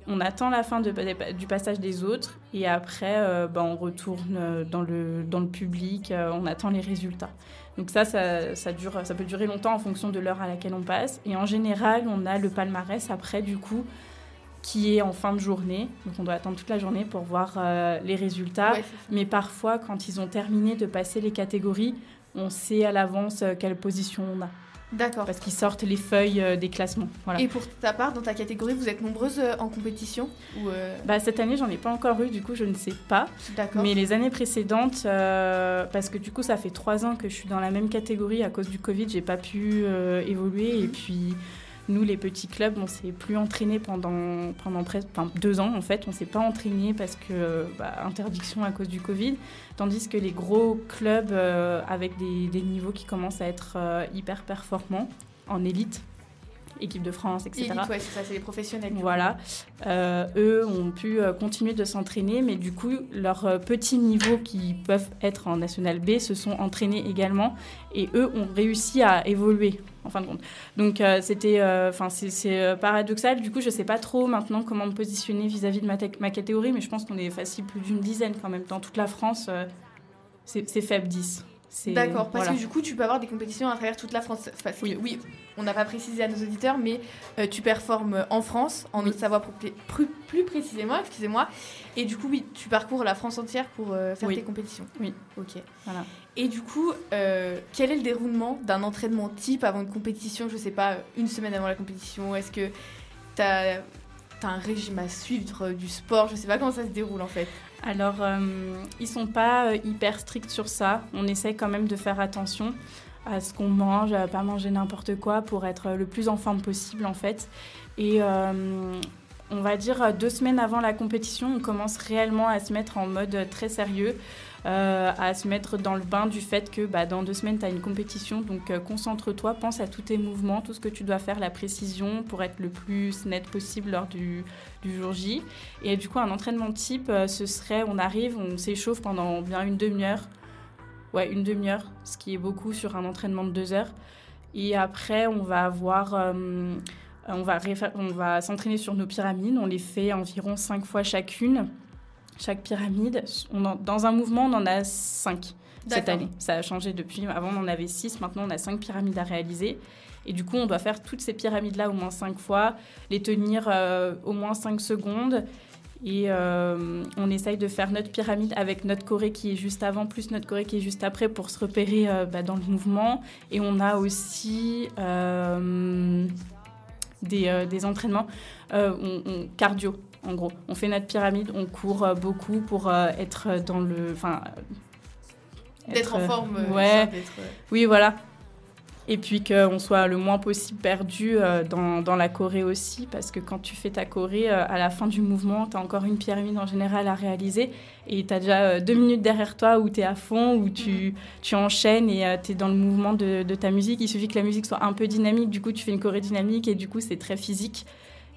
on 0.08 0.20
attend 0.20 0.50
la 0.50 0.64
fin 0.64 0.82
de- 0.82 1.32
du 1.34 1.48
passage 1.48 1.80
des 1.80 2.04
autres. 2.04 2.38
Et 2.54 2.68
après, 2.68 3.16
euh, 3.18 3.48
bah, 3.48 3.64
on 3.64 3.76
retourne 3.76 4.38
euh, 4.38 4.64
dans 4.64 4.82
le, 4.82 5.24
dans 5.24 5.40
le 5.40 5.48
public, 5.48 6.12
euh, 6.12 6.32
on 6.34 6.46
attend 6.46 6.70
les 6.70 6.82
résultats. 6.82 7.32
Donc 7.78 7.90
ça, 7.90 8.06
ça, 8.06 8.56
ça, 8.56 8.72
dure, 8.72 9.02
ça 9.04 9.14
peut 9.16 9.26
durer 9.26 9.48
longtemps 9.48 9.74
en 9.74 9.80
fonction 9.80 10.10
de 10.10 10.20
l'heure 10.20 10.42
à 10.42 10.48
laquelle 10.48 10.74
on 10.74 10.82
passe. 10.84 11.20
Et 11.26 11.36
en 11.36 11.46
général, 11.46 12.06
on 12.08 12.26
a 12.26 12.38
le 12.38 12.50
palmarès 12.50 13.10
après, 13.10 13.42
du 13.42 13.58
coup, 13.58 13.84
qui 14.62 14.96
est 14.96 15.02
en 15.02 15.12
fin 15.12 15.34
de 15.34 15.40
journée. 15.40 15.90
Donc 16.06 16.16
on 16.20 16.24
doit 16.24 16.36
attendre 16.36 16.56
toute 16.56 16.70
la 16.70 16.80
journée 16.80 17.04
pour 17.04 17.22
voir 17.22 17.56
euh, 17.58 18.00
les 18.04 18.16
résultats. 18.16 18.74
Ouais. 18.74 18.84
Mais 19.12 19.26
parfois, 19.26 19.78
quand 19.78 20.08
ils 20.08 20.22
ont 20.22 20.28
terminé 20.28 20.76
de 20.76 20.86
passer 20.86 21.20
les 21.20 21.32
catégories, 21.32 21.96
on 22.36 22.50
sait 22.50 22.86
à 22.86 22.92
l'avance 22.92 23.44
quelle 23.60 23.76
position 23.76 24.24
on 24.38 24.42
a. 24.42 24.50
D'accord. 24.98 25.26
Parce 25.26 25.40
qu'ils 25.40 25.54
sortent 25.54 25.84
les 25.84 25.98
feuilles 25.98 26.42
euh, 26.42 26.56
des 26.56 26.70
classements. 26.70 27.08
Voilà. 27.26 27.42
Et 27.42 27.48
pour 27.48 27.62
ta 27.82 27.94
part, 27.94 28.14
dans 28.14 28.22
ta 28.22 28.34
catégorie, 28.34 28.74
vous 28.74 28.90
êtes 28.90 29.02
nombreuses 29.02 29.40
euh, 29.40 29.56
en 29.60 29.68
compétition 29.70 30.30
ou 30.58 30.70
euh, 30.70 30.96
Bah, 31.06 31.20
cette 31.20 31.40
année, 31.40 31.58
j'en 31.58 31.70
ai 31.70 31.78
pas 31.78 31.92
encore 31.92 32.22
eu, 32.22 32.30
du 32.30 32.42
coup, 32.42 32.56
je 32.56 32.64
ne 32.66 32.74
sais 32.74 32.94
pas. 33.08 33.28
D'accord. 33.56 33.82
Mais 33.84 33.94
les 33.94 34.14
années 34.14 34.30
précédentes, 34.30 35.04
euh, 35.06 35.86
parce 35.92 36.10
que 36.10 36.18
du 36.18 36.32
coup, 36.32 36.44
ça 36.44 36.58
fait 36.58 36.70
trois 36.70 37.06
ans 37.06 37.16
que 37.16 37.30
je 37.30 37.34
suis 37.34 37.50
dans 37.50 37.60
la 37.60 37.72
même 37.72 37.90
catégorie 37.90 38.44
à 38.44 38.50
cause 38.50 38.70
du 38.70 38.80
Covid, 38.80 39.10
j'ai 39.10 39.22
pas 39.22 39.38
pu 39.38 39.84
euh, 39.84 40.24
évoluer. 40.26 40.80
Et 40.80 40.88
puis, 40.88 41.36
nous, 41.88 42.04
les 42.04 42.18
petits 42.18 42.48
clubs, 42.48 42.78
on 42.78 42.88
s'est 42.88 43.12
plus 43.12 43.38
entraîné 43.38 43.80
pendant, 43.80 44.54
pendant 44.64 44.84
presque 44.84 45.08
deux 45.40 45.60
ans, 45.60 45.76
en 45.76 45.82
fait. 45.82 46.06
On 46.08 46.12
s'est 46.12 46.26
pas 46.26 46.40
entraîné 46.40 46.94
parce 46.94 47.16
que, 47.16 47.32
euh, 47.32 47.66
bah, 47.78 48.04
interdiction 48.04 48.64
à 48.64 48.72
cause 48.72 48.90
du 48.90 49.00
Covid. 49.00 49.36
Tandis 49.78 50.08
que 50.08 50.18
les 50.18 50.32
gros 50.32 50.82
clubs 50.88 51.32
euh, 51.32 51.82
avec 51.88 52.18
des, 52.18 52.48
des 52.48 52.62
niveaux 52.62 52.92
qui 52.92 53.06
commencent 53.06 53.42
à 53.42 53.48
être 53.48 53.74
euh, 53.76 54.06
hyper 54.14 54.44
performants, 54.44 55.10
en 55.48 55.64
élite, 55.64 56.02
équipe 56.82 57.04
de 57.04 57.12
France, 57.12 57.46
etc. 57.46 57.72
Élite, 57.72 57.90
ouais, 57.90 58.00
c'est 58.00 58.12
ça, 58.20 58.22
c'est 58.24 58.34
les 58.34 58.40
professionnels. 58.40 58.94
Voilà. 58.96 59.38
Euh, 59.86 60.28
eux 60.36 60.66
ont 60.66 60.92
pu 60.92 61.20
euh, 61.20 61.34
continuer 61.34 61.74
de 61.74 61.84
s'entraîner, 61.84 62.42
mais 62.42 62.56
du 62.56 62.72
coup, 62.74 62.92
leurs 63.12 63.46
euh, 63.46 63.58
petits 63.60 63.98
niveaux 63.98 64.38
qui 64.38 64.76
peuvent 64.86 65.10
être 65.22 65.48
en 65.48 65.58
National 65.58 66.00
B 66.00 66.20
se 66.20 66.34
sont 66.34 66.52
entraînés 66.52 67.08
également, 67.10 67.56
et 67.94 68.10
eux 68.14 68.32
ont 68.36 68.48
réussi 68.56 69.02
à 69.02 69.26
évoluer, 69.28 69.80
en 70.04 70.10
fin 70.10 70.22
de 70.22 70.28
compte. 70.28 70.42
Donc, 70.78 71.02
euh, 71.02 71.20
c'était, 71.22 71.62
enfin, 71.90 72.10
c'est- 72.10 72.30
c'est 72.30 72.76
paradoxal. 72.80 73.42
Du 73.42 73.52
coup, 73.52 73.62
je 73.62 73.70
sais 73.70 73.86
pas 73.86 73.98
trop 74.00 74.28
maintenant 74.28 74.64
comment 74.64 74.86
me 74.86 74.92
positionner 74.94 75.48
vis-à-vis 75.48 75.82
de 75.82 75.88
ma, 75.88 76.30
catégorie, 76.30 76.72
mais 76.72 76.82
je 76.82 76.90
pense 76.90 77.06
qu'on 77.06 77.18
est 77.18 77.30
facile 77.30 77.66
plus 77.66 77.80
d'une 77.80 78.00
dizaine 78.00 78.34
quand 78.42 78.50
même. 78.50 78.64
Dans 78.68 78.80
toute 78.80 78.98
la 78.98 79.08
France, 79.08 79.48
euh, 79.50 79.66
c'est 80.46 80.70
c'est 80.70 80.82
faible 80.82 81.08
10. 81.08 81.46
D'accord, 81.88 82.30
parce 82.30 82.46
voilà. 82.46 82.54
que 82.54 82.58
du 82.58 82.68
coup, 82.68 82.82
tu 82.82 82.96
peux 82.96 83.04
avoir 83.04 83.20
des 83.20 83.28
compétitions 83.28 83.68
à 83.68 83.74
travers 83.74 83.98
toute 83.98 84.14
la 84.14 84.22
France. 84.22 84.50
Oui. 84.82 84.98
oui, 85.02 85.20
on 85.58 85.64
n'a 85.64 85.74
pas 85.74 85.86
précisé 85.86 86.24
à 86.24 86.28
nos 86.28 86.38
auditeurs, 86.38 86.78
mais 86.78 87.02
euh, 87.38 87.48
tu 87.48 87.62
performes 87.62 88.26
en 88.30 88.42
France, 88.42 88.86
en 88.94 89.04
Oui. 89.04 89.10
Haute-Savoie 89.10 89.44
plus, 89.88 90.44
précisément, 90.46 90.98
excusez-moi. 91.00 91.48
Et 91.98 92.06
du 92.06 92.18
coup, 92.18 92.28
oui, 92.30 92.46
tu 92.54 92.70
parcours 92.70 93.04
la 93.04 93.16
France 93.16 93.38
entière 93.38 93.68
pour 93.70 93.94
euh, 93.94 94.16
faire 94.16 94.30
Oui. 94.30 94.36
tes 94.36 94.42
compétitions. 94.42 94.86
Oui. 95.00 95.14
Ok. 95.38 95.62
Voilà. 95.86 96.06
Et 96.38 96.48
du 96.48 96.62
coup, 96.62 96.92
euh, 97.14 97.60
quel 97.74 97.92
est 97.92 97.98
le 97.98 98.04
déroulement 98.04 98.60
d'un 98.64 98.84
entraînement 98.84 99.30
type 99.30 99.64
avant 99.64 99.82
une 99.82 99.90
compétition? 99.90 100.50
Je 100.50 100.58
sais 100.58 100.72
pas, 100.72 100.98
une 101.18 101.28
semaine 101.28 101.54
avant 101.54 101.68
la 101.68 101.76
compétition 101.76 102.36
Est-ce 102.36 102.52
que 102.52 102.70
tu 103.36 103.42
as, 103.42 103.82
un 104.44 104.58
régime 104.58 105.00
à 105.00 105.10
suivre 105.10 105.72
du 105.72 105.88
sport? 105.88 106.28
Je 106.30 106.36
sais 106.36 106.48
pas 106.48 106.58
comment 106.58 106.72
ça 106.72 106.84
se 106.84 106.90
déroule 106.90 107.22
en 107.22 107.28
fait. 107.28 107.48
Alors, 107.86 108.16
euh, 108.22 108.40
ils 109.00 109.08
sont 109.08 109.28
pas 109.28 109.68
euh, 109.68 109.78
hyper 109.84 110.20
stricts 110.20 110.50
sur 110.50 110.68
ça. 110.68 111.04
On 111.14 111.28
essaie 111.28 111.54
quand 111.54 111.68
même 111.68 111.88
de 111.88 111.96
faire 111.96 112.20
attention 112.20 112.74
à 113.28 113.40
ce 113.40 113.54
qu'on 113.54 113.70
mange, 113.70 114.12
à 114.12 114.28
pas 114.28 114.42
manger 114.42 114.72
n'importe 114.72 115.16
quoi 115.20 115.44
pour 115.44 115.66
être 115.66 115.92
le 115.92 116.06
plus 116.06 116.28
en 116.28 116.36
forme 116.36 116.62
possible 116.62 117.06
en 117.06 117.14
fait. 117.14 117.48
Et 117.98 118.22
euh, 118.22 119.00
on 119.52 119.62
va 119.62 119.78
dire 119.78 120.14
deux 120.14 120.30
semaines 120.30 120.60
avant 120.60 120.80
la 120.80 120.94
compétition, 120.94 121.56
on 121.56 121.60
commence 121.60 121.98
réellement 121.98 122.48
à 122.48 122.60
se 122.60 122.74
mettre 122.74 122.98
en 122.98 123.08
mode 123.08 123.48
très 123.50 123.70
sérieux, 123.70 124.16
euh, 124.66 125.12
à 125.20 125.36
se 125.36 125.48
mettre 125.48 125.78
dans 125.78 125.94
le 125.94 126.02
bain 126.02 126.26
du 126.26 126.42
fait 126.42 126.72
que 126.72 126.88
bah, 126.88 127.06
dans 127.06 127.22
deux 127.22 127.36
semaines, 127.36 127.60
tu 127.60 127.66
as 127.66 127.70
une 127.70 127.82
compétition. 127.82 128.42
Donc 128.42 128.72
euh, 128.72 128.80
concentre-toi, 128.80 129.54
pense 129.54 129.80
à 129.80 129.88
tous 129.88 130.02
tes 130.02 130.18
mouvements, 130.18 130.62
tout 130.62 130.74
ce 130.74 130.80
que 130.80 130.90
tu 130.90 131.04
dois 131.04 131.20
faire, 131.20 131.38
la 131.40 131.52
précision 131.52 132.24
pour 132.24 132.42
être 132.42 132.60
le 132.60 132.70
plus 132.70 133.28
net 133.28 133.48
possible 133.48 133.92
lors 133.92 134.08
du, 134.08 134.44
jour 134.84 135.14
J. 135.14 135.44
Et 135.84 135.98
du 135.98 136.10
coup, 136.10 136.18
un 136.18 136.32
entraînement 136.32 136.72
type, 136.72 137.10
euh, 137.10 137.28
ce 137.28 137.46
serait, 137.46 137.84
on 137.88 138.00
arrive, 138.00 138.40
on 138.40 138.58
s'échauffe 138.58 139.04
pendant 139.04 139.44
bien 139.44 139.62
une 139.62 139.78
demi-heure. 139.78 140.22
Ouais, 141.14 141.32
une 141.32 141.44
demi-heure, 141.44 141.92
ce 142.04 142.18
qui 142.18 142.34
est 142.34 142.40
beaucoup 142.40 142.74
sur 142.74 142.96
un 142.96 143.06
entraînement 143.06 143.44
de 143.44 143.52
deux 143.52 143.72
heures. 143.72 143.94
Et 144.56 144.76
après, 144.76 145.28
on 145.28 145.44
va 145.44 145.66
avoir. 145.66 146.14
on 146.14 147.44
va, 147.44 147.60
on 147.94 148.08
va 148.08 148.42
s'entraîner 148.42 148.78
sur 148.78 148.96
nos 148.96 149.06
pyramides. 149.06 149.58
On 149.62 149.66
les 149.66 149.80
fait 149.80 150.12
environ 150.12 150.58
cinq 150.58 150.86
fois 150.86 151.04
chacune. 151.04 151.70
Chaque 152.40 152.62
pyramide. 152.64 153.24
On 153.54 153.64
en- 153.66 153.76
dans 153.76 154.06
un 154.06 154.12
mouvement, 154.12 154.46
on 154.46 154.54
en 154.54 154.66
a 154.66 154.84
cinq 154.84 155.54
cette 155.88 156.10
année. 156.10 156.28
Ça 156.40 156.54
a 156.56 156.62
changé 156.62 156.94
depuis. 156.94 157.26
Avant, 157.28 157.50
on 157.56 157.60
en 157.60 157.68
avait 157.68 157.88
six. 157.88 158.20
Maintenant, 158.20 158.44
on 158.48 158.50
a 158.50 158.58
cinq 158.58 158.80
pyramides 158.80 159.18
à 159.18 159.24
réaliser. 159.24 159.78
Et 160.26 160.34
du 160.34 160.44
coup, 160.44 160.58
on 160.58 160.66
doit 160.66 160.80
faire 160.80 161.04
toutes 161.04 161.22
ces 161.22 161.34
pyramides-là 161.34 161.90
au 161.90 161.94
moins 161.94 162.10
cinq 162.10 162.40
fois, 162.40 162.76
les 163.12 163.22
tenir 163.22 163.66
euh, 163.68 164.16
au 164.24 164.34
moins 164.34 164.54
cinq 164.56 164.82
secondes. 164.82 165.44
Et 166.04 166.26
euh, 166.28 167.04
on 167.18 167.30
essaye 167.30 167.58
de 167.58 167.68
faire 167.68 167.90
notre 167.92 168.12
pyramide 168.12 168.54
avec 168.58 168.84
notre 168.86 169.06
choré 169.06 169.32
qui 169.32 169.52
est 169.52 169.56
juste 169.56 169.82
avant, 169.82 170.06
plus 170.08 170.30
notre 170.32 170.46
choré 170.48 170.66
qui 170.66 170.78
est 170.78 170.82
juste 170.82 171.04
après 171.04 171.30
pour 171.30 171.50
se 171.50 171.58
repérer 171.60 172.10
euh, 172.10 172.26
bah, 172.26 172.44
dans 172.44 172.56
le 172.56 172.64
mouvement. 172.64 173.22
Et 173.52 173.60
on 173.62 173.80
a 173.80 173.96
aussi 173.98 174.88
des, 177.22 177.66
des 177.70 177.86
entraînements 177.86 178.28
on- 178.74 179.22
on- 179.26 179.48
cardio, 179.58 179.96
en 180.28 180.34
gros. 180.34 180.52
On 180.68 180.76
fait 180.76 180.88
notre 180.88 181.08
pyramide, 181.08 181.52
on 181.56 181.66
court 181.66 182.04
euh, 182.04 182.14
beaucoup 182.14 182.62
pour 182.62 182.88
euh, 182.88 183.08
être 183.20 183.64
dans 183.66 183.80
le... 183.80 184.12
Enfin, 184.12 184.42
D'être 185.88 186.16
en 186.16 186.20
euh, 186.20 186.28
forme. 186.28 186.58
euh, 186.58 186.74
ouais. 186.74 187.10
euh, 187.14 187.42
oui, 187.72 187.86
voilà. 187.86 188.16
Et 189.08 189.18
puis 189.20 189.44
qu'on 189.44 189.78
soit 189.78 190.08
le 190.08 190.18
moins 190.18 190.40
possible 190.40 190.82
perdu 190.82 191.38
euh, 191.38 191.64
dans, 191.64 192.02
dans 192.02 192.16
la 192.16 192.28
choré 192.28 192.64
aussi, 192.64 193.08
parce 193.12 193.30
que 193.30 193.40
quand 193.40 193.60
tu 193.60 193.76
fais 193.76 193.92
ta 193.92 194.04
choré, 194.04 194.50
euh, 194.50 194.66
à 194.68 194.80
la 194.80 194.90
fin 194.90 195.06
du 195.06 195.22
mouvement, 195.22 195.68
tu 195.68 195.78
as 195.78 195.80
encore 195.80 196.06
une 196.06 196.18
pyramide 196.18 196.58
en 196.58 196.66
général 196.66 197.08
à 197.08 197.14
réaliser, 197.14 197.70
et 198.08 198.26
tu 198.26 198.34
as 198.34 198.40
déjà 198.40 198.62
euh, 198.62 198.80
deux 198.80 198.96
minutes 198.96 199.22
derrière 199.22 199.56
toi 199.56 199.78
où 199.78 199.92
tu 199.92 200.00
es 200.00 200.04
à 200.04 200.16
fond, 200.16 200.56
où 200.56 200.70
tu, 200.70 201.14
tu 201.44 201.54
enchaînes 201.54 202.10
et 202.10 202.26
tu 202.44 202.54
es 202.54 202.56
dans 202.56 202.68
le 202.68 202.74
mouvement 202.74 203.14
de, 203.14 203.44
de 203.44 203.54
ta 203.54 203.70
musique. 203.70 204.02
Il 204.02 204.08
suffit 204.08 204.28
que 204.28 204.40
la 204.40 204.44
musique 204.44 204.66
soit 204.66 204.84
un 204.84 204.94
peu 204.94 205.06
dynamique, 205.06 205.52
du 205.52 205.62
coup 205.62 205.72
tu 205.72 205.84
fais 205.84 205.92
une 205.92 206.00
choré 206.00 206.20
dynamique, 206.20 206.68
et 206.68 206.74
du 206.74 206.88
coup 206.88 207.00
c'est 207.00 207.18
très 207.18 207.38
physique. 207.38 207.86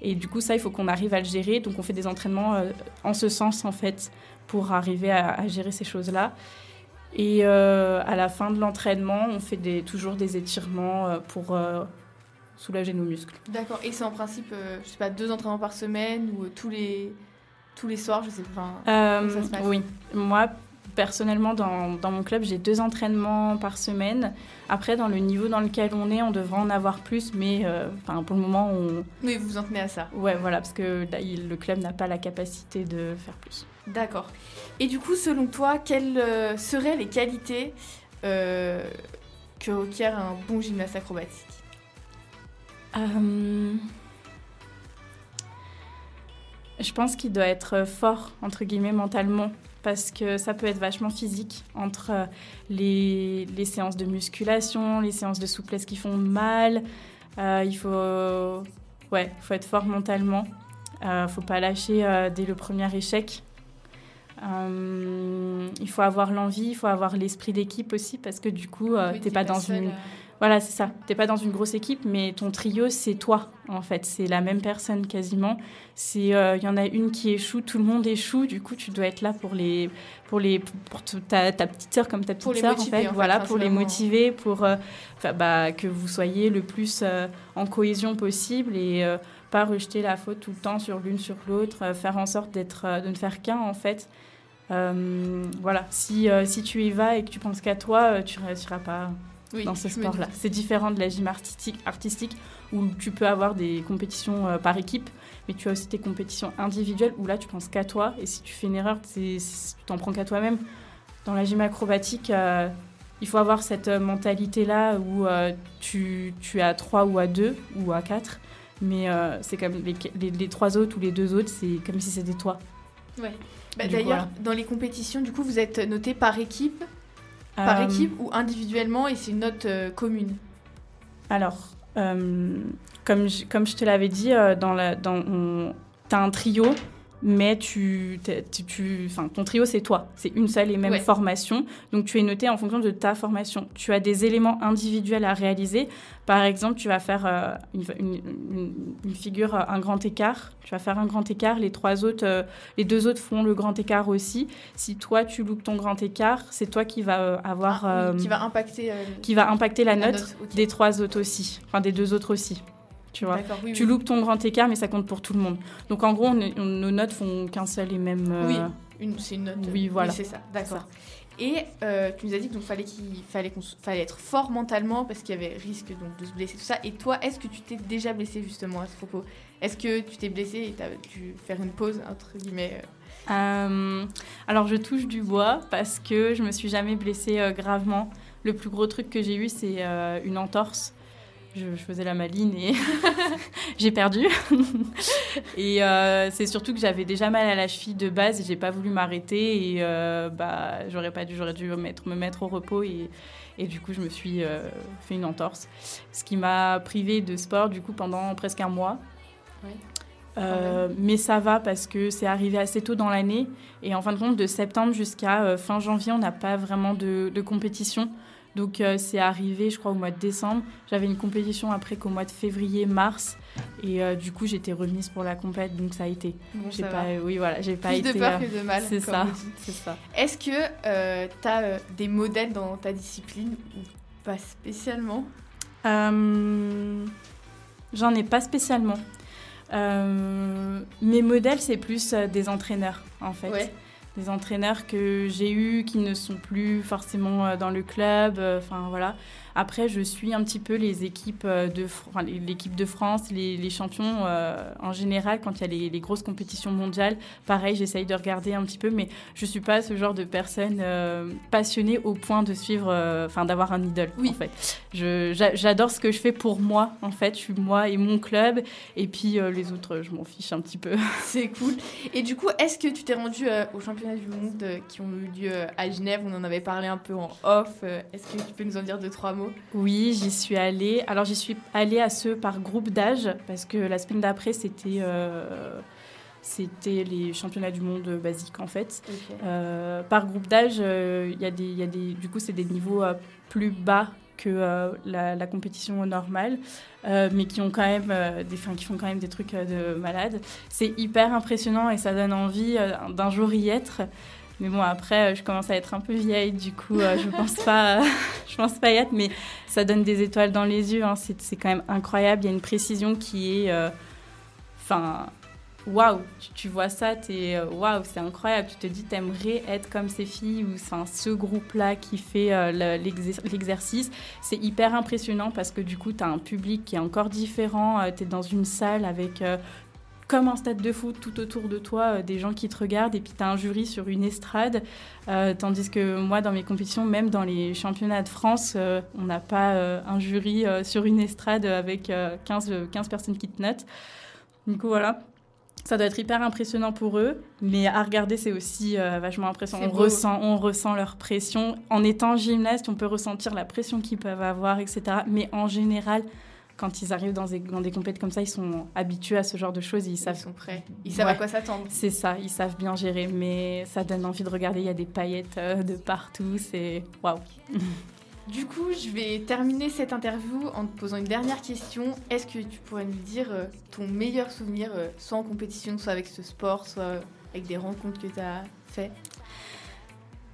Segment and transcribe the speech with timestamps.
[0.01, 2.07] Et du coup ça, il faut qu'on arrive à le gérer, donc on fait des
[2.07, 2.71] entraînements euh,
[3.03, 4.11] en ce sens en fait,
[4.47, 6.33] pour arriver à, à gérer ces choses-là.
[7.15, 11.57] Et euh, à la fin de l'entraînement, on fait des, toujours des étirements euh, pour
[12.55, 13.35] soulager nos muscles.
[13.49, 13.79] D'accord.
[13.83, 17.13] Et c'est en principe, je sais pas, deux entraînements par semaine ou tous les
[17.75, 18.73] tous les soirs, je sais pas.
[18.81, 19.61] enfin, ça se passe?
[19.63, 19.81] oui,
[20.13, 20.49] moi
[20.95, 24.33] personnellement dans, dans mon club, j'ai deux entraînements par semaine.
[24.69, 27.87] Après, dans le niveau dans lequel on est, on devrait en avoir plus, mais euh,
[28.25, 29.03] pour le moment, on...
[29.23, 30.07] Oui, vous vous en tenez à ça.
[30.13, 33.65] ouais, voilà, parce que là, il- le club n'a pas la capacité de faire plus.
[33.87, 34.27] D'accord.
[34.79, 37.73] Et du coup, selon toi, quelles euh, seraient les qualités
[38.23, 38.83] euh,
[39.59, 41.45] que requiert un bon gymnaste acrobatique?
[42.97, 43.73] Euh,
[46.79, 49.51] Je pense qu'il doit être fort, entre guillemets, mentalement,
[49.83, 52.25] parce que ça peut être vachement physique, entre euh,
[52.69, 56.83] les, les séances de musculation, les séances de souplesse qui font mal.
[57.37, 58.63] Euh, il faut,
[59.11, 60.43] ouais, faut être fort mentalement.
[61.05, 63.43] Euh, faut pas lâcher dès le premier échec.
[64.43, 68.95] Euh, il faut avoir l'envie, il faut avoir l'esprit d'équipe aussi, parce que du coup,
[68.95, 69.91] euh, Oui, t'es pas dans une euh,
[70.39, 70.91] voilà, c'est ça.
[71.05, 74.05] T'es pas dans une grosse équipe, mais ton trio, c'est toi, en fait.
[74.05, 75.57] C'est la même personne quasiment.
[75.95, 78.45] C'est, euh, il y en a une qui échoue, tout le monde échoue.
[78.45, 79.89] Du coup, tu dois être là pour les,
[80.27, 82.81] pour les, pour ta, ta petite sœur comme ta petite sœur, en fait.
[82.81, 84.77] en fait, voilà, enfin, pour les motiver, pour euh,
[85.35, 89.05] bah, que vous soyez le plus euh, en cohésion possible et
[89.51, 91.93] pas rejeter la faute tout le temps sur l'une sur l'autre.
[91.93, 94.07] faire en sorte d'être, de ne faire qu'un, en fait.
[94.69, 99.09] Voilà, si, si tu y vas et que tu penses qu'à toi, tu réussiras pas
[99.53, 100.27] oui, dans ce sport-là.
[100.33, 102.35] C'est différent de la gym artistique, artistique
[102.71, 105.09] où tu peux avoir des compétitions euh, par équipe,
[105.47, 108.41] mais tu as aussi tes compétitions individuelles où là tu penses qu'à toi et si
[108.41, 109.37] tu fais une erreur, tu
[109.85, 110.57] t'en prends qu'à toi-même.
[111.25, 112.69] Dans la gym acrobatique, euh,
[113.21, 117.27] il faut avoir cette euh, mentalité-là où euh, tu, tu es à 3 ou à
[117.27, 118.39] 2 ou à 4,
[118.81, 119.07] mais
[119.41, 122.33] c'est comme les, les, les trois autres ou les deux autres, c'est comme si c'était
[122.33, 122.59] toi.
[123.21, 123.33] Ouais.
[123.77, 124.29] Bah, D'ailleurs, voilà.
[124.39, 126.83] dans les compétitions, du coup, vous êtes noté par équipe,
[127.65, 130.35] par Euh, équipe ou individuellement, et c'est une note euh, commune?
[131.29, 131.57] Alors,
[131.97, 132.57] euh,
[133.05, 135.21] comme, je, comme je te l'avais dit, dans la, dans,
[136.09, 136.65] tu as un trio,
[137.21, 138.19] mais tu,
[138.67, 140.07] tu, ton trio, c'est toi.
[140.15, 140.99] C'est une seule et même Ouais.
[140.99, 141.65] formation.
[141.91, 143.67] Donc, tu es noté en fonction de ta formation.
[143.75, 145.89] Tu as des éléments individuels à réaliser.
[146.25, 150.51] Par exemple, tu vas faire euh, une, une- une- une figure, euh, un grand écart.
[150.63, 151.59] Tu vas faire un grand écart.
[151.59, 152.43] Les, trois autres, euh,
[152.77, 154.47] les deux autres font le grand écart aussi.
[154.75, 157.85] Si toi, tu loupes ton grand écart, c'est toi qui va euh, avoir...
[157.85, 161.59] Ah, oui, qui va impacter qui va impacter la, la note, des trois autres aussi,
[161.65, 162.61] enfin des deux autres aussi.
[163.13, 163.39] Tu vois.
[163.63, 163.89] Oui, Tu oui.
[163.89, 165.57] loupes ton grand écart, mais ça compte pour tout le monde.
[165.89, 168.31] Donc en gros, on est- on- nos notes font qu'un seul et même.
[168.31, 168.67] euh,
[168.99, 169.55] Oui, c'est une note.
[169.73, 170.11] Oui, voilà.
[170.11, 170.85] c'est ça, d'accord.
[171.41, 175.05] Et euh, tu nous as dit qu'il fallait qu'il fallait qu'on fallait être fort mentalement
[175.05, 176.79] parce qu'il y avait risque donc de se blesser tout ça.
[176.83, 179.23] Et toi, est-ce que tu t'es déjà blessé justement à ce propos?
[179.61, 182.81] Est-ce que tu t'es blessé et t'as dû faire une pause entre guillemets
[183.29, 184.05] euh, Euh,
[184.47, 188.09] alors je touche du bois parce que je me suis jamais blessée euh, gravement.
[188.43, 189.81] Le plus gros truc que j'ai eu, c'est
[190.25, 190.93] une entorse.
[191.55, 192.73] Je, je faisais la maline et
[193.77, 194.27] j'ai perdu.
[195.57, 198.55] et euh, c'est surtout que j'avais déjà mal à la cheville de base et j'ai
[198.55, 202.43] pas voulu m'arrêter et euh, bah j'aurais pas dû, j'aurais dû me mettre, me mettre
[202.43, 203.09] au repos et,
[203.57, 204.59] et du coup je me suis euh,
[205.01, 205.67] fait une entorse,
[206.11, 208.99] ce qui m'a privée de sport du coup pendant presque un mois.
[210.37, 213.47] Euh, mais ça va parce que c'est arrivé assez tôt dans l'année.
[213.83, 216.93] Et en fin de compte de septembre jusqu'à euh, fin janvier on n'a pas vraiment
[216.93, 218.09] de, de compétition
[218.55, 222.09] donc euh, c'est arrivé je crois au mois de décembre j'avais une compétition après qu'au
[222.09, 223.37] mois de février mars
[223.83, 226.83] et euh, du coup j'étais remise pour la compète donc ça a été Bon, j'ai
[226.83, 228.83] pas oui voilà j'ai pas Plus été de peur euh, que de mal.
[228.87, 233.81] c'est ça c'est ça Est-ce que tu as des modèles dans ta discipline ou
[234.23, 235.25] pas spécialement?
[237.93, 238.99] J'en ai pas spécialement.
[239.71, 243.49] Mes modèles, c'est plus des entraîneurs, en fait.
[243.49, 243.73] Ouais.
[244.17, 248.39] Des entraîneurs que j'ai eus, qui ne sont plus forcément euh, dans le club.
[248.39, 249.15] euh, Enfin, voilà.
[249.55, 253.57] Après, je suis un petit peu les équipes euh, de, enfin, l'équipe de France, les,
[253.57, 257.17] les champions euh, en général, quand il y a les, les grosses compétitions mondiales.
[257.45, 260.77] Pareil, j'essaye de regarder un petit peu, mais je suis pas ce genre de personne
[260.81, 262.87] euh, passionnée au point de suivre,
[263.25, 264.29] enfin, d'avoir un idole, Oui.
[264.29, 264.51] en fait.
[264.93, 267.35] J'adore ce que je fais pour moi, en fait.
[267.35, 268.61] Je suis moi et mon club.
[268.95, 270.95] Et puis les autres, je m'en fiche un petit peu.
[271.23, 271.73] C'est cool.
[272.13, 275.39] Et du coup, est-ce que tu t'es rendu aux championnats du monde qui ont eu
[275.41, 276.21] lieu à Genève?
[276.25, 277.83] On en avait parlé un peu en off.
[277.83, 279.38] Est-ce que tu peux nous en dire deux, trois mots
[279.73, 281.03] Oui, j'y suis allée.
[281.07, 284.99] Alors j'y suis allée à ceux par groupe d'âge parce que la semaine d'après c'était
[285.01, 285.79] euh,
[286.41, 289.01] c'était les championnats du monde basiques en fait.
[289.43, 292.53] Euh, par groupe d'âge, euh, il y a des, y a des, du coup c'est
[292.53, 293.03] des niveaux
[293.49, 296.57] plus bas que euh, la, la compétition normale,
[297.05, 299.95] euh, mais qui ont quand même euh, des, qui font quand même des trucs de
[299.95, 300.39] malade.
[300.69, 302.77] C'est hyper impressionnant et ça donne envie
[303.09, 304.01] d'un jour y être.
[304.59, 307.29] Mais bon, après, euh, je commence à être un peu vieille, du coup, euh, je
[307.29, 308.01] pense pas,
[308.47, 309.29] je pense pas y être, mais
[309.67, 311.03] ça donne des étoiles dans les yeux.
[311.03, 311.15] hein.
[311.15, 312.43] C'est quand même incroyable.
[312.43, 313.89] Il y a une précision qui est, euh,
[314.81, 315.27] enfin,
[315.87, 316.19] waouh.
[316.39, 318.67] Tu, tu vois ça, t'es waouh, c'est incroyable.
[318.69, 322.71] Tu te dis, t'aimerais être comme ces filles ou enfin ce groupe-là qui fait euh,
[322.71, 324.11] le- l'exer- l'exercice.
[324.41, 327.99] C'est hyper impressionnant parce que du coup, t'as un public qui est encore différent.
[328.01, 329.57] Euh, T'es dans une salle avec euh,
[330.29, 333.15] comme un stade de foot tout autour de toi, euh, des gens qui te regardent,
[333.15, 334.83] et puis tu as un jury sur une estrade.
[335.27, 339.23] Euh, tandis que moi, dans mes compétitions, même dans les championnats de France, euh, on
[339.23, 343.47] n'a pas euh, un jury sur une estrade avec euh, 15, euh, 15 personnes qui
[343.49, 343.85] te notent.
[344.67, 345.19] Du coup, voilà.
[345.83, 349.85] Ça doit être hyper impressionnant pour eux, mais à regarder, c'est aussi vachement impressionnant.
[349.85, 350.03] On beau.
[350.03, 351.77] ressent, on ressent leur pression.
[351.89, 355.01] En étant gymnaste, on peut ressentir la pression qu'ils peuvent avoir, etc.
[355.25, 356.21] Mais en général,
[356.79, 359.57] quand ils arrivent dans des, dans des compétitions comme ça, ils sont habitués à ce
[359.57, 360.83] genre de choses et ils Ils savent sont prêts.
[361.03, 361.85] Ils savent à quoi s'attendre.
[361.89, 364.79] c'est ça, ils savent bien gérer, mais ça donne envie de regarder.
[364.79, 367.39] Il y a des paillettes euh, de partout, c'est waouh.
[368.47, 372.15] Du coup, je vais terminer cette interview en te posant une dernière question.
[372.31, 376.13] Est-ce que tu pourrais nous dire euh, ton meilleur souvenir, euh, soit en compétition, soit
[376.13, 377.21] avec ce sport, soit
[377.53, 379.11] avec des rencontres que tu as fait?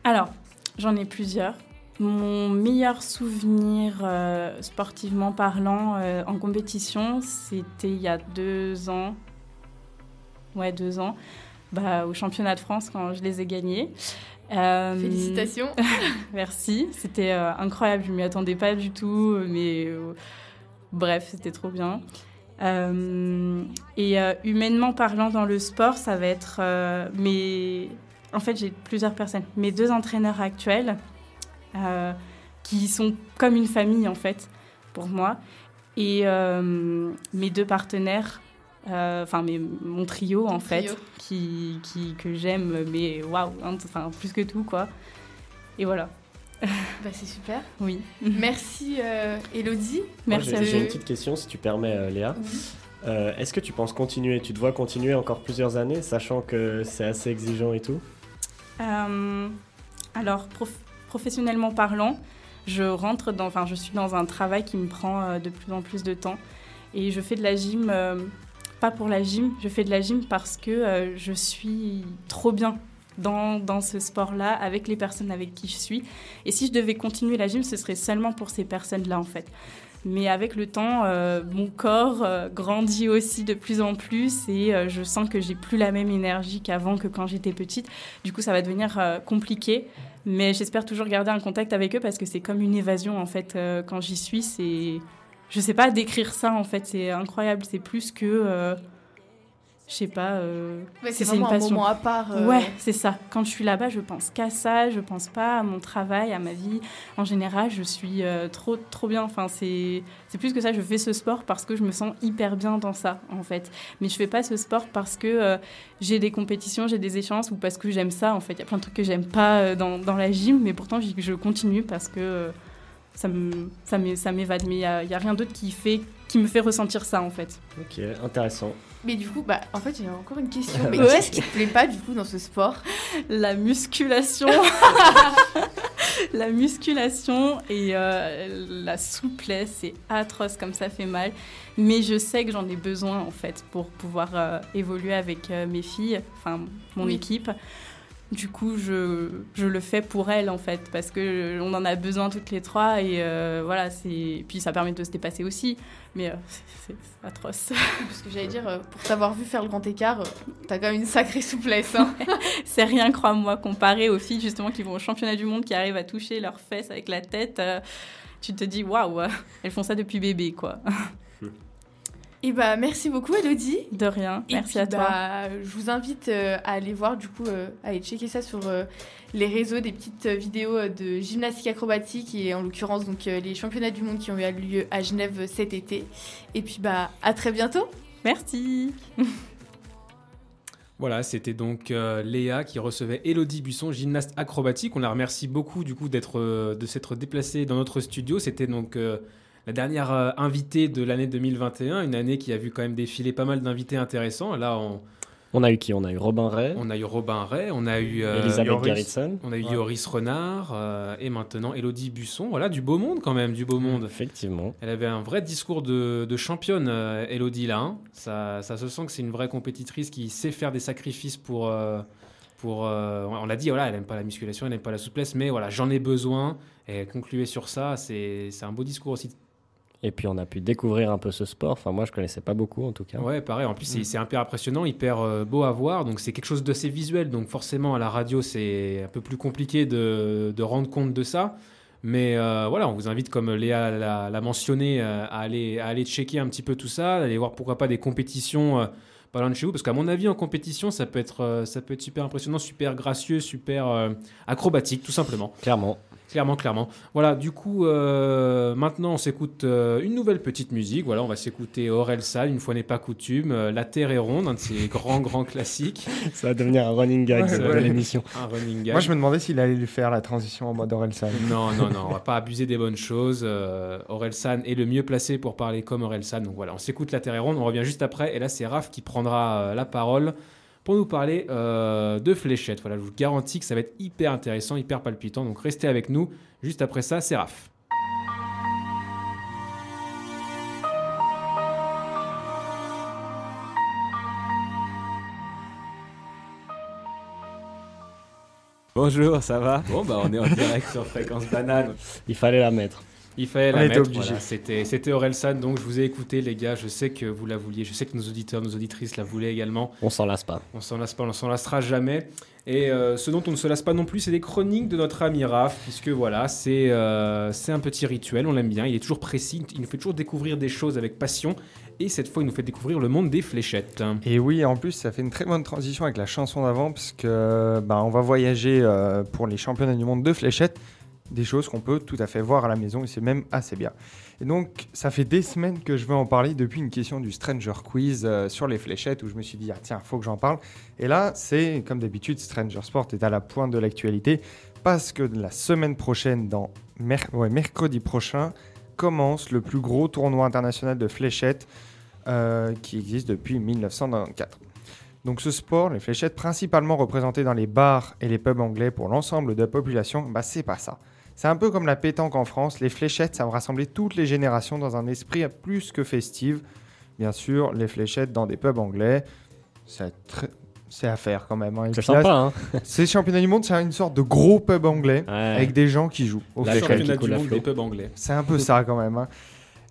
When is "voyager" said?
328.21-328.81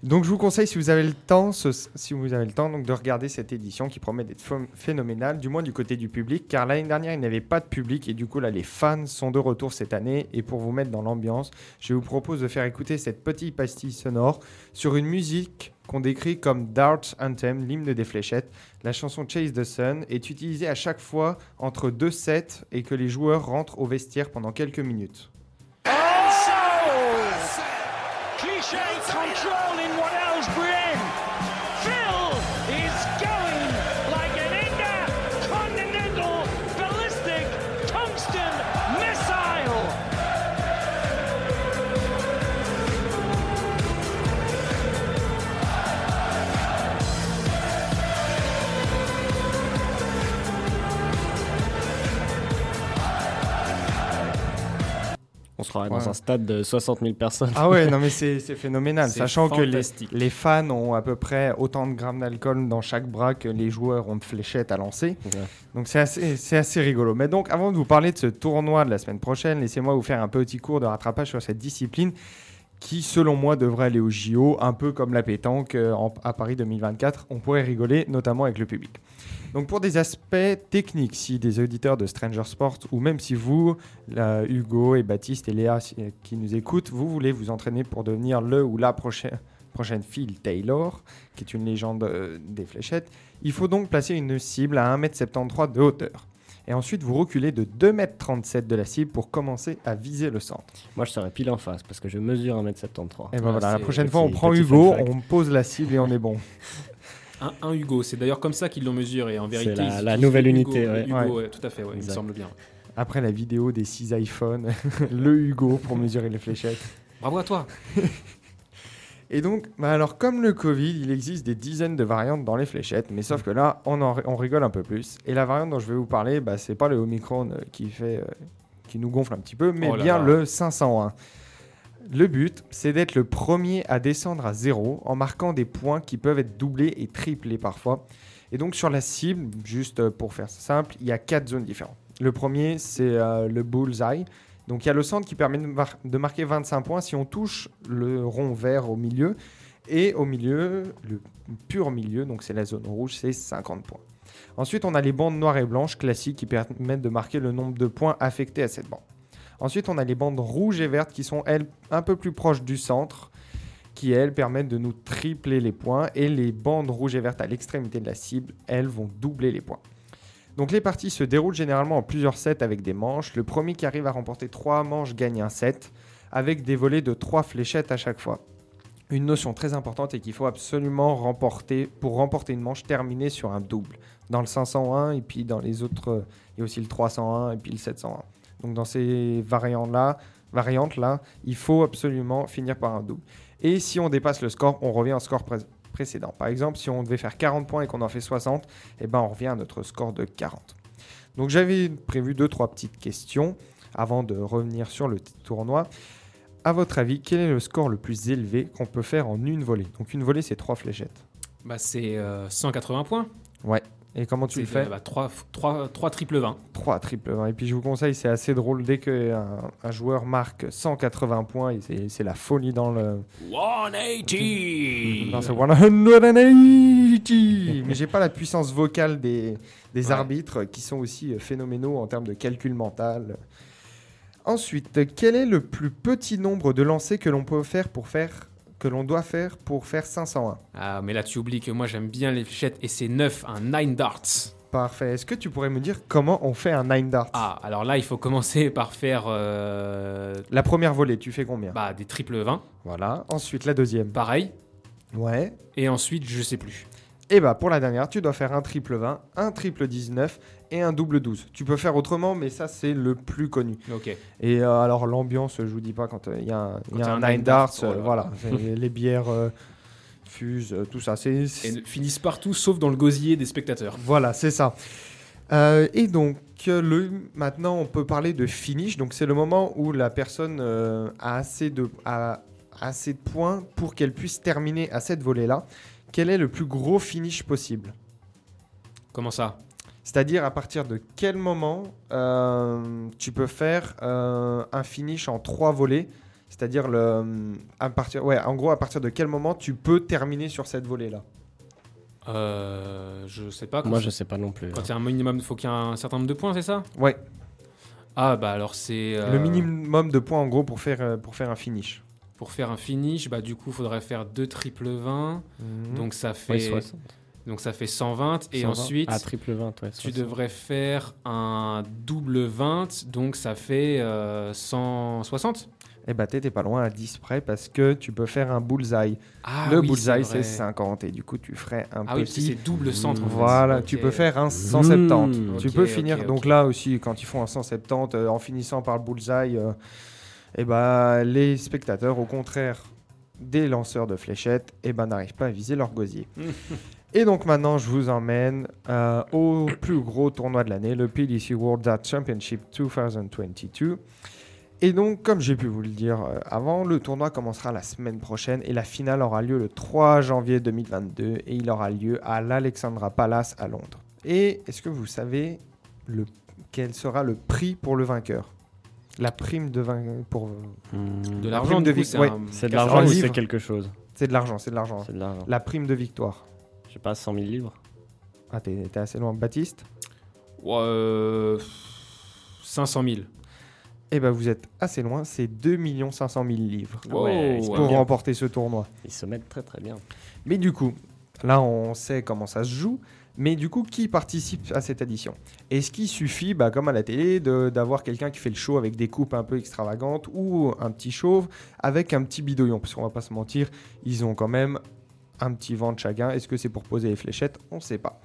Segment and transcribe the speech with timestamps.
[0.05, 4.01] Donc je vous conseille, si vous avez le temps, donc, de regarder cette édition qui
[4.01, 7.41] promet d'être phénoménale, du moins du côté du public, car l'année dernière il n'y avait
[7.41, 10.29] pas de public et du coup là les fans sont de retour cette année.
[10.35, 13.93] Et pour vous mettre dans l'ambiance, je vous propose de faire écouter cette petite pastille
[13.93, 14.41] sonore
[14.75, 18.53] sur une musique qu'on décrit comme Darts Anthem, l'hymne des fléchettes.
[18.83, 22.95] La chanson Chase the Sun est utilisée à chaque fois entre deux sets et que
[22.95, 25.31] les joueurs rentrent au vestiaire pendant quelques minutes.
[55.63, 57.51] Sera dans un stade de 60 000 personnes.
[57.55, 61.15] Ah ouais, non mais c'est c'est phénoménal, sachant que les, les fans ont à peu
[61.15, 64.77] près autant de grammes d'alcool dans chaque bras que les joueurs ont de fléchettes à
[64.77, 65.17] lancer.
[65.27, 65.41] Ouais.
[65.77, 67.15] Donc c'est assez, c'est assez rigolo.
[67.15, 70.03] Mais donc avant de vous parler de ce tournoi de la semaine prochaine, laissez-moi vous
[70.03, 72.13] faire un petit cours de rattrapage sur cette discipline
[72.81, 76.57] qui, selon moi, devrait aller au JO, un peu comme la pétanque en- à Paris
[76.57, 77.27] 2024.
[77.31, 78.91] On pourrait rigoler, notamment avec le public.
[79.55, 83.77] Donc pour des aspects techniques, si des auditeurs de Stranger Sport, ou même si vous,
[84.09, 88.03] là, Hugo et Baptiste et Léa euh, qui nous écoutent, vous voulez vous entraîner pour
[88.03, 89.39] devenir le ou la prochaine,
[89.73, 91.05] prochaine Phil Taylor,
[91.37, 93.09] qui est une légende euh, des fléchettes,
[93.43, 96.27] il faut donc placer une cible à 1m73 de hauteur.
[96.67, 100.65] Et ensuite, vous reculez de 2m37 de la cible pour commencer à viser le centre.
[100.97, 102.97] Moi, je serais pile en face parce que je mesure 1m73.
[103.35, 105.99] Et ben Ah, voilà, la prochaine fois, on prend Hugo, on pose la cible et
[106.01, 106.39] on est bon.
[107.41, 109.39] Un, un Hugo, c'est d'ailleurs comme ça qu'ils l'ont mesuré.
[109.39, 111.05] En vérité, la- la nouvelle le unité, Hugo, ouais.
[111.05, 111.31] Hugo, Ouais.
[111.31, 112.49] ouais, tout à fait, ouais, il me semble bien.
[112.97, 114.71] Après la vidéo des 6 iPhones,
[115.11, 116.79] le Hugo pour mesurer les fléchettes.
[117.21, 117.67] Bravo à toi.
[119.31, 122.67] Et donc, bah alors comme le Covid, il existe des dizaines de variantes dans les
[122.67, 125.17] fléchettes, mais sauf que là, on, en ri- on rigole un peu plus.
[125.27, 127.89] Et la variante dont je vais vous parler, bah, c'est pas le Omicron euh, qui
[127.89, 128.25] fait, euh,
[128.87, 130.25] qui nous gonfle un petit peu, mais Oh là bien là.
[130.25, 131.13] le 501.
[132.13, 136.17] Le but, c'est d'être le premier à descendre à zéro en marquant des points qui
[136.17, 138.07] peuvent être doublés et triplés parfois.
[138.53, 141.65] Et donc sur la cible, juste euh, pour faire simple, il y a quatre zones
[141.65, 141.97] différentes.
[142.21, 144.25] Le premier, c'est euh, le bullseye.
[144.69, 147.17] Donc il y a le centre qui permet de, mar- de marquer 25 points si
[147.17, 149.37] on touche le rond vert au milieu.
[149.89, 151.21] Et au milieu, le
[151.69, 154.01] pur milieu, donc c'est la zone rouge, c'est 50 points.
[154.57, 157.77] Ensuite, on a les bandes noires et blanches classiques qui permettent de marquer le nombre
[157.77, 159.01] de points affectés à cette bande.
[159.61, 162.63] Ensuite, on a les bandes rouges et vertes qui sont, elles, un peu plus proches
[162.63, 163.31] du centre,
[163.95, 166.09] qui, elles, permettent de nous tripler les points.
[166.15, 169.61] Et les bandes rouges et vertes à l'extrémité de la cible, elles, vont doubler les
[169.61, 169.81] points.
[170.57, 173.35] Donc les parties se déroulent généralement en plusieurs sets avec des manches.
[173.35, 175.93] Le premier qui arrive à remporter 3 manches gagne un set,
[176.31, 178.45] avec des volets de 3 fléchettes à chaque fois.
[179.11, 183.53] Une notion très importante est qu'il faut absolument remporter, pour remporter une manche, terminer sur
[183.53, 183.97] un double.
[184.31, 186.25] Dans le 501 et puis dans les autres,
[186.57, 188.23] il y a aussi le 301 et puis le 701.
[188.65, 190.17] Donc dans ces variantes-là,
[190.53, 193.21] variantes-là, il faut absolument finir par un double.
[193.61, 195.59] Et si on dépasse le score, on revient au score pré-
[195.93, 196.35] précédent.
[196.39, 198.67] Par exemple, si on devait faire 40 points et qu'on en fait 60,
[199.01, 200.77] eh ben on revient à notre score de 40.
[201.37, 203.57] Donc j'avais prévu deux trois petites questions
[203.95, 205.89] avant de revenir sur le tournoi.
[206.65, 209.63] À votre avis, quel est le score le plus élevé qu'on peut faire en une
[209.63, 209.87] volée?
[209.99, 211.23] Donc une volée, c'est trois fléchettes.
[211.65, 213.27] Bah, c'est euh, 180 points.
[214.17, 216.57] Et comment tu le fais bah, 3, 3, 3 triple 20.
[216.73, 217.47] 3 triple 20.
[217.49, 218.85] Et puis je vous conseille, c'est assez drôle.
[218.85, 221.77] Dès qu'un un joueur marque 180 points,
[222.09, 223.23] c'est la folie dans le.
[223.51, 225.95] 180 Non, c'est 180.
[227.87, 229.59] Mais j'ai pas la puissance vocale des,
[229.95, 230.13] des Ouais.
[230.13, 233.37] arbitres qui sont aussi euh, phénoménaux en termes de calcul mental.
[234.45, 238.49] Ensuite, quel est le plus petit nombre de lancers que l'on peut faire pour faire
[238.79, 242.09] que l'on doit faire pour faire 501 Ah, mais là, tu oublies que moi, j'aime
[242.09, 244.23] bien les fléchettes et c'est 9, un 9 darts.
[244.71, 245.15] Parfait.
[245.15, 247.29] Est-ce que tu pourrais me dire comment on fait un 9 darts?
[247.33, 251.71] Ah, alors là, il faut commencer par faire euh, La première volée, tu fais combien?
[251.73, 252.63] bah, des triple 20.
[252.85, 253.25] Voilà.
[253.29, 254.09] Ensuite, la deuxième.
[254.11, 254.51] Pareil.
[255.15, 255.53] Ouais.
[255.77, 256.87] Et ensuite, je sais plus.
[257.31, 260.39] Et bah pour la dernière, tu dois faire un triple 20, un triple 19
[260.75, 261.47] et un double 12.
[261.53, 263.77] Tu peux faire autrement, mais ça c'est le plus connu.
[263.93, 264.17] Ok.
[264.41, 267.03] Et euh, alors l'ambiance, je vous dis pas quand euh, il y a un, y
[267.03, 268.03] a un un nine darts, oh euh, là là.
[268.03, 268.31] voilà,
[268.77, 269.27] les bières
[270.25, 271.17] fusent, tout ça.
[271.17, 273.97] C'est Et finissent partout, sauf dans le gosier des spectateurs.
[274.05, 274.75] voilà, c'est ça.
[275.53, 278.97] Euh, et donc le maintenant on peut parler de finish.
[278.97, 282.43] Donc c'est le moment où la personne euh, a assez de a
[282.81, 285.67] assez de points pour qu'elle puisse terminer à cette volée là.
[286.13, 287.93] Quel est le plus gros finish possible?
[289.13, 289.59] Comment ça?
[290.05, 291.83] C'est-à-dire à partir de quel moment
[292.13, 296.09] euh, tu peux faire euh, un finish en trois volets?
[296.51, 297.25] C'est-à-dire le,
[297.81, 300.87] à partir, ouais, en gros à partir de quel moment tu peux terminer sur cette
[300.87, 301.23] volée là
[302.29, 303.83] euh, Je sais pas.
[303.83, 304.71] Moi, je sais pas non plus.
[304.73, 306.35] Quand il y a un minimum, il faut qu'il y ait un certain nombre de
[306.35, 306.83] points, c'est ça?
[306.99, 307.17] Ouais.
[308.17, 309.17] Ah, bah alors c'est.
[309.17, 312.05] euh, Le minimum de points en gros pour faire pour faire un finish.
[312.37, 315.43] Pour faire un finish, bah du coup, il faudrait faire deux triple 20.
[315.97, 316.53] Donc ça fait.
[316.53, 317.01] Ouais, 60.
[317.47, 318.49] Donc ça fait 120.
[318.53, 318.71] Et 120.
[318.71, 319.91] ensuite, Ah, triple 20, ouais.
[319.91, 320.13] tu 60.
[320.15, 323.07] devrais faire un double 20.
[323.11, 325.69] Donc ça fait euh, 160.
[326.07, 329.17] Et bah t'étais pas loin à 10 près parce que tu peux faire un bullseye.
[329.43, 332.43] Ah, le oui, bullseye c'est 50 et du coup tu ferais un Ah oui, petit.
[332.43, 333.23] c'est double centre.
[333.25, 333.35] en fait.
[333.35, 335.39] Voilà, tu peux faire un 170.
[335.39, 335.57] Mmh.
[335.57, 336.27] Tu peux finir.
[336.27, 339.73] Donc là aussi, quand ils font un 170 euh, en finissant par le bullseye, euh,
[340.59, 342.83] eh ben, les spectateurs, au contraire
[343.41, 346.29] des lanceurs de fléchettes, eh ben, n'arrivent pas à viser leur gosier.
[347.17, 351.53] Et donc maintenant, je vous emmène euh, au plus gros tournoi de l'année, le PDC
[351.55, 353.99] World Dart Championship 2022.
[354.81, 358.19] Et donc, comme j'ai pu vous le dire euh, avant, le tournoi commencera la semaine
[358.19, 362.41] prochaine et la finale aura lieu le 3 janvier 2022 et il aura lieu à
[362.41, 364.01] l'Alexandra Palace à Londres.
[364.25, 365.61] Et est-ce que vous savez
[366.07, 366.25] le,
[366.73, 368.53] quel sera le prix pour le vainqueur?
[369.21, 370.49] La prime de vainqueur pour...
[370.93, 371.41] Hmm.
[371.41, 372.31] De l'argent, de vie- c'est ouais.
[372.31, 373.89] de l'argent ou c'est quelque chose?
[374.15, 374.59] C'est de l'argent.
[374.59, 375.05] C'est de l'argent.
[375.47, 376.47] La prime de victoire.
[376.95, 377.73] Je sais pas, 100 000 livres
[378.53, 379.35] Ah, t'es t'es assez loin.
[379.35, 379.85] Baptiste
[380.63, 381.59] Ouais, euh,
[382.63, 383.17] 500 000.
[384.13, 385.25] Eh ben, vous êtes assez loin.
[385.25, 385.77] C'est 2
[386.13, 387.99] 500 000 livres Ah ouais, ils se Wow, pour bien.
[387.99, 388.87] remporter ce tournoi.
[389.05, 389.97] Ils se mettent très très bien.
[390.47, 390.93] Mais du coup,
[391.43, 393.01] là, on sait comment ça se joue.
[393.37, 395.35] Mais du coup, qui participe à cette édition
[395.69, 398.79] Est-ce qu'il suffit, bah, comme à la télé, de- d'avoir quelqu'un qui fait le show
[398.79, 401.49] avec des coupes un peu extravagantes ou un petit chauve
[401.81, 403.69] avec un petit bidouillon Parce qu'on va pas se mentir,
[404.05, 404.79] ils ont quand même
[405.41, 406.31] un petit ventre chacun.
[406.31, 407.59] Est-ce que c'est pour poser les fléchettes?
[407.71, 408.21] On ne sait pas.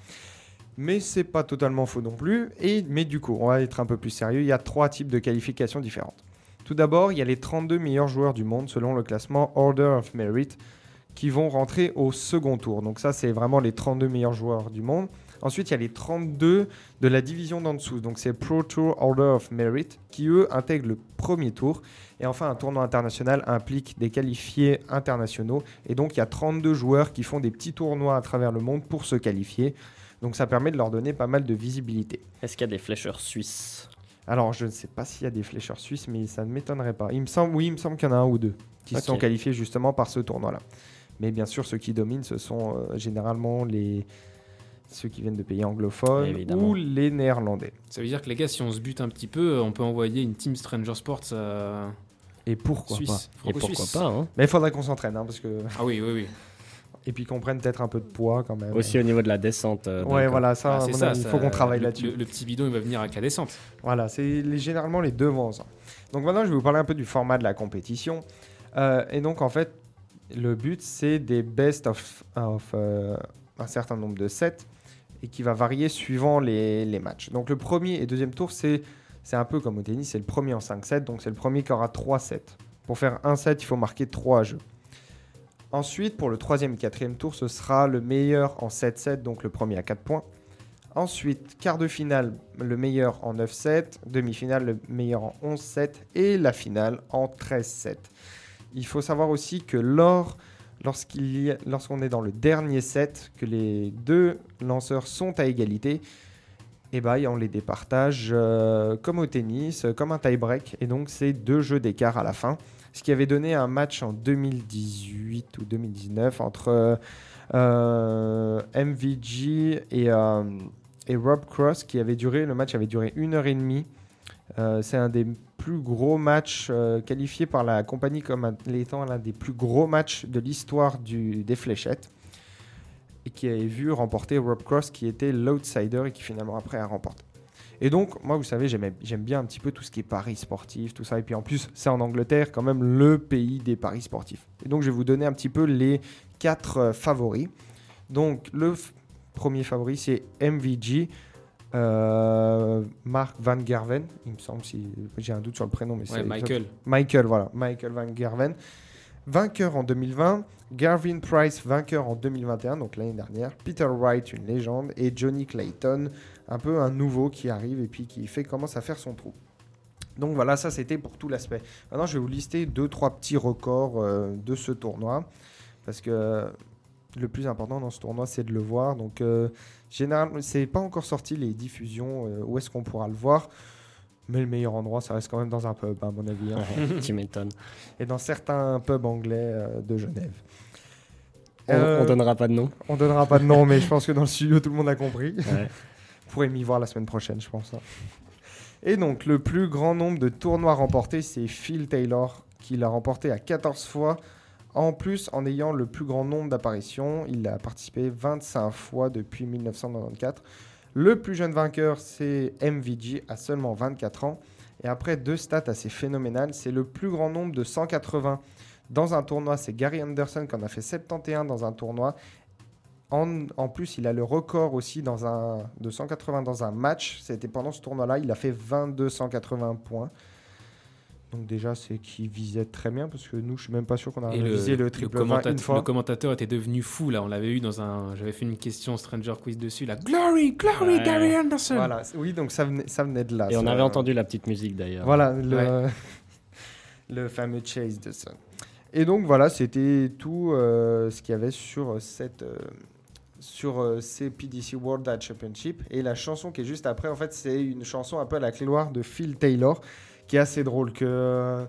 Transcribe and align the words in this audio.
Mais 0.78 1.00
c'est 1.00 1.24
pas 1.24 1.44
totalement 1.44 1.86
faux 1.86 2.02
non 2.02 2.16
plus. 2.16 2.50
Et, 2.60 2.84
mais 2.88 3.06
du 3.06 3.20
coup, 3.20 3.38
on 3.40 3.48
va 3.48 3.62
être 3.62 3.80
un 3.80 3.86
peu 3.86 3.98
plus 3.98 4.12
sérieux. 4.12 4.42
Il 4.42 4.48
y 4.48 4.52
a 4.52 4.58
trois 4.58 4.90
types 4.90 5.10
de 5.10 5.20
qualifications 5.20 5.80
différentes. 5.80 6.24
Tout 6.64 6.74
d'abord, 6.74 7.12
il 7.12 7.18
y 7.18 7.22
a 7.22 7.26
les 7.26 7.38
32 7.38 7.80
meilleurs 7.80 8.08
joueurs 8.08 8.34
du 8.34 8.44
monde 8.44 8.70
selon 8.70 8.94
le 8.94 9.04
classement 9.04 9.52
Order 9.56 9.96
of 9.98 10.14
Merit 10.14 10.50
qui 11.16 11.30
vont 11.30 11.50
rentrer 11.50 11.92
au 11.96 12.12
second 12.12 12.58
tour. 12.58 12.82
Donc 12.82 13.00
ça, 13.00 13.12
c'est 13.12 13.32
vraiment 13.32 13.60
les 13.60 13.74
32 13.74 14.08
meilleurs 14.08 14.34
joueurs 14.34 14.70
du 14.70 14.82
monde. 14.82 15.08
Ensuite, 15.42 15.70
il 15.70 15.72
y 15.72 15.74
a 15.76 15.78
les 15.78 15.90
32 15.90 16.68
de 17.02 17.08
la 17.08 17.22
division 17.22 17.62
d'en 17.62 17.74
dessous. 17.74 18.00
Donc 18.00 18.20
c'est 18.20 18.34
Pro 18.34 18.64
Tour 18.64 19.02
Order 19.02 19.24
of 19.24 19.52
Merit 19.52 20.00
qui, 20.12 20.28
eux, 20.28 20.48
intègrent 20.54 20.88
le 20.88 20.98
premier 21.18 21.52
tour. 21.52 21.82
Et 22.20 22.26
enfin, 22.26 22.50
un 22.50 22.56
tournoi 22.56 22.84
international 22.84 23.44
implique 23.48 23.98
des 23.98 24.10
qualifiés 24.10 24.80
internationaux. 24.90 25.64
Et 25.88 25.96
donc, 25.96 26.16
il 26.16 26.20
y 26.20 26.22
a 26.22 26.26
32 26.26 26.74
joueurs 26.74 27.14
qui 27.14 27.24
font 27.24 27.40
des 27.40 27.52
petits 27.52 27.74
tournois 27.74 28.16
à 28.16 28.22
travers 28.22 28.52
le 28.52 28.60
monde 28.60 28.84
pour 28.84 29.06
se 29.06 29.16
qualifier. 29.16 29.76
Donc 30.22 30.36
ça 30.36 30.48
permet 30.48 30.72
de 30.72 30.78
leur 30.78 30.90
donner 30.90 31.14
pas 31.14 31.28
mal 31.28 31.44
de 31.44 31.54
visibilité. 31.54 32.22
Est-ce 32.42 32.58
qu'il 32.58 32.66
y 32.66 32.70
a 32.70 32.76
des 32.76 32.78
flécheurs 32.78 33.22
suisses? 33.22 33.90
Alors, 34.28 34.54
je 34.54 34.66
ne 34.66 34.70
sais 34.72 34.88
pas 34.88 35.06
s'il 35.06 35.24
y 35.24 35.28
a 35.28 35.32
des 35.32 35.44
flécheurs 35.44 35.80
suisses, 35.80 36.08
mais 36.08 36.28
ça 36.28 36.46
ne 36.46 36.52
m'étonnerait 36.52 36.94
pas. 36.94 37.08
Il 37.12 37.22
me 37.22 37.26
semble, 37.26 37.56
oui, 37.56 37.68
il 37.68 37.72
me 37.72 37.78
semble 37.78 37.96
qu'il 37.96 38.08
y 38.08 38.12
en 38.12 38.16
a 38.16 38.20
un 38.20 38.26
ou 38.26 38.38
deux 38.38 38.54
qui 38.86 38.96
sont 39.02 39.18
qualifiés 39.18 39.54
justement 39.54 39.94
par 39.94 40.08
ce 40.08 40.20
tournoi-là. 40.20 40.60
Mais 41.20 41.32
bien 41.32 41.46
sûr, 41.46 41.66
ceux 41.66 41.78
qui 41.78 41.94
dominent, 41.94 42.24
ce 42.24 42.38
sont 42.38 42.78
euh, 42.78 42.98
généralement 42.98 43.66
les 43.66 44.06
ceux 44.92 45.10
qui 45.10 45.22
viennent 45.22 45.36
de 45.36 45.44
pays 45.44 45.64
anglophones 45.64 46.26
Évidemment. 46.28 46.70
ou 46.70 46.74
les 46.76 47.12
néerlandais. 47.12 47.74
Ça 47.90 48.02
veut 48.02 48.08
dire 48.08 48.22
que 48.22 48.28
les 48.30 48.36
gars, 48.36 48.48
si 48.48 48.62
on 48.62 48.72
se 48.72 48.80
bute 48.80 49.02
un 49.02 49.10
petit 49.10 49.28
peu, 49.28 49.60
on 49.62 49.72
peut 49.72 49.84
envoyer 49.84 50.22
une 50.24 50.34
team 50.36 50.56
Stranger 50.56 50.96
Sports 50.96 51.22
euh, 51.32 51.88
Et 52.46 52.56
pourquoi 52.56 52.98
pas. 53.06 53.20
Et 53.46 53.54
pourquoi 53.54 53.86
pas 53.94 54.06
hein 54.06 54.28
Mais 54.38 54.46
il 54.46 54.48
faudrait 54.50 54.72
qu'on 54.72 54.82
s'entraîne, 54.82 55.16
hein, 55.16 55.26
parce 55.26 55.40
que 55.40 55.60
Ah 55.80 55.86
oui, 55.86 56.02
oui, 56.02 56.12
oui. 56.14 56.28
et 57.06 57.14
puis 57.14 57.26
qu'on 57.26 57.40
prenne 57.40 57.60
peut-être 57.62 57.82
un 57.82 57.88
peu 57.88 58.00
de 58.00 58.06
poids 58.06 58.44
quand 58.44 58.56
même. 58.60 58.76
Aussi 58.76 58.98
au 59.00 59.04
niveau 59.04 59.22
de 59.22 59.28
la 59.28 59.38
descente. 59.38 59.88
euh, 59.88 60.04
ouais, 60.06 60.24
d'un 60.26 60.30
voilà, 60.32 60.56
ça, 60.56 60.80
Ah, 60.82 61.12
il 61.16 61.24
faut 61.26 61.38
qu'on 61.38 61.50
travaille 61.50 61.80
le- 61.80 61.86
là-dessus. 61.86 62.08
Le, 62.12 62.16
le 62.18 62.26
petit 62.26 62.46
bidon, 62.46 62.66
il 62.66 62.74
va 62.74 62.80
venir 62.80 63.00
avec 63.00 63.14
la 63.16 63.22
descente. 63.22 63.52
Voilà, 63.84 64.08
c'est 64.10 64.42
les- 64.42 64.58
généralement 64.58 65.02
les 65.02 65.12
devants. 65.12 65.52
ça. 65.52 65.66
Donc 66.14 66.24
maintenant, 66.24 66.44
je 66.44 66.50
vais 66.50 66.56
vous 66.56 66.62
parler 66.64 66.80
un 66.80 66.84
peu 66.86 66.96
du 66.96 67.06
format 67.06 67.38
de 67.38 67.44
la 67.44 67.54
compétition. 67.54 68.22
Euh, 68.76 69.06
et 69.12 69.22
donc, 69.22 69.42
en 69.42 69.50
fait, 69.50 69.72
le 70.36 70.56
but, 70.56 70.82
c'est 70.82 71.20
des 71.20 71.42
best 71.44 71.88
of, 71.88 72.24
of, 72.36 72.72
euh, 72.74 73.16
un 73.58 73.68
certain 73.68 73.96
nombre 73.98 74.16
de 74.18 74.28
sets 74.28 74.58
et 75.24 75.28
qui 75.28 75.44
va 75.44 75.54
varier 75.54 75.90
suivant 75.90 76.40
les, 76.40 77.00
matchs. 77.00 77.30
Donc, 77.32 77.50
le 77.50 77.58
premier 77.58 77.96
et 77.96 78.06
deuxième 78.06 78.34
tour, 78.34 78.52
c'est 78.52 78.82
un 79.32 79.46
peu 79.46 79.60
comme 79.60 79.78
au 79.78 79.82
tennis, 79.82 80.12
c'est 80.12 80.18
le 80.18 80.24
premier 80.24 80.54
en 80.54 80.60
5 80.60 80.86
sets. 80.86 81.02
Donc, 81.02 81.22
c'est 81.22 81.30
le 81.30 81.36
premier 81.36 81.64
qui 81.64 81.72
aura 81.72 81.90
3 81.90 82.20
sets. 82.20 82.46
Pour 82.86 82.98
faire 82.98 83.20
un 83.24 83.36
set, 83.36 83.62
il 83.62 83.66
faut 83.66 83.76
marquer 83.76 84.08
3 84.08 84.44
jeux. 84.44 84.60
Ensuite, 85.72 86.18
pour 86.18 86.30
le 86.30 86.38
troisième 86.38 86.74
et 86.74 86.78
quatrième 86.78 87.16
tour, 87.16 87.36
ce 87.36 87.48
sera 87.48 87.88
le 87.88 88.02
meilleur 88.02 88.64
en 88.64 88.70
7 88.70 88.98
sets, 88.98 89.18
donc 89.18 89.44
le 89.44 89.50
premier 89.50 89.78
à 89.78 89.84
4 89.84 90.02
points. 90.02 90.24
Ensuite, 90.96 91.58
quart 91.60 91.78
de 91.78 91.88
finale, 91.88 92.34
le 92.58 92.76
meilleur 92.76 93.24
en 93.24 93.36
9-7, 93.36 94.00
demi-finale, 94.08 94.66
le 94.66 94.80
meilleur 94.88 95.24
en 95.24 95.36
11-7 95.44 95.92
et 96.16 96.38
la 96.38 96.52
finale 96.52 97.02
en 97.10 97.28
13-7. 97.28 97.98
Il 98.74 98.86
faut 98.86 99.02
savoir 99.02 99.30
aussi 99.30 99.62
que 99.62 99.78
lors, 99.78 100.38
lorsqu'on 100.84 102.02
est 102.02 102.10
dans 102.10 102.22
le 102.22 102.32
dernier 102.32 102.82
set, 102.82 103.32
que 103.38 103.46
les 103.46 103.92
deux 103.92 104.40
lanceurs 104.62 105.08
sont 105.08 105.40
à 105.40 105.46
égalité, 105.46 106.02
et 106.92 107.02
ben, 107.02 107.24
on 107.28 107.36
les 107.36 107.48
départage 107.48 108.30
euh, 108.32 108.98
comme 108.98 109.20
au 109.20 109.28
tennis, 109.28 109.86
euh, 109.86 109.94
comme 109.94 110.12
un 110.12 110.18
tie-break, 110.18 110.78
et 110.82 110.88
donc 110.88 111.10
c'est 111.10 111.34
deux 111.34 111.62
jeux 111.62 111.80
d'écart 111.80 112.18
à 112.18 112.24
la 112.24 112.34
fin. 112.34 112.58
Ce 112.94 113.04
qui 113.04 113.12
avait 113.12 113.28
donné 113.28 113.54
un 113.54 113.68
match 113.68 114.02
en 114.02 114.12
2018 114.12 115.60
ou 115.60 115.66
2019 115.66 116.42
entre 116.42 117.00
euh, 117.54 118.62
MVG 118.76 119.84
et, 119.92 120.12
Rob 121.16 121.46
Cross 121.46 121.84
qui 121.84 122.00
avait 122.00 122.16
duré 122.16 122.48
une 123.16 123.34
heure 123.36 123.46
et 123.46 123.54
demie. 123.54 123.86
Euh, 124.58 124.82
c'est 124.82 124.98
un 124.98 125.10
des 125.10 125.26
plus 125.58 125.80
gros 125.80 126.18
matchs 126.18 126.68
euh, 126.72 127.02
qualifiés 127.02 127.46
par 127.46 127.64
la 127.64 127.84
compagnie 127.84 128.22
comme 128.22 128.56
étant 128.68 129.06
l'un 129.06 129.20
des 129.20 129.34
plus 129.34 129.54
gros 129.54 129.86
matchs 129.86 130.26
de 130.26 130.40
l'histoire 130.40 130.98
des 130.98 131.56
fléchettes 131.56 132.12
et 133.26 133.30
qui 133.30 133.48
avait 133.48 133.68
vu 133.68 133.92
remporter 133.92 134.38
Rob 134.38 134.64
Cross 134.64 134.90
qui 134.90 135.08
était 135.08 135.32
l'outsider 135.32 136.04
et 136.08 136.12
qui 136.12 136.24
finalement 136.24 136.58
après 136.58 136.78
a 136.78 136.86
remporté. 136.88 137.24
Et 137.82 137.90
donc, 137.90 138.22
moi, 138.24 138.36
vous 138.36 138.44
savez, 138.44 138.68
j'aime 138.68 139.24
bien 139.24 139.40
un 139.40 139.46
petit 139.46 139.60
peu 139.60 139.72
tout 139.72 139.84
ce 139.84 139.92
qui 139.92 140.02
est 140.02 140.04
paris 140.04 140.36
sportifs, 140.36 140.94
tout 140.94 141.06
ça. 141.06 141.18
Et 141.18 141.24
puis 141.24 141.36
en 141.36 141.42
plus, 141.42 141.70
c'est 141.74 141.90
en 141.90 142.02
Angleterre, 142.02 142.52
quand 142.52 142.62
même 142.62 142.84
le 142.84 143.18
pays 143.18 143.60
des 143.60 143.78
paris 143.78 144.02
sportifs. 144.02 144.46
Et 144.66 144.70
donc, 144.70 144.82
je 144.82 144.90
vais 144.90 144.96
vous 144.96 145.06
donner 145.06 145.26
un 145.26 145.32
petit 145.32 145.50
peu 145.50 145.64
les 145.64 146.02
quatre 146.40 146.78
euh, 146.78 146.94
favoris. 146.94 147.48
Donc, 148.10 148.50
le 148.54 148.74
premier 149.34 149.64
favori, 149.64 149.96
c'est 149.96 150.24
MVG. 150.42 151.08
Euh, 151.76 152.84
Mark 153.06 153.36
Van 153.40 153.58
Gerven, 153.66 154.04
il 154.26 154.34
me 154.34 154.38
semble, 154.40 154.64
si 154.66 154.88
j'ai 155.18 155.34
un 155.34 155.40
doute 155.40 155.56
sur 155.56 155.66
le 155.66 155.72
prénom, 155.72 155.96
mais 155.96 156.10
Ouais, 156.10 156.20
c'est 156.20 156.24
Michael. 156.24 156.66
Michael, 156.86 157.26
voilà, 157.26 157.52
Michael 157.54 157.92
Van 157.92 158.16
Gerven. 158.16 158.56
Vainqueur 159.28 159.76
en 159.76 159.84
2020, 159.84 160.44
Garvin 160.74 161.20
Price, 161.20 161.64
vainqueur 161.64 162.08
en 162.08 162.16
2021, 162.16 162.78
donc 162.78 162.96
l'année 162.96 163.14
dernière, 163.14 163.52
Peter 163.58 163.86
Wright, 163.86 164.34
une 164.34 164.48
légende, 164.48 164.92
et 164.98 165.12
Johnny 165.16 165.46
Clayton, 165.46 166.10
un 166.48 166.58
peu 166.58 166.80
un 166.80 166.90
nouveau 166.90 167.30
qui 167.30 167.50
arrive 167.50 167.80
et 167.80 167.88
puis 167.88 168.08
qui 168.08 168.26
fait, 168.26 168.44
commence 168.44 168.76
à 168.76 168.82
faire 168.82 168.98
son 168.98 169.14
trou. 169.14 169.34
Donc 170.18 170.34
voilà, 170.34 170.58
ça 170.58 170.72
c'était 170.72 170.98
pour 170.98 171.12
tout 171.18 171.30
l'aspect. 171.30 171.62
Maintenant, 171.92 172.08
je 172.08 172.14
vais 172.14 172.20
vous 172.20 172.28
lister 172.28 172.66
deux, 172.66 172.88
trois 172.88 173.18
petits 173.18 173.38
records 173.38 174.02
euh, 174.02 174.36
de 174.36 174.56
ce 174.56 174.72
tournoi, 174.72 175.26
parce 175.86 176.02
que 176.02 176.48
le 177.18 177.28
plus 177.28 177.48
important 177.48 177.80
dans 177.80 177.90
ce 177.90 178.00
tournoi, 178.00 178.26
c'est 178.26 178.44
de 178.44 178.54
le 178.54 178.60
voir. 178.60 178.96
Donc, 178.96 179.22
euh, 179.22 179.50
généralement, 179.90 180.42
c'est 180.42 180.66
pas 180.68 180.80
encore 180.80 181.06
sorti 181.06 181.36
les 181.36 181.54
diffusions, 181.54 182.26
euh, 182.28 182.44
où 182.46 182.58
est-ce 182.58 182.70
qu'on 182.70 182.84
pourra 182.84 183.08
le 183.08 183.14
voir, 183.14 183.50
mais 184.28 184.40
le 184.42 184.46
meilleur 184.48 184.76
endroit, 184.76 185.02
ça 185.02 185.14
reste 185.16 185.30
quand 185.30 185.40
même 185.40 185.50
dans 185.50 185.66
un 185.68 185.74
pub, 185.74 186.04
à 186.04 186.12
mon 186.12 186.28
avis. 186.28 186.54
hein 186.54 186.64
tu 187.02 187.14
m'étonnes. 187.14 187.50
et 188.00 188.06
dans 188.06 188.18
certains 188.18 188.80
pubs 188.80 189.06
anglais 189.06 189.36
euh, 189.40 189.82
de 189.82 189.98
Genève. 189.98 190.32
On, 191.68 191.74
Euh, 191.74 192.02
on 192.02 192.06
donnera 192.06 192.36
pas 192.36 192.48
de 192.48 192.54
nom. 192.54 192.70
on 192.88 192.96
donnera 192.96 193.26
pas 193.26 193.40
de 193.40 193.44
nom, 193.44 193.66
mais 193.66 193.80
je 193.80 193.88
pense 193.88 194.06
que 194.06 194.12
dans 194.12 194.22
le 194.22 194.28
studio, 194.28 194.60
tout 194.60 194.70
le 194.70 194.76
monde 194.76 194.90
a 194.90 194.96
compris. 194.96 195.36
Ouais. 195.38 195.68
Vous 196.28 196.34
pourrez 196.34 196.50
m'y 196.50 196.64
voir 196.64 196.80
la 196.80 196.86
semaine 196.86 197.06
prochaine, 197.08 197.42
je 197.42 197.50
pense. 197.50 197.74
hein. 197.74 197.80
Et 198.84 198.98
donc, 198.98 199.26
le 199.26 199.40
plus 199.40 199.68
grand 199.68 199.94
nombre 199.96 200.20
de 200.20 200.30
tournois 200.30 200.74
remportés, 200.74 201.22
c'est 201.22 201.48
Phil 201.48 201.88
Taylor, 201.88 202.46
qui 202.60 202.78
l'a 202.78 202.88
remporté 202.88 203.30
à 203.32 203.38
14 203.40 203.84
fois. 203.86 204.18
En 204.74 204.94
plus, 204.94 205.30
en 205.34 205.46
ayant 205.46 205.72
le 205.72 205.86
plus 205.86 206.06
grand 206.06 206.24
nombre 206.24 206.50
d'apparitions, 206.50 207.26
il 207.28 207.48
a 207.48 207.58
participé 207.58 208.10
25 208.10 208.72
fois 208.72 209.10
depuis 209.10 209.46
1994. 209.46 210.44
Le 210.94 211.22
plus 211.22 211.36
jeune 211.36 211.52
vainqueur, 211.52 212.00
c'est 212.00 212.54
MVG, 212.62 213.24
à 213.28 213.38
seulement 213.38 213.74
24 213.74 214.24
ans. 214.24 214.40
Et 214.84 214.88
après, 214.88 215.18
deux 215.18 215.38
stats 215.38 215.64
assez 215.68 215.90
phénoménales. 215.90 216.54
C'est 216.54 216.72
le 216.72 216.84
plus 216.84 217.10
grand 217.10 217.30
nombre 217.30 217.54
de 217.54 217.64
180 217.64 218.40
dans 218.90 219.14
un 219.14 219.24
tournoi. 219.24 219.58
C'est 219.58 219.74
Gary 219.74 220.02
Anderson 220.02 220.46
qui 220.48 220.56
en 220.56 220.64
a 220.64 220.68
fait 220.68 220.82
71 220.82 221.48
dans 221.48 221.66
un 221.66 221.72
tournoi. 221.72 222.16
En, 223.12 223.70
plus, 223.70 223.98
il 223.98 224.06
a 224.06 224.14
le 224.14 224.24
record 224.24 224.76
aussi 224.76 225.02
dans 225.02 225.26
un, 225.26 225.58
de 225.80 225.90
180 225.90 226.44
dans 226.44 226.64
un 226.64 226.72
match. 226.72 227.20
C'était 227.24 227.48
pendant 227.48 227.72
ce 227.72 227.82
tournoi-là. 227.82 228.20
Il 228.20 228.30
a 228.30 228.36
fait 228.36 228.52
22 228.52 229.10
180 229.10 229.76
points. 229.84 230.12
Donc 231.32 231.46
déjà, 231.46 231.76
c'est 231.76 232.00
qu'il 232.00 232.28
visait 232.28 232.66
très 232.66 232.90
bien 232.90 233.08
parce 233.08 233.28
que 233.28 233.36
nous, 233.38 233.56
je 233.56 233.66
suis 233.66 233.74
même 233.74 233.86
pas 233.86 233.98
sûr 233.98 234.12
qu'on 234.12 234.28
a 234.28 234.34
Et 234.36 234.40
le, 234.40 234.50
visé 234.52 234.76
le 234.76 234.86
le 234.86 234.92
triple 234.92 235.14
20 235.14 235.20
commentateur, 235.20 235.52
une 235.52 235.60
fois. 235.60 235.76
le 235.76 235.82
commentateur 235.84 236.32
était 236.34 236.48
devenu 236.48 236.82
fou 236.82 237.12
là. 237.12 237.22
On 237.22 237.28
l'avait 237.28 237.52
eu 237.52 237.60
dans 237.60 237.82
un. 237.82 238.16
J'avais 238.16 238.32
fait 238.32 238.46
une 238.46 238.58
question 238.58 238.98
Stranger 238.98 239.36
Quiz 239.42 239.56
dessus. 239.58 239.86
La 239.86 239.96
Glory, 239.96 240.54
Glory, 240.54 240.98
Ouais. 240.98 241.04
Gary 241.04 241.38
Anderson. 241.38 241.76
Voilà, 241.76 242.02
oui, 242.16 242.34
donc 242.34 242.52
ça 242.52 242.66
venait, 242.66 242.88
ça 242.88 243.04
venait 243.04 243.24
de 243.24 243.38
là. 243.38 243.48
Et 243.52 243.58
on 243.58 243.64
ça. 243.64 243.72
avait 243.72 243.82
entendu 243.84 244.14
la 244.14 244.24
petite 244.24 244.48
musique 244.48 244.76
d'ailleurs. 244.76 245.06
Voilà, 245.06 245.32
le- 245.34 245.88
Le 247.12 247.28
fameux 247.28 247.62
Chase 247.64 248.00
the 248.00 248.12
Sun. 248.12 248.34
Et 248.94 249.06
donc 249.06 249.26
voilà, 249.26 249.50
c'était 249.50 250.12
tout 250.18 250.52
euh, 250.54 251.10
ce 251.10 251.22
qu'il 251.22 251.34
y 251.34 251.36
avait 251.36 251.52
sur 251.52 252.02
cette 252.02 252.42
euh, 252.44 252.56
sur 253.40 253.80
euh, 253.82 254.02
ces 254.02 254.30
PDC 254.30 254.74
World 254.82 255.08
Championship. 255.22 255.84
Et 255.92 256.02
la 256.02 256.14
chanson 256.16 256.52
qui 256.52 256.62
est 256.62 256.66
juste 256.66 256.86
après, 256.86 257.08
en 257.08 257.16
fait, 257.16 257.34
c'est 257.34 257.64
une 257.64 257.84
chanson 257.84 258.20
un 258.20 258.26
peu 258.26 258.36
à 258.38 258.40
la 258.40 258.52
clé 258.52 258.66
noire 258.66 258.92
de 258.92 259.02
Phil 259.02 259.36
Taylor, 259.38 259.82
qui 260.30 260.38
est 260.38 260.40
assez 260.40 260.64
drôle 260.64 260.94
que 260.94 261.66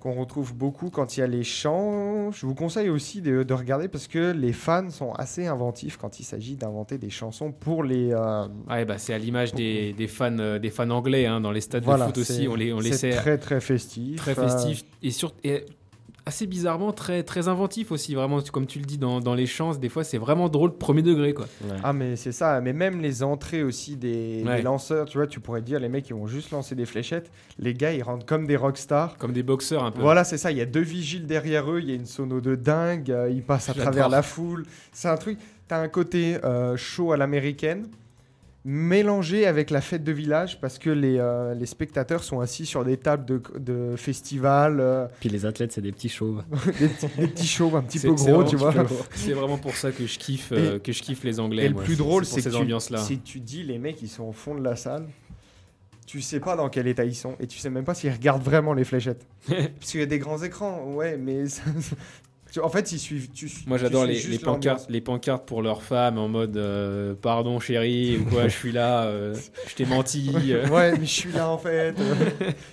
qu'on 0.00 0.14
retrouve 0.14 0.52
beaucoup 0.52 0.90
quand 0.90 1.16
il 1.16 1.20
y 1.20 1.22
a 1.22 1.28
les 1.28 1.44
chants. 1.44 2.32
Je 2.32 2.44
vous 2.44 2.56
conseille 2.56 2.90
aussi 2.90 3.22
de, 3.22 3.44
de 3.44 3.54
regarder 3.54 3.86
parce 3.86 4.08
que 4.08 4.32
les 4.32 4.52
fans 4.52 4.90
sont 4.90 5.12
assez 5.12 5.46
inventifs 5.46 5.96
quand 5.96 6.18
il 6.18 6.24
s'agit 6.24 6.56
d'inventer 6.56 6.98
des 6.98 7.08
chansons 7.08 7.52
pour 7.52 7.84
les. 7.84 8.12
euh, 8.12 8.48
Ouais, 8.68 8.84
bah, 8.84 8.98
c'est 8.98 9.14
à 9.14 9.18
l'image 9.18 9.54
des, 9.54 9.92
des 9.92 10.08
fans, 10.08 10.36
euh, 10.40 10.58
des 10.58 10.70
fans 10.70 10.90
anglais 10.90 11.26
hein, 11.26 11.40
dans 11.40 11.52
les 11.52 11.60
stades 11.60 11.84
voilà, 11.84 12.06
de 12.06 12.10
foot 12.10 12.18
aussi. 12.18 12.48
On 12.48 12.56
les, 12.56 12.72
on 12.72 12.80
les 12.80 12.90
très 13.12 13.38
très 13.38 13.60
festif. 13.60 14.16
très 14.16 14.32
Euh, 14.36 14.48
festifs 14.48 14.84
et, 15.04 15.12
sur, 15.12 15.32
et 15.44 15.66
assez 16.24 16.46
bizarrement 16.46 16.92
très, 16.92 17.22
très 17.22 17.48
inventifs 17.48 17.90
aussi. 17.90 18.14
Vraiment, 18.14 18.40
comme 18.52 18.66
tu 18.66 18.78
le 18.78 18.84
dis 18.84 18.98
dans, 18.98 19.20
dans 19.20 19.34
les 19.34 19.46
chants, 19.46 19.74
des 19.74 19.88
fois 19.88 20.04
c'est 20.04 20.18
vraiment 20.18 20.48
drôle 20.48 20.76
premier 20.76 21.02
degré. 21.02 21.34
Quoi. 21.34 21.46
Ouais. 21.64 21.76
Ah 21.82 21.92
mais 21.92 22.16
c'est 22.16 22.32
ça, 22.32 22.60
mais 22.60 22.72
même 22.72 23.00
les 23.00 23.22
entrées 23.22 23.62
aussi 23.62 23.96
des, 23.96 24.42
Ouais. 24.46 24.56
des 24.56 24.62
lanceurs, 24.62 25.06
tu 25.06 25.18
vois, 25.18 25.26
tu 25.26 25.40
pourrais 25.40 25.62
dire 25.62 25.80
les 25.80 25.88
mecs 25.88 26.08
ils 26.08 26.14
vont 26.14 26.26
juste 26.26 26.50
lancer 26.52 26.74
des 26.74 26.86
fléchettes, 26.86 27.30
les 27.58 27.74
gars 27.74 27.92
ils 27.92 28.02
rentrent 28.02 28.26
comme 28.26 28.46
des 28.46 28.56
rockstars. 28.56 29.16
Comme 29.18 29.32
des 29.32 29.42
boxeurs 29.42 29.82
un 29.84 29.90
peu. 29.90 30.00
Voilà, 30.00 30.24
c'est 30.24 30.38
ça, 30.38 30.50
il 30.52 30.58
y 30.58 30.60
a 30.60 30.66
deux 30.66 30.80
vigiles 30.80 31.26
derrière 31.26 31.70
eux, 31.70 31.80
il 31.80 31.88
y 31.88 31.92
a 31.92 31.94
une 31.94 32.06
sono 32.06 32.40
de 32.40 32.54
dingue, 32.54 33.10
euh, 33.10 33.28
ils 33.30 33.42
passent 33.42 33.68
à 33.68 33.74
travers 33.74 34.08
la 34.08 34.22
foule. 34.22 34.64
C'est 34.92 35.08
un 35.08 35.16
truc, 35.16 35.38
t'as 35.68 35.80
un 35.80 35.88
côté 35.88 36.38
euh, 36.44 36.76
chaud 36.76 37.12
à 37.12 37.16
l'américaine, 37.16 37.86
mélangé 38.64 39.46
avec 39.46 39.70
la 39.70 39.80
fête 39.80 40.04
de 40.04 40.12
village 40.12 40.60
parce 40.60 40.78
que 40.78 40.90
les, 40.90 41.18
euh, 41.18 41.54
les 41.54 41.66
spectateurs 41.66 42.22
sont 42.22 42.40
assis 42.40 42.64
sur 42.64 42.84
des 42.84 42.96
tables 42.96 43.24
de, 43.24 43.42
de 43.58 43.96
festival, 43.96 44.78
euh, 44.80 45.06
Puis 45.20 45.28
les 45.28 45.46
athlètes, 45.46 45.72
c'est 45.72 45.80
des 45.80 45.90
petits 45.92 46.08
chauves. 46.08 46.44
des, 46.78 46.88
petits, 46.88 47.06
des 47.18 47.26
petits 47.26 47.46
shows 47.46 47.76
un 47.76 47.82
petit 47.82 47.98
peu 47.98 48.12
gros, 48.12 48.24
vraiment 48.24 48.44
tu 48.44 48.56
vois. 48.56 48.72
C'est 49.14 49.32
vraiment 49.32 49.58
pour 49.58 49.74
ça 49.74 49.90
que 49.90 50.06
je 50.06 50.18
kiffe, 50.18 50.52
euh, 50.52 50.78
que 50.78 50.92
je 50.92 51.02
kiffe 51.02 51.24
les 51.24 51.40
Anglais. 51.40 51.64
Et 51.64 51.68
le 51.68 51.74
moi. 51.74 51.82
plus 51.82 51.96
drôle, 51.96 52.24
c'est 52.24 52.36
que, 52.36 52.42
ces 52.42 52.50
tu, 52.50 52.56
ambiances-là. 52.56 52.98
c'est 52.98 53.16
que 53.16 53.24
tu 53.24 53.40
dis, 53.40 53.64
les 53.64 53.78
mecs, 53.78 54.00
ils 54.00 54.08
sont 54.08 54.24
au 54.24 54.32
fond 54.32 54.54
de 54.54 54.62
la 54.62 54.76
salle. 54.76 55.06
Tu 56.06 56.20
sais 56.20 56.40
pas 56.40 56.56
dans 56.56 56.68
quel 56.68 56.86
état 56.88 57.04
ils 57.04 57.14
sont. 57.14 57.36
Et 57.40 57.46
tu 57.46 57.58
sais 57.58 57.70
même 57.70 57.84
pas 57.84 57.94
s'ils 57.94 58.12
regardent 58.12 58.42
vraiment 58.42 58.74
les 58.74 58.84
fléchettes. 58.84 59.26
Parce 59.48 59.90
qu'il 59.90 60.00
y 60.00 60.02
a 60.02 60.06
des 60.06 60.18
grands 60.18 60.42
écrans, 60.42 60.84
ouais, 60.92 61.16
mais. 61.16 61.46
ça- 61.46 61.62
en 62.60 62.68
fait, 62.68 62.92
ils 62.92 62.98
suivent. 62.98 63.30
Tu, 63.30 63.50
Moi 63.66 63.78
j'adore 63.78 64.04
les, 64.04 64.38
pancartes, 64.38 64.86
les 64.90 65.00
pancartes 65.00 65.46
pour 65.46 65.62
leurs 65.62 65.82
femmes 65.82 66.18
en 66.18 66.28
mode 66.28 66.56
euh, 66.56 67.14
pardon 67.14 67.60
chérie 67.60 68.18
ou 68.18 68.24
quoi 68.24 68.44
je 68.48 68.54
suis 68.56 68.72
là, 68.72 69.04
euh, 69.04 69.34
je 69.68 69.74
t'ai 69.74 69.86
menti. 69.86 70.32
euh. 70.50 70.66
Ouais, 70.70 70.92
mais 70.92 71.06
je 71.06 71.10
suis 71.12 71.32
là 71.32 71.48
en 71.48 71.58
fait. 71.58 71.94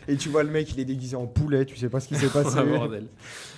Et 0.07 0.15
tu 0.17 0.29
vois 0.29 0.43
le 0.43 0.49
mec, 0.49 0.71
il 0.73 0.79
est 0.79 0.85
déguisé 0.85 1.15
en 1.15 1.27
poulet, 1.27 1.65
tu 1.65 1.75
sais 1.77 1.89
pas 1.89 1.99
ce 1.99 2.07
qui 2.07 2.15
s'est 2.15 2.27
passé. 2.33 2.57
Ah, 2.57 2.63
bordel. 2.63 3.05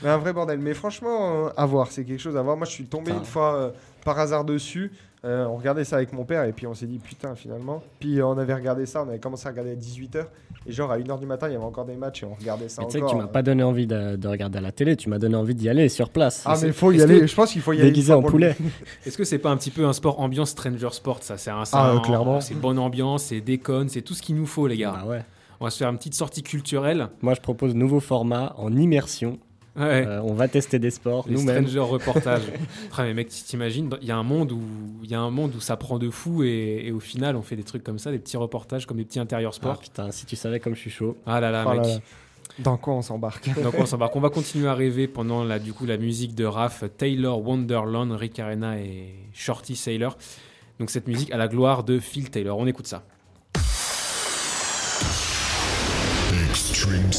Mais 0.04 0.10
un 0.10 0.18
vrai 0.18 0.34
bordel. 0.34 0.60
Mais 0.60 0.74
franchement, 0.74 1.48
euh, 1.48 1.50
à 1.58 1.66
voir, 1.66 1.92
c'est 1.92 2.04
quelque 2.06 2.22
chose 2.22 2.38
à 2.38 2.42
voir. 2.42 2.58
Moi, 2.58 2.66
je 2.66 2.72
suis 2.72 2.86
tombé 2.86 3.06
Putain. 3.12 3.20
une 3.20 3.26
fois 3.26 3.74
par 4.04 4.20
hasard 4.20 4.46
dessus. 4.46 4.92
Euh, 5.24 5.46
on 5.46 5.56
regardait 5.56 5.84
ça 5.84 5.98
avec 5.98 6.14
mon 6.14 6.26
père 6.26 6.46
et 6.46 6.52
puis 6.52 6.66
on 6.66 6.74
s'est 6.74 6.88
dit 6.88 6.98
putain 6.98 7.36
finalement. 7.36 7.84
Puis 8.00 8.20
euh, 8.20 8.26
on 8.26 8.38
avait 8.40 8.56
regardé 8.56 8.88
ça, 8.88 9.04
on 9.04 9.08
avait 9.10 9.20
commencé 9.20 9.48
à 9.48 9.52
regarder 9.52 9.72
à 9.72 9.76
18h. 9.76 10.26
Et 10.66 10.72
genre 10.72 10.92
à 10.92 10.98
1h 10.98 11.20
du 11.20 11.28
matin, 11.28 11.48
il 11.48 11.54
y 11.54 11.56
avait 11.56 11.64
encore 11.66 11.86
des 11.86 11.96
matchs 11.96 12.24
et 12.24 12.26
on 12.26 12.34
regardait 12.34 12.70
ça 12.70 12.82
Mais 12.82 12.88
tu 12.88 12.94
sais 12.94 13.00
que 13.00 13.04
encore. 13.06 13.18
tu 13.18 13.22
m'as 13.22 13.28
pas 13.28 13.44
donné 13.44 13.62
envie 13.62 13.86
de, 13.86 14.16
de 14.16 14.28
regarder 14.28 14.58
à 14.58 14.62
la 14.62 14.72
télé, 14.72 14.96
tu 14.96 15.10
m'as 15.10 15.20
donné 15.20 15.36
envie 15.36 15.54
d'y 15.54 15.70
aller 15.70 15.90
sur 15.90 16.10
place. 16.10 16.42
Ah 16.46 16.56
mais 16.62 16.72
faut 16.72 16.92
y 16.92 17.02
aller, 17.04 17.20
que- 17.22 17.28
je 17.28 17.36
pense 17.36 17.52
qu'il 17.52 17.62
faut 17.62 17.74
y 17.74 17.80
aller. 17.80 17.90
Déguisé 17.90 18.14
en 18.14 18.24
poulet. 18.24 18.56
Est-ce 19.06 19.16
que 19.18 19.24
c'est 19.24 19.38
pas 19.38 19.52
un 19.52 19.58
petit 19.58 19.70
peu 19.72 19.86
un 19.86 19.94
sport 19.94 20.20
ambiance 20.20 20.50
Stranger 20.52 20.90
Sport 20.92 21.20
ça 21.22 21.38
C'est 21.38 21.52
un, 21.52 21.66
c'est 21.66 21.76
Ah, 21.78 21.92
euh, 21.96 22.00
clairement. 22.00 22.42
C'est 22.42 22.56
bonne 22.56 22.80
ambiance, 22.80 23.26
c'est 23.26 23.42
déconne, 23.42 23.90
c'est 23.90 24.02
tout 24.02 24.16
ce 24.16 24.24
qu'il 24.24 24.36
nous 24.36 24.48
faut 24.48 24.66
les 24.66 24.78
gars. 24.78 24.94
Ah 25.04 25.06
ouais. 25.08 25.22
On 25.60 25.66
va 25.66 25.70
se 25.70 25.78
faire 25.78 25.90
une 25.90 25.98
petite 25.98 26.16
sortie 26.16 26.42
culturelle. 26.42 27.10
Moi, 27.22 27.36
je 27.36 27.42
propose 27.42 27.76
nouveau 27.76 28.00
format 28.00 28.56
en 28.58 28.76
immersion. 28.76 29.38
Ouais. 29.78 30.06
Euh, 30.06 30.22
on 30.24 30.34
va 30.34 30.48
tester 30.50 30.80
des 30.80 30.92
sports 30.92 31.26
Les 31.30 31.36
nous-mêmes. 31.36 31.66
Stranger 31.68 31.80
reportages. 31.80 32.42
Après, 32.88 33.04
mais 33.06 33.14
mec, 33.14 33.30
tu 33.30 33.42
t'imagines, 33.44 33.90
il 34.02 34.08
y 34.08 34.12
a 34.12 34.18
un 34.18 34.24
monde 34.24 34.52
où 34.52 34.60
il 35.04 35.10
y 35.10 35.16
a 35.16 35.20
un 35.22 35.30
monde 35.32 35.54
où 35.56 35.62
ça 35.62 35.78
prend 35.78 35.98
de 35.98 36.10
fou 36.10 36.44
et, 36.44 36.84
et 36.88 36.92
au 36.92 37.00
final, 37.00 37.36
on 37.38 37.42
fait 37.42 37.56
des 37.56 37.64
trucs 37.64 37.84
comme 37.84 37.98
ça, 38.00 38.12
des 38.12 38.20
petits 38.20 38.36
reportages 38.38 38.86
comme 38.86 38.98
des 38.98 39.06
petits 39.06 39.20
intérieurs 39.20 39.54
Ah, 39.54 39.58
sport. 39.58 39.80
putain, 39.80 40.12
si 40.12 40.26
tu 40.26 40.36
savais 40.36 40.60
comme 40.60 40.76
je 40.76 40.80
suis 40.82 40.90
chaud. 40.92 41.16
Ah, 41.26 41.40
là 41.40 41.52
là, 41.52 41.64
Oh 41.68 41.72
mec. 41.72 41.84
là. 41.86 41.96
Dans 42.60 42.76
quoi 42.76 42.96
on 42.96 43.02
s'embarque 43.02 43.50
Donc 43.64 43.76
on 43.80 43.86
s'embarque. 43.86 44.14
On 44.18 44.20
va 44.20 44.30
continuer 44.30 44.68
à 44.68 44.74
rêver 44.74 45.08
pendant 45.08 45.46
la, 45.46 45.58
du 45.58 45.72
coup, 45.72 45.86
la 45.86 45.96
musique 45.98 46.36
de 46.36 46.44
Raph, 46.44 46.84
Taylor 46.98 47.42
Wonderland, 47.42 48.12
Rick 48.12 48.40
Arena 48.40 48.78
et 48.78 49.16
Shorty 49.32 49.78
Sailor. 49.78 50.18
Donc 50.80 50.90
cette 50.90 51.08
musique 51.08 51.32
à 51.32 51.38
la 51.38 51.48
gloire 51.48 51.86
de 51.86 51.98
Phil 51.98 52.30
Taylor. 52.30 52.58
On 52.58 52.68
écoute 52.68 52.88
ça. 52.88 53.04
Extreme. 56.50 57.12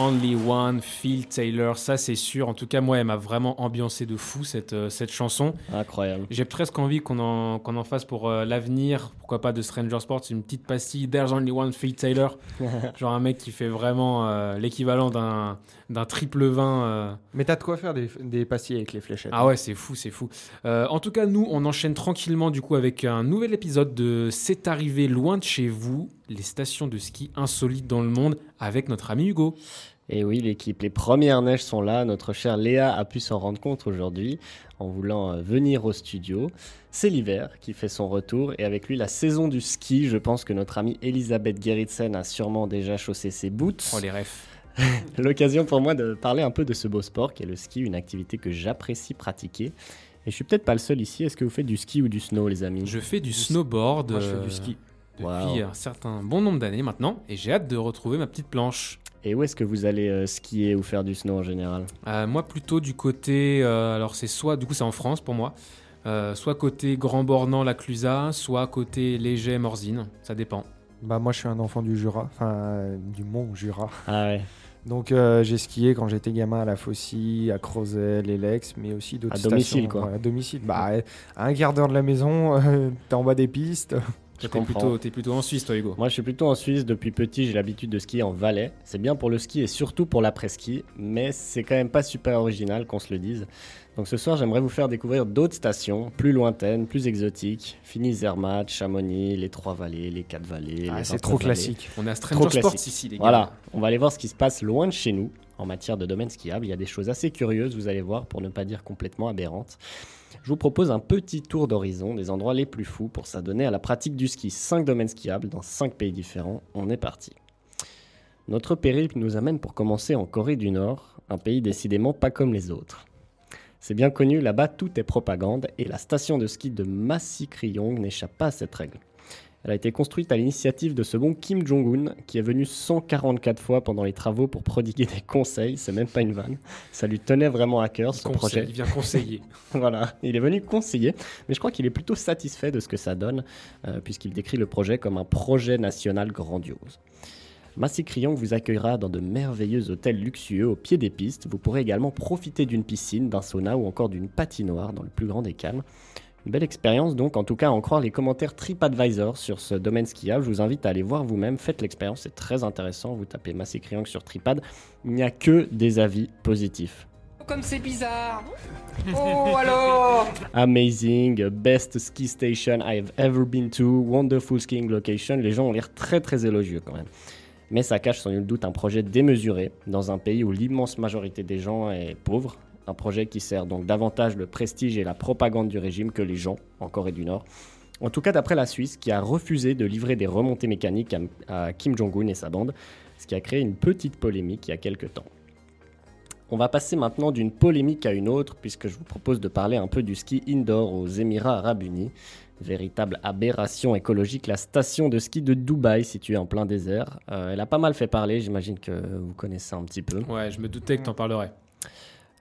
Only 0.00 0.34
one 0.34 0.80
Phil 0.80 1.26
Taylor, 1.26 1.76
ça 1.76 1.96
c'est 1.96 2.14
sûr. 2.14 2.48
En 2.48 2.54
tout 2.54 2.66
cas, 2.66 2.80
moi, 2.80 2.98
elle 2.98 3.06
m'a 3.06 3.16
vraiment 3.16 3.60
ambiancé 3.60 4.06
de 4.06 4.16
fou 4.16 4.44
cette, 4.44 4.72
euh, 4.72 4.88
cette 4.88 5.10
chanson. 5.10 5.54
Incroyable. 5.72 6.26
J'ai 6.30 6.44
presque 6.44 6.78
envie 6.78 7.00
qu'on 7.00 7.18
en, 7.18 7.58
qu'on 7.58 7.76
en 7.76 7.84
fasse 7.84 8.04
pour 8.04 8.28
euh, 8.28 8.44
l'avenir. 8.44 9.12
Pourquoi 9.18 9.40
pas 9.40 9.52
de 9.52 9.62
Stranger 9.62 10.00
Sports, 10.00 10.22
une 10.30 10.42
petite 10.42 10.66
pastille. 10.66 11.08
There's 11.08 11.32
only 11.32 11.50
one 11.50 11.72
Phil 11.72 11.94
Taylor. 11.94 12.38
Genre 12.96 13.12
un 13.12 13.20
mec 13.20 13.38
qui 13.38 13.50
fait 13.52 13.68
vraiment 13.68 14.28
euh, 14.28 14.58
l'équivalent 14.58 15.10
d'un, 15.10 15.58
d'un 15.90 16.06
triple 16.06 16.46
vin. 16.46 16.84
euh. 16.84 17.14
Mais 17.34 17.44
t'as 17.44 17.56
de 17.56 17.62
quoi 17.62 17.76
faire 17.76 17.92
des, 17.92 18.08
des 18.20 18.44
pastilles 18.46 18.76
avec 18.76 18.92
les 18.94 19.00
fléchettes. 19.00 19.32
Ah 19.34 19.44
ouais, 19.44 19.56
c'est 19.56 19.74
fou, 19.74 19.94
c'est 19.94 20.10
fou. 20.10 20.30
Euh, 20.64 20.86
en 20.86 21.00
tout 21.00 21.10
cas, 21.10 21.26
nous, 21.26 21.46
on 21.50 21.64
enchaîne 21.66 21.94
tranquillement 21.94 22.50
du 22.50 22.62
coup 22.62 22.76
avec 22.76 23.04
un 23.04 23.24
nouvel 23.24 23.52
épisode 23.52 23.94
de 23.94 24.28
C'est 24.30 24.68
arrivé 24.68 25.08
loin 25.08 25.36
de 25.36 25.42
chez 25.44 25.68
vous, 25.68 26.08
les 26.28 26.42
stations 26.42 26.86
de 26.86 26.96
ski 26.96 27.30
insolites 27.36 27.86
dans 27.86 28.00
le 28.00 28.08
monde, 28.08 28.38
avec 28.58 28.88
notre 28.88 29.10
ami 29.10 29.26
Hugo. 29.26 29.56
Et 30.12 30.24
oui, 30.24 30.40
l'équipe, 30.40 30.82
les 30.82 30.90
premières 30.90 31.40
neiges 31.40 31.62
sont 31.62 31.82
là. 31.82 32.04
Notre 32.04 32.32
chère 32.32 32.56
Léa 32.56 32.92
a 32.92 33.04
pu 33.04 33.20
s'en 33.20 33.38
rendre 33.38 33.60
compte 33.60 33.86
aujourd'hui 33.86 34.40
en 34.80 34.88
voulant 34.88 35.32
euh, 35.32 35.40
venir 35.40 35.84
au 35.84 35.92
studio. 35.92 36.50
C'est 36.90 37.10
l'hiver 37.10 37.50
qui 37.60 37.72
fait 37.74 37.88
son 37.88 38.08
retour 38.08 38.52
et 38.58 38.64
avec 38.64 38.88
lui 38.88 38.96
la 38.96 39.06
saison 39.06 39.46
du 39.46 39.60
ski. 39.60 40.08
Je 40.08 40.16
pense 40.16 40.44
que 40.44 40.52
notre 40.52 40.78
amie 40.78 40.98
Elisabeth 41.02 41.62
Gerritsen 41.62 42.16
a 42.16 42.24
sûrement 42.24 42.66
déjà 42.66 42.96
chaussé 42.96 43.30
ses 43.30 43.50
boots. 43.50 43.84
Oh 43.94 44.00
les 44.00 44.10
refs. 44.10 44.48
L'occasion 45.18 45.64
pour 45.64 45.80
moi 45.80 45.94
de 45.94 46.14
parler 46.14 46.42
un 46.42 46.50
peu 46.50 46.64
de 46.64 46.72
ce 46.72 46.88
beau 46.88 47.02
sport 47.02 47.34
qui 47.34 47.42
est 47.42 47.46
le 47.46 47.56
ski, 47.56 47.80
une 47.80 47.94
activité 47.94 48.38
que 48.38 48.50
j'apprécie 48.50 49.14
pratiquer. 49.14 49.66
Et 50.26 50.30
je 50.30 50.34
suis 50.34 50.44
peut-être 50.44 50.64
pas 50.64 50.72
le 50.74 50.78
seul 50.78 51.00
ici. 51.00 51.24
Est-ce 51.24 51.36
que 51.36 51.44
vous 51.44 51.50
faites 51.50 51.66
du 51.66 51.76
ski 51.76 52.02
ou 52.02 52.08
du 52.08 52.20
snow, 52.20 52.48
les 52.48 52.62
amis? 52.62 52.82
Je 52.86 52.98
fais 53.00 53.20
du 53.20 53.32
snowboard 53.32 54.10
Moi, 54.12 54.20
je 54.20 54.26
fais 54.26 54.34
euh, 54.36 54.44
du 54.44 54.50
ski. 54.50 54.76
depuis 55.18 55.24
Wow. 55.24 55.62
un 55.70 55.74
certain 55.74 56.22
bon 56.22 56.40
nombre 56.40 56.58
d'années 56.58 56.82
maintenant 56.82 57.22
et 57.28 57.36
j'ai 57.36 57.52
hâte 57.52 57.68
de 57.68 57.76
retrouver 57.76 58.16
ma 58.18 58.26
petite 58.26 58.46
planche. 58.46 58.98
Et 59.22 59.34
où 59.34 59.42
est-ce 59.42 59.54
que 59.54 59.64
vous 59.64 59.84
allez 59.84 60.08
euh, 60.08 60.24
skier 60.26 60.74
ou 60.74 60.82
faire 60.82 61.04
du 61.04 61.14
snow 61.14 61.38
en 61.38 61.42
général? 61.42 61.84
Euh, 62.06 62.26
moi 62.26 62.42
plutôt 62.46 62.80
du 62.80 62.94
côté, 62.94 63.60
euh, 63.62 63.96
alors 63.96 64.14
c'est 64.14 64.26
soit, 64.26 64.56
du 64.56 64.64
coup 64.64 64.72
c'est 64.72 64.82
en 64.84 64.92
France 64.92 65.20
pour 65.20 65.34
moi, 65.34 65.52
euh, 66.06 66.34
soit 66.34 66.54
côté 66.54 66.96
Grand 66.96 67.22
Bornand, 67.22 67.62
la 67.64 67.74
Clusaz, 67.74 68.32
soit 68.32 68.66
côté 68.68 69.18
Léger, 69.18 69.58
Morzine, 69.58 70.06
ça 70.22 70.34
dépend. 70.34 70.64
Bah 71.02 71.18
moi 71.18 71.32
je 71.32 71.40
suis 71.40 71.48
un 71.48 71.58
enfant 71.58 71.82
du 71.82 71.98
Jura, 71.98 72.30
enfin 72.32 72.50
euh, 72.54 72.96
du 72.98 73.22
Mont 73.24 73.54
Jura. 73.54 73.90
Ah 74.06 74.24
ouais. 74.28 74.40
Donc 74.86 75.12
euh, 75.12 75.42
j'ai 75.42 75.58
skié 75.58 75.94
quand 75.94 76.08
j'étais 76.08 76.32
gamin 76.32 76.60
à 76.60 76.64
la 76.64 76.76
Faucille, 76.76 77.52
à 77.52 77.58
Crozet, 77.58 78.22
l'Elex, 78.22 78.74
mais 78.76 78.94
aussi 78.94 79.18
d'autres 79.18 79.34
À 79.34 79.38
stations. 79.38 79.50
domicile, 79.50 79.88
quoi. 79.88 80.06
ouais, 80.06 80.14
à 80.14 80.18
domicile. 80.18 80.60
Bah 80.64 80.90
à 81.36 81.46
un 81.46 81.54
quart 81.54 81.72
d'heure 81.74 81.88
de 81.88 81.94
la 81.94 82.02
maison, 82.02 82.56
euh, 82.56 82.90
t'es 83.08 83.14
en 83.14 83.22
bas 83.24 83.34
des 83.34 83.48
pistes. 83.48 83.94
T'es 84.38 84.48
comprends. 84.48 84.64
plutôt, 84.72 84.96
t'es 84.96 85.10
plutôt 85.10 85.34
en 85.34 85.42
Suisse 85.42 85.66
toi 85.66 85.76
Hugo. 85.76 85.94
Moi, 85.98 86.08
je 86.08 86.14
suis 86.14 86.22
plutôt 86.22 86.48
en 86.48 86.54
Suisse. 86.54 86.86
Depuis 86.86 87.10
petit, 87.10 87.44
j'ai 87.46 87.52
l'habitude 87.52 87.90
de 87.90 87.98
skier 87.98 88.22
en 88.22 88.30
Valais. 88.30 88.72
C'est 88.84 88.96
bien 88.96 89.14
pour 89.14 89.28
le 89.28 89.36
ski 89.36 89.60
et 89.60 89.66
surtout 89.66 90.06
pour 90.06 90.22
l'après-ski, 90.22 90.82
mais 90.96 91.30
c'est 91.30 91.62
quand 91.62 91.74
même 91.74 91.90
pas 91.90 92.02
super 92.02 92.40
original, 92.40 92.86
qu'on 92.86 92.98
se 92.98 93.12
le 93.12 93.18
dise. 93.18 93.46
Donc 93.96 94.06
ce 94.08 94.16
soir, 94.16 94.36
j'aimerais 94.36 94.60
vous 94.60 94.68
faire 94.68 94.88
découvrir 94.88 95.26
d'autres 95.26 95.54
stations, 95.54 96.10
plus 96.16 96.32
lointaines, 96.32 96.86
plus 96.86 97.06
exotiques. 97.06 97.78
Fini 97.82 98.12
Zermatt, 98.14 98.68
Chamonix, 98.68 99.36
les 99.36 99.48
Trois-Vallées, 99.50 100.10
les 100.10 100.22
Quatre-Vallées. 100.22 100.88
Ah, 100.90 100.98
les 100.98 101.04
c'est 101.04 101.14
29 101.14 101.20
trop 101.20 101.32
vallées. 101.32 101.44
classique. 101.44 101.90
On 101.98 102.06
a 102.06 102.14
Trop 102.14 102.34
Stranger 102.34 102.58
Sports 102.60 102.70
classique. 102.72 102.86
ici 102.92 103.08
les 103.08 103.16
gars. 103.18 103.22
Voilà, 103.22 103.52
on 103.72 103.80
va 103.80 103.88
aller 103.88 103.98
voir 103.98 104.12
ce 104.12 104.18
qui 104.18 104.28
se 104.28 104.34
passe 104.34 104.62
loin 104.62 104.86
de 104.86 104.92
chez 104.92 105.12
nous 105.12 105.30
en 105.58 105.66
matière 105.66 105.96
de 105.96 106.06
domaine 106.06 106.30
skiable. 106.30 106.64
Il 106.66 106.68
y 106.70 106.72
a 106.72 106.76
des 106.76 106.86
choses 106.86 107.10
assez 107.10 107.30
curieuses, 107.30 107.74
vous 107.74 107.88
allez 107.88 108.00
voir, 108.00 108.26
pour 108.26 108.40
ne 108.40 108.48
pas 108.48 108.64
dire 108.64 108.84
complètement 108.84 109.28
aberrantes. 109.28 109.76
Je 110.42 110.48
vous 110.48 110.56
propose 110.56 110.90
un 110.90 111.00
petit 111.00 111.42
tour 111.42 111.68
d'horizon 111.68 112.14
des 112.14 112.30
endroits 112.30 112.54
les 112.54 112.64
plus 112.66 112.84
fous 112.84 113.08
pour 113.08 113.26
s'adonner 113.26 113.66
à 113.66 113.70
la 113.70 113.80
pratique 113.80 114.16
du 114.16 114.28
ski. 114.28 114.50
5 114.50 114.84
domaines 114.86 115.08
skiables 115.08 115.48
dans 115.48 115.62
5 115.62 115.94
pays 115.94 116.12
différents. 116.12 116.62
On 116.74 116.88
est 116.88 116.96
parti. 116.96 117.32
Notre 118.48 118.74
périple 118.76 119.18
nous 119.18 119.36
amène 119.36 119.58
pour 119.58 119.74
commencer 119.74 120.14
en 120.14 120.24
Corée 120.24 120.56
du 120.56 120.70
Nord, 120.70 121.20
un 121.28 121.38
pays 121.38 121.60
décidément 121.60 122.12
pas 122.14 122.30
comme 122.30 122.54
les 122.54 122.70
autres. 122.70 123.04
C'est 123.80 123.94
bien 123.94 124.10
connu, 124.10 124.40
là-bas 124.40 124.68
tout 124.68 124.90
est 125.00 125.02
propagande 125.02 125.68
et 125.78 125.84
la 125.84 125.96
station 125.96 126.36
de 126.36 126.46
ski 126.46 126.70
de 126.70 126.84
Masikryong 126.84 127.98
n'échappe 127.98 128.36
pas 128.36 128.46
à 128.46 128.50
cette 128.50 128.74
règle. 128.74 128.98
Elle 129.64 129.72
a 129.72 129.74
été 129.74 129.90
construite 129.90 130.32
à 130.32 130.36
l'initiative 130.36 130.94
de 130.94 131.02
ce 131.02 131.16
bon 131.16 131.34
Kim 131.34 131.66
Jong-un, 131.66 132.14
qui 132.26 132.38
est 132.38 132.42
venu 132.42 132.64
144 132.64 133.60
fois 133.60 133.82
pendant 133.82 134.04
les 134.04 134.12
travaux 134.12 134.46
pour 134.46 134.62
prodiguer 134.62 135.04
des 135.06 135.20
conseils. 135.20 135.76
C'est 135.76 135.92
même 135.92 136.06
pas 136.06 136.22
une 136.22 136.32
vanne. 136.32 136.58
Ça 136.92 137.06
lui 137.06 137.20
tenait 137.20 137.48
vraiment 137.48 137.80
à 137.80 137.88
cœur, 137.90 138.14
ce 138.14 138.22
Conseil, 138.22 138.38
projet. 138.38 138.64
Il 138.68 138.72
vient 138.72 138.86
conseiller. 138.86 139.42
Voilà, 139.72 140.14
il 140.22 140.34
est 140.34 140.40
venu 140.40 140.62
conseiller, 140.62 141.14
mais 141.48 141.54
je 141.54 141.58
crois 141.58 141.70
qu'il 141.70 141.86
est 141.86 141.90
plutôt 141.90 142.14
satisfait 142.14 142.70
de 142.70 142.80
ce 142.80 142.88
que 142.88 142.96
ça 142.96 143.14
donne, 143.14 143.44
euh, 143.86 144.00
puisqu'il 144.00 144.32
décrit 144.32 144.56
le 144.56 144.66
projet 144.66 144.98
comme 144.98 145.16
un 145.16 145.24
projet 145.24 145.78
national 145.78 146.32
grandiose. 146.32 146.98
Massy 147.80 148.04
Crillon 148.04 148.34
vous 148.34 148.52
accueillera 148.52 148.98
dans 148.98 149.08
de 149.08 149.20
merveilleux 149.20 149.90
hôtels 149.90 150.20
luxueux 150.20 150.68
au 150.68 150.76
pied 150.76 150.98
des 150.98 151.08
pistes. 151.08 151.46
Vous 151.50 151.56
pourrez 151.56 151.80
également 151.80 152.10
profiter 152.10 152.66
d'une 152.66 152.84
piscine, 152.84 153.30
d'un 153.30 153.40
sauna 153.40 153.78
ou 153.78 153.86
encore 153.86 154.10
d'une 154.10 154.28
patinoire 154.28 154.92
dans 154.92 155.02
le 155.02 155.08
plus 155.08 155.26
grand 155.26 155.40
des 155.40 155.54
calmes. 155.54 155.82
Une 156.44 156.52
belle 156.52 156.62
expérience 156.62 157.16
donc, 157.16 157.38
en 157.38 157.44
tout 157.44 157.56
cas 157.56 157.68
à 157.68 157.70
en 157.70 157.80
croire 157.80 158.02
les 158.02 158.10
commentaires 158.10 158.54
TripAdvisor 158.54 159.38
sur 159.38 159.60
ce 159.60 159.74
domaine 159.74 160.04
skiable. 160.04 160.44
Je 160.44 160.50
vous 160.50 160.60
invite 160.60 160.84
à 160.84 160.90
aller 160.90 161.00
voir 161.00 161.24
vous-même, 161.24 161.56
faites 161.56 161.80
l'expérience, 161.80 162.20
c'est 162.20 162.34
très 162.34 162.64
intéressant. 162.64 163.14
Vous 163.14 163.24
tapez 163.24 163.54
Massy 163.54 163.80
Crillon 163.80 164.04
sur 164.04 164.22
Tripad, 164.24 164.60
il 165.06 165.12
n'y 165.12 165.22
a 165.22 165.30
que 165.30 165.66
des 165.72 165.98
avis 165.98 166.28
positifs. 166.42 167.06
Comme 167.46 167.62
c'est 167.62 167.78
bizarre 167.78 168.44
Oh 169.16 169.56
alors 169.56 170.28
Amazing, 170.52 171.48
best 171.48 171.98
ski 171.98 172.28
station 172.28 172.80
I've 172.86 173.10
ever 173.16 173.46
been 173.46 173.70
to, 173.70 173.86
wonderful 173.86 174.60
skiing 174.60 174.90
location. 174.90 175.36
Les 175.38 175.52
gens 175.52 175.64
ont 175.64 175.72
l'air 175.72 175.94
très 175.94 176.20
très 176.20 176.44
élogieux 176.44 176.80
quand 176.84 176.92
même. 176.92 177.06
Mais 177.70 177.82
ça 177.82 177.98
cache 177.98 178.20
sans 178.20 178.30
nul 178.30 178.46
doute 178.46 178.64
un 178.64 178.72
projet 178.72 179.02
démesuré 179.02 179.70
dans 179.86 180.10
un 180.10 180.18
pays 180.18 180.42
où 180.42 180.50
l'immense 180.50 180.98
majorité 180.98 181.42
des 181.42 181.58
gens 181.58 181.90
est 181.90 182.16
pauvre. 182.16 182.56
Un 182.86 182.94
projet 182.94 183.26
qui 183.26 183.38
sert 183.38 183.66
donc 183.66 183.86
davantage 183.86 184.36
le 184.36 184.46
prestige 184.46 184.98
et 184.98 185.04
la 185.04 185.14
propagande 185.14 185.68
du 185.68 185.78
régime 185.78 186.10
que 186.10 186.22
les 186.22 186.36
gens 186.36 186.56
en 186.80 186.88
Corée 186.88 187.12
du 187.12 187.24
Nord. 187.24 187.44
En 188.00 188.10
tout 188.10 188.20
cas 188.22 188.32
d'après 188.32 188.54
la 188.54 188.66
Suisse 188.66 188.96
qui 188.96 189.12
a 189.12 189.20
refusé 189.20 189.74
de 189.74 189.84
livrer 189.84 190.16
des 190.16 190.26
remontées 190.26 190.66
mécaniques 190.66 191.14
à, 191.46 191.72
Kim 191.72 191.96
Jong-un 191.96 192.26
et 192.26 192.34
sa 192.34 192.48
bande, 192.48 192.74
ce 193.18 193.26
qui 193.26 193.34
a 193.34 193.40
créé 193.40 193.60
une 193.60 193.74
petite 193.74 194.16
polémique 194.16 194.66
il 194.68 194.70
y 194.70 194.74
a 194.74 194.78
quelques 194.78 195.12
temps. 195.12 195.26
On 196.52 196.56
va 196.56 196.68
passer 196.68 196.96
maintenant 196.96 197.30
d'une 197.30 197.52
polémique 197.52 198.06
à 198.06 198.12
une 198.12 198.28
autre, 198.28 198.56
puisque 198.56 198.88
je 198.88 198.96
vous 198.96 199.04
propose 199.04 199.38
de 199.38 199.46
parler 199.46 199.76
un 199.76 199.86
peu 199.86 200.02
du 200.02 200.16
ski 200.16 200.42
indoor 200.48 200.92
aux 200.94 201.06
Émirats 201.06 201.58
arabes 201.58 201.84
unis. 201.84 202.10
Véritable 202.60 203.18
aberration 203.22 203.94
écologique, 203.94 204.46
la 204.46 204.56
station 204.56 205.08
de 205.08 205.18
ski 205.18 205.42
de 205.42 205.54
Dubaï, 205.54 206.04
située 206.04 206.36
en 206.36 206.46
plein 206.46 206.66
désert. 206.66 207.18
Euh, 207.30 207.52
elle 207.52 207.60
a 207.60 207.66
pas 207.66 207.78
mal 207.78 207.94
fait 207.94 208.06
parler, 208.06 208.40
j'imagine 208.40 208.78
que 208.78 208.92
vous 208.92 209.32
connaissez 209.34 209.74
un 209.74 209.84
petit 209.84 210.02
peu. 210.02 210.20
Ouais, 210.28 210.50
je 210.50 210.60
me 210.60 210.68
doutais 210.68 210.98
que 210.98 211.02
t'en 211.04 211.14
parlerais. 211.14 211.52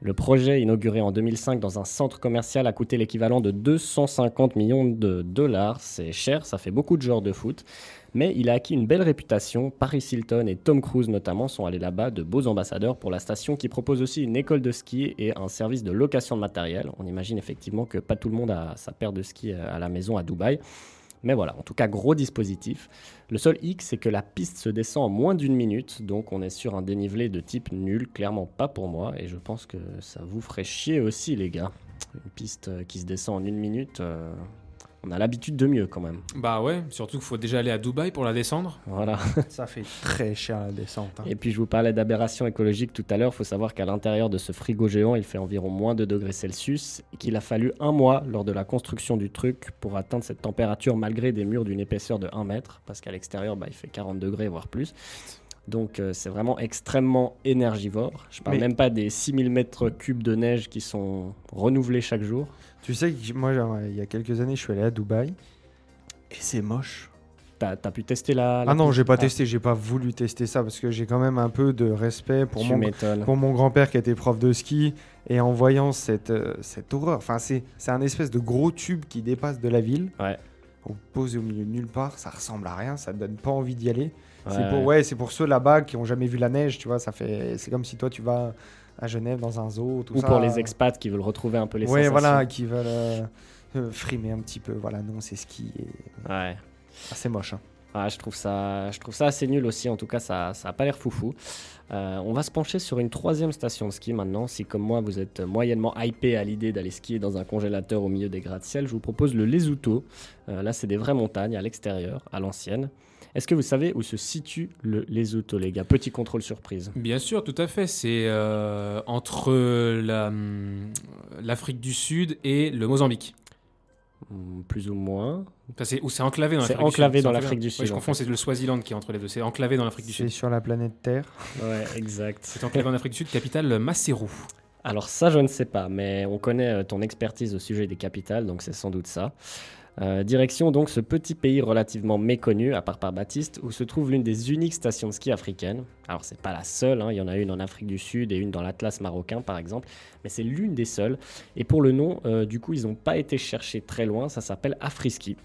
Le 0.01 0.13
projet, 0.13 0.61
inauguré 0.61 1.01
en 1.01 1.11
2005 1.11 1.59
dans 1.59 1.77
un 1.77 1.83
centre 1.83 2.21
commercial, 2.21 2.67
a 2.67 2.71
coûté 2.71 2.95
l'équivalent 2.95 3.41
de 3.41 3.51
250 3.51 4.55
millions 4.55 4.85
de 4.85 5.21
dollars. 5.23 5.81
C'est 5.81 6.13
cher, 6.13 6.45
ça 6.45 6.57
fait 6.57 6.71
beaucoup 6.71 6.95
de 6.95 7.01
joueurs 7.01 7.21
de 7.21 7.33
foot. 7.33 7.65
Mais 8.13 8.33
il 8.35 8.49
a 8.49 8.53
acquis 8.53 8.73
une 8.73 8.87
belle 8.87 9.01
réputation. 9.01 9.69
Paris 9.69 10.05
Hilton 10.11 10.47
et 10.47 10.55
Tom 10.55 10.81
Cruise 10.81 11.09
notamment 11.09 11.47
sont 11.47 11.65
allés 11.65 11.79
là-bas, 11.79 12.11
de 12.11 12.23
beaux 12.23 12.47
ambassadeurs 12.47 12.97
pour 12.97 13.11
la 13.11 13.19
station 13.19 13.55
qui 13.55 13.69
propose 13.69 14.01
aussi 14.01 14.23
une 14.23 14.35
école 14.35 14.61
de 14.61 14.71
ski 14.71 15.15
et 15.17 15.37
un 15.37 15.47
service 15.47 15.83
de 15.83 15.91
location 15.91 16.35
de 16.35 16.41
matériel. 16.41 16.89
On 16.97 17.05
imagine 17.05 17.37
effectivement 17.37 17.85
que 17.85 17.97
pas 17.97 18.15
tout 18.15 18.29
le 18.29 18.35
monde 18.35 18.51
a 18.51 18.73
sa 18.77 18.91
paire 18.91 19.13
de 19.13 19.21
ski 19.21 19.53
à 19.53 19.79
la 19.79 19.89
maison 19.89 20.17
à 20.17 20.23
Dubaï. 20.23 20.59
Mais 21.23 21.33
voilà, 21.33 21.57
en 21.57 21.63
tout 21.63 21.73
cas, 21.73 21.87
gros 21.87 22.15
dispositif. 22.15 22.89
Le 23.29 23.37
seul 23.37 23.57
hic, 23.61 23.81
c'est 23.81 23.97
que 23.97 24.09
la 24.09 24.21
piste 24.21 24.57
se 24.57 24.69
descend 24.69 25.05
en 25.05 25.09
moins 25.09 25.35
d'une 25.35 25.55
minute, 25.55 26.01
donc 26.01 26.31
on 26.31 26.41
est 26.41 26.49
sur 26.49 26.75
un 26.75 26.81
dénivelé 26.81 27.29
de 27.29 27.41
type 27.41 27.71
nul, 27.71 28.07
clairement 28.07 28.45
pas 28.45 28.67
pour 28.67 28.87
moi, 28.87 29.13
et 29.17 29.27
je 29.27 29.35
pense 29.35 29.65
que 29.65 29.77
ça 29.99 30.21
vous 30.23 30.41
ferait 30.41 30.63
chier 30.63 31.01
aussi, 31.01 31.35
les 31.35 31.49
gars. 31.49 31.71
Une 32.15 32.31
piste 32.31 32.69
euh, 32.69 32.83
qui 32.83 32.99
se 32.99 33.05
descend 33.05 33.43
en 33.43 33.45
une 33.45 33.57
minute, 33.57 33.99
euh, 33.99 34.33
on 35.05 35.11
a 35.11 35.17
l'habitude 35.17 35.55
de 35.55 35.65
mieux 35.65 35.87
quand 35.87 36.01
même. 36.01 36.19
Bah 36.35 36.61
ouais, 36.61 36.83
surtout 36.89 37.17
qu'il 37.17 37.25
faut 37.25 37.37
déjà 37.37 37.59
aller 37.59 37.71
à 37.71 37.77
Dubaï 37.77 38.11
pour 38.11 38.23
la 38.25 38.33
descendre. 38.33 38.79
Voilà. 38.85 39.17
Ça 39.49 39.65
fait 39.65 39.83
très 40.01 40.35
cher 40.35 40.59
la 40.59 40.71
descente. 40.71 41.11
hein. 41.19 41.23
Et 41.25 41.35
puis 41.35 41.51
je 41.51 41.57
vous 41.57 41.65
parlais 41.67 41.93
d'aberration 41.93 42.45
écologique 42.47 42.91
tout 42.93 43.05
à 43.09 43.17
l'heure. 43.17 43.31
Il 43.33 43.35
faut 43.37 43.43
savoir 43.43 43.73
qu'à 43.73 43.85
l'intérieur 43.85 44.29
de 44.29 44.37
ce 44.37 44.51
frigo 44.51 44.87
géant, 44.87 45.15
il 45.15 45.23
fait 45.23 45.37
environ 45.37 45.69
moins 45.69 45.95
de 45.95 46.05
degrés 46.05 46.33
Celsius 46.33 47.01
et 47.13 47.17
qu'il 47.17 47.35
a 47.35 47.41
fallu 47.41 47.71
un 47.79 47.91
mois 47.91 48.23
lors 48.27 48.43
de 48.43 48.51
la 48.51 48.63
construction 48.63 49.15
du 49.17 49.29
truc 49.29 49.69
pour 49.79 49.95
atteindre 49.97 50.23
cette 50.23 50.41
température 50.41 50.97
malgré 50.97 51.31
des 51.31 51.45
murs 51.45 51.65
d'une 51.65 51.79
épaisseur 51.79 52.19
de 52.19 52.27
1 52.33 52.43
mètre 52.43 52.81
parce 52.85 52.99
qu'à 53.01 53.11
l'extérieur, 53.11 53.55
bah, 53.55 53.67
il 53.69 53.73
fait 53.73 53.87
40 53.87 54.19
degrés 54.19 54.47
voire 54.47 54.67
plus. 54.67 54.93
Donc 55.67 55.99
euh, 55.99 56.13
c'est 56.13 56.29
vraiment 56.29 56.57
extrêmement 56.57 57.35
énergivore. 57.45 58.25
Je 58.31 58.41
parle 58.41 58.57
Mais- 58.57 58.61
même 58.61 58.75
pas 58.75 58.89
des 58.89 59.09
6000 59.09 59.49
mètres 59.49 59.89
cubes 59.89 60.23
de 60.23 60.35
neige 60.35 60.69
qui 60.69 60.81
sont 60.81 61.33
renouvelés 61.51 62.01
chaque 62.01 62.23
jour. 62.23 62.47
Tu 62.81 62.93
sais 62.93 63.11
que 63.11 63.33
moi, 63.33 63.53
genre, 63.53 63.77
il 63.81 63.95
y 63.95 64.01
a 64.01 64.05
quelques 64.05 64.39
années, 64.41 64.55
je 64.55 64.61
suis 64.61 64.71
allé 64.73 64.81
à 64.83 64.89
Dubaï 64.91 65.29
et 66.31 66.35
c'est 66.39 66.61
moche. 66.61 67.09
T'as 67.59 67.71
as 67.83 67.91
pu 67.91 68.05
tester 68.05 68.33
la... 68.33 68.63
la 68.63 68.71
Ah 68.71 68.73
non, 68.73 68.93
j'ai 68.93 69.03
pas 69.03 69.15
Ah, 69.15 69.17
testé, 69.17 69.45
j'ai 69.45 69.59
pas 69.59 69.73
voulu 69.73 70.13
tester 70.13 70.47
ça 70.47 70.63
parce 70.63 70.79
que 70.79 70.91
j'ai 70.91 71.05
quand 71.05 71.19
même 71.19 71.37
un 71.37 71.49
peu 71.49 71.73
de 71.73 71.91
respect 71.91 72.45
pour 72.45 72.61
Tu 72.61 72.73
mon, 72.73 72.89
pour 73.25 73.35
mon 73.35 73.51
grand-père 73.51 73.89
qui 73.91 73.97
était 73.97 74.15
prof 74.15 74.39
de 74.39 74.53
ski 74.53 74.93
et 75.27 75.41
en 75.41 75.51
voyant 75.51 75.91
cette, 75.91 76.29
euh, 76.29 76.53
cette 76.61 76.93
horreur, 76.93 77.17
enfin 77.17 77.37
c'est 77.37 77.63
c'est 77.77 77.91
un 77.91 77.99
espèce 77.99 78.31
de 78.31 78.39
gros 78.39 78.71
tube 78.71 79.03
qui 79.09 79.21
dépasse 79.21 79.59
de 79.59 79.67
la 79.67 79.81
ville. 79.81 80.09
Ouais. 80.21 80.37
On 80.85 80.95
pose 81.13 81.35
au 81.37 81.41
milieu 81.41 81.65
de 81.65 81.69
nulle 81.71 81.87
part, 81.87 82.17
ça 82.17 82.29
ressemble 82.29 82.67
à 82.67 82.75
rien, 82.75 82.97
ça 82.97 83.11
donne 83.13 83.35
pas 83.35 83.51
envie 83.51 83.75
d'y 83.75 83.89
aller. 83.89 84.11
C'est 84.49 84.67
pour 84.69 84.83
ouais, 84.83 85.03
c'est 85.03 85.15
pour 85.15 85.31
ceux 85.31 85.45
là-bas 85.45 85.81
qui 85.81 85.95
ont 85.97 86.05
jamais 86.05 86.25
vu 86.25 86.37
la 86.37 86.49
neige, 86.49 86.77
tu 86.79 86.87
vois, 86.87 86.97
ça 86.97 87.11
fait 87.11 87.57
c'est 87.57 87.69
comme 87.69 87.85
si 87.85 87.97
toi 87.97 88.09
tu 88.09 88.21
vas 88.23 88.53
à 88.97 89.05
Genève 89.07 89.39
dans 89.39 89.59
un 89.59 89.69
zoo, 89.69 90.03
tout 90.03 90.15
Ou 90.15 90.21
ça. 90.21 90.27
pour 90.27 90.39
les 90.39 90.57
expats 90.57 90.97
qui 90.97 91.09
veulent 91.09 91.21
retrouver 91.21 91.57
un 91.59 91.67
peu 91.67 91.77
les 91.77 91.85
Ouais, 91.85 92.03
sensations. 92.05 92.11
voilà, 92.11 92.45
qui 92.45 92.65
veulent 92.65 92.85
euh, 92.87 93.21
euh, 93.75 93.91
frimer 93.91 94.31
un 94.31 94.39
petit 94.39 94.59
peu. 94.59 94.73
Voilà, 94.73 95.01
non, 95.01 95.21
c'est 95.21 95.35
ski 95.35 95.71
et 95.77 95.83
Ouais. 96.29 96.55
ah, 96.57 97.13
c'est 97.15 97.29
moche. 97.29 97.53
hein. 97.53 97.59
Ah, 97.93 98.07
je, 98.09 98.17
trouve 98.17 98.35
ça, 98.35 98.89
je 98.91 98.99
trouve 98.99 99.13
ça 99.15 99.27
assez 99.27 99.45
nul 99.47 99.65
aussi, 99.65 99.89
en 99.89 99.97
tout 99.97 100.07
cas 100.07 100.19
ça 100.19 100.51
n'a 100.63 100.73
pas 100.73 100.85
l'air 100.85 100.97
foufou. 100.97 101.33
Euh, 101.91 102.17
on 102.23 102.33
va 102.33 102.43
se 102.43 102.51
pencher 102.51 102.77
sur 102.77 102.99
une 102.99 103.09
troisième 103.09 103.51
station 103.51 103.87
de 103.87 103.91
ski 103.91 104.13
maintenant. 104.13 104.45
Si 104.47 104.63
comme 104.63 104.81
moi 104.83 105.01
vous 105.01 105.19
êtes 105.19 105.39
moyennement 105.39 105.93
hypé 105.99 106.35
à 106.37 106.43
l'idée 106.43 106.71
d'aller 106.71 106.91
skier 106.91 107.17
dans 107.17 107.37
un 107.37 107.43
congélateur 107.43 108.03
au 108.03 108.09
milieu 108.09 108.29
des 108.29 108.41
gratte-ciel, 108.41 108.85
je 108.87 108.91
vous 108.91 108.99
propose 108.99 109.33
le 109.33 109.45
Lesotho. 109.45 110.03
Euh, 110.49 110.61
là 110.61 110.71
c'est 110.71 110.87
des 110.87 110.97
vraies 110.97 111.15
montagnes 111.15 111.55
à 111.57 111.61
l'extérieur, 111.61 112.23
à 112.31 112.39
l'ancienne. 112.39 112.89
Est-ce 113.35 113.47
que 113.47 113.53
vous 113.55 113.61
savez 113.61 113.91
où 113.95 114.01
se 114.01 114.17
situe 114.17 114.69
le 114.81 115.01
Lesotho 115.07 115.57
les 115.57 115.71
gars? 115.71 115.83
Petit 115.83 116.09
contrôle 116.11 116.41
surprise. 116.41 116.91
Bien 116.95 117.19
sûr, 117.19 117.43
tout 117.43 117.55
à 117.57 117.67
fait. 117.67 117.85
C'est 117.87 118.25
euh, 118.27 119.01
entre 119.05 119.51
la, 120.01 120.27
hum, 120.27 120.91
l'Afrique 121.41 121.79
du 121.79 121.93
Sud 121.93 122.37
et 122.43 122.69
le 122.71 122.87
Mozambique. 122.87 123.35
Hmm, 124.31 124.61
Plus 124.67 124.89
ou 124.89 124.95
moins. 124.95 125.45
C'est, 125.83 126.01
ou 126.01 126.09
c'est 126.09 126.23
enclavé 126.23 126.55
dans 126.57 126.63
C'est 126.63 126.73
l'Afrique 126.73 126.87
du 126.87 126.91
Sud. 126.91 126.93
enclavé 127.03 127.19
C'est 127.19 127.23
dans 127.23 127.31
l'Afrique 127.31 127.59
du 127.59 127.67
Ouais, 127.67 127.71
Sud, 127.71 127.85
je 127.85 127.91
en 127.93 127.95
confonds, 127.95 128.13
fait. 128.13 128.23
c'est 128.23 128.29
le 128.29 128.35
Swaziland 128.35 128.79
qui 128.79 128.93
est 128.93 128.95
entre 128.95 129.11
les 129.13 129.19
deux. 129.19 129.27
C'est 129.27 129.41
enclavé 129.41 129.77
dans 129.77 129.85
l'Afrique 129.85 130.05
du 130.05 130.13
C'est 130.13 130.23
Sud. 130.23 130.29
sur 130.29 130.49
la 130.49 130.61
planète 130.61 130.93
Terre. 131.01 131.25
Ouais, 131.63 131.85
exact. 131.95 132.39
C'est 132.43 132.63
enclavé 132.63 132.87
en 132.89 132.93
Afrique 132.93 133.11
du 133.13 133.17
Sud, 133.19 133.29
capitale 133.29 133.79
Maseru. 133.79 134.27
Alors 134.83 135.09
ça, 135.09 135.29
je 135.29 135.39
ne 135.39 135.47
sais 135.47 135.65
pas, 135.65 135.89
mais 135.89 136.25
on 136.25 136.37
connaît 136.37 136.69
euh, 136.69 136.83
ton 136.83 137.01
expertise 137.01 137.53
au 137.53 137.59
sujet 137.59 137.85
des 137.85 137.97
capitales, 137.97 138.45
donc 138.45 138.61
c'est 138.61 138.73
sans 138.73 138.89
doute 138.89 139.07
ça. 139.07 139.33
Euh, 140.01 140.23
direction 140.23 140.71
donc 140.71 140.89
ce 140.89 141.01
petit 141.01 141.35
pays 141.35 141.59
relativement 141.59 142.17
méconnu, 142.17 142.73
à 142.73 142.81
part 142.81 142.99
par 142.99 143.11
Baptiste, 143.11 143.59
où 143.63 143.71
se 143.71 143.83
trouve 143.83 144.11
l'une 144.11 144.23
des 144.23 144.53
uniques 144.53 144.73
stations 144.73 145.09
de 145.09 145.13
ski 145.13 145.31
africaines. 145.31 145.83
Alors 146.07 146.23
c'est 146.23 146.39
pas 146.39 146.53
la 146.53 146.63
seule, 146.63 147.01
hein, 147.01 147.11
il 147.11 147.17
y 147.17 147.21
en 147.21 147.27
a 147.27 147.35
une 147.35 147.51
en 147.51 147.59
Afrique 147.59 147.87
du 147.87 147.97
Sud 147.97 148.31
et 148.31 148.37
une 148.37 148.49
dans 148.49 148.61
l'Atlas 148.61 149.01
marocain 149.01 149.41
par 149.41 149.57
exemple, 149.57 149.89
mais 150.23 150.29
c'est 150.29 150.43
l'une 150.43 150.73
des 150.73 150.85
seules. 150.85 151.17
Et 151.57 151.65
pour 151.65 151.81
le 151.81 151.91
nom, 151.91 152.21
euh, 152.25 152.45
du 152.45 152.61
coup, 152.61 152.73
ils 152.73 152.83
n'ont 152.83 152.95
pas 152.95 153.17
été 153.17 153.37
cherchés 153.37 153.81
très 153.81 154.05
loin, 154.05 154.29
ça 154.29 154.39
s'appelle 154.39 154.77
Afriski. 154.79 155.35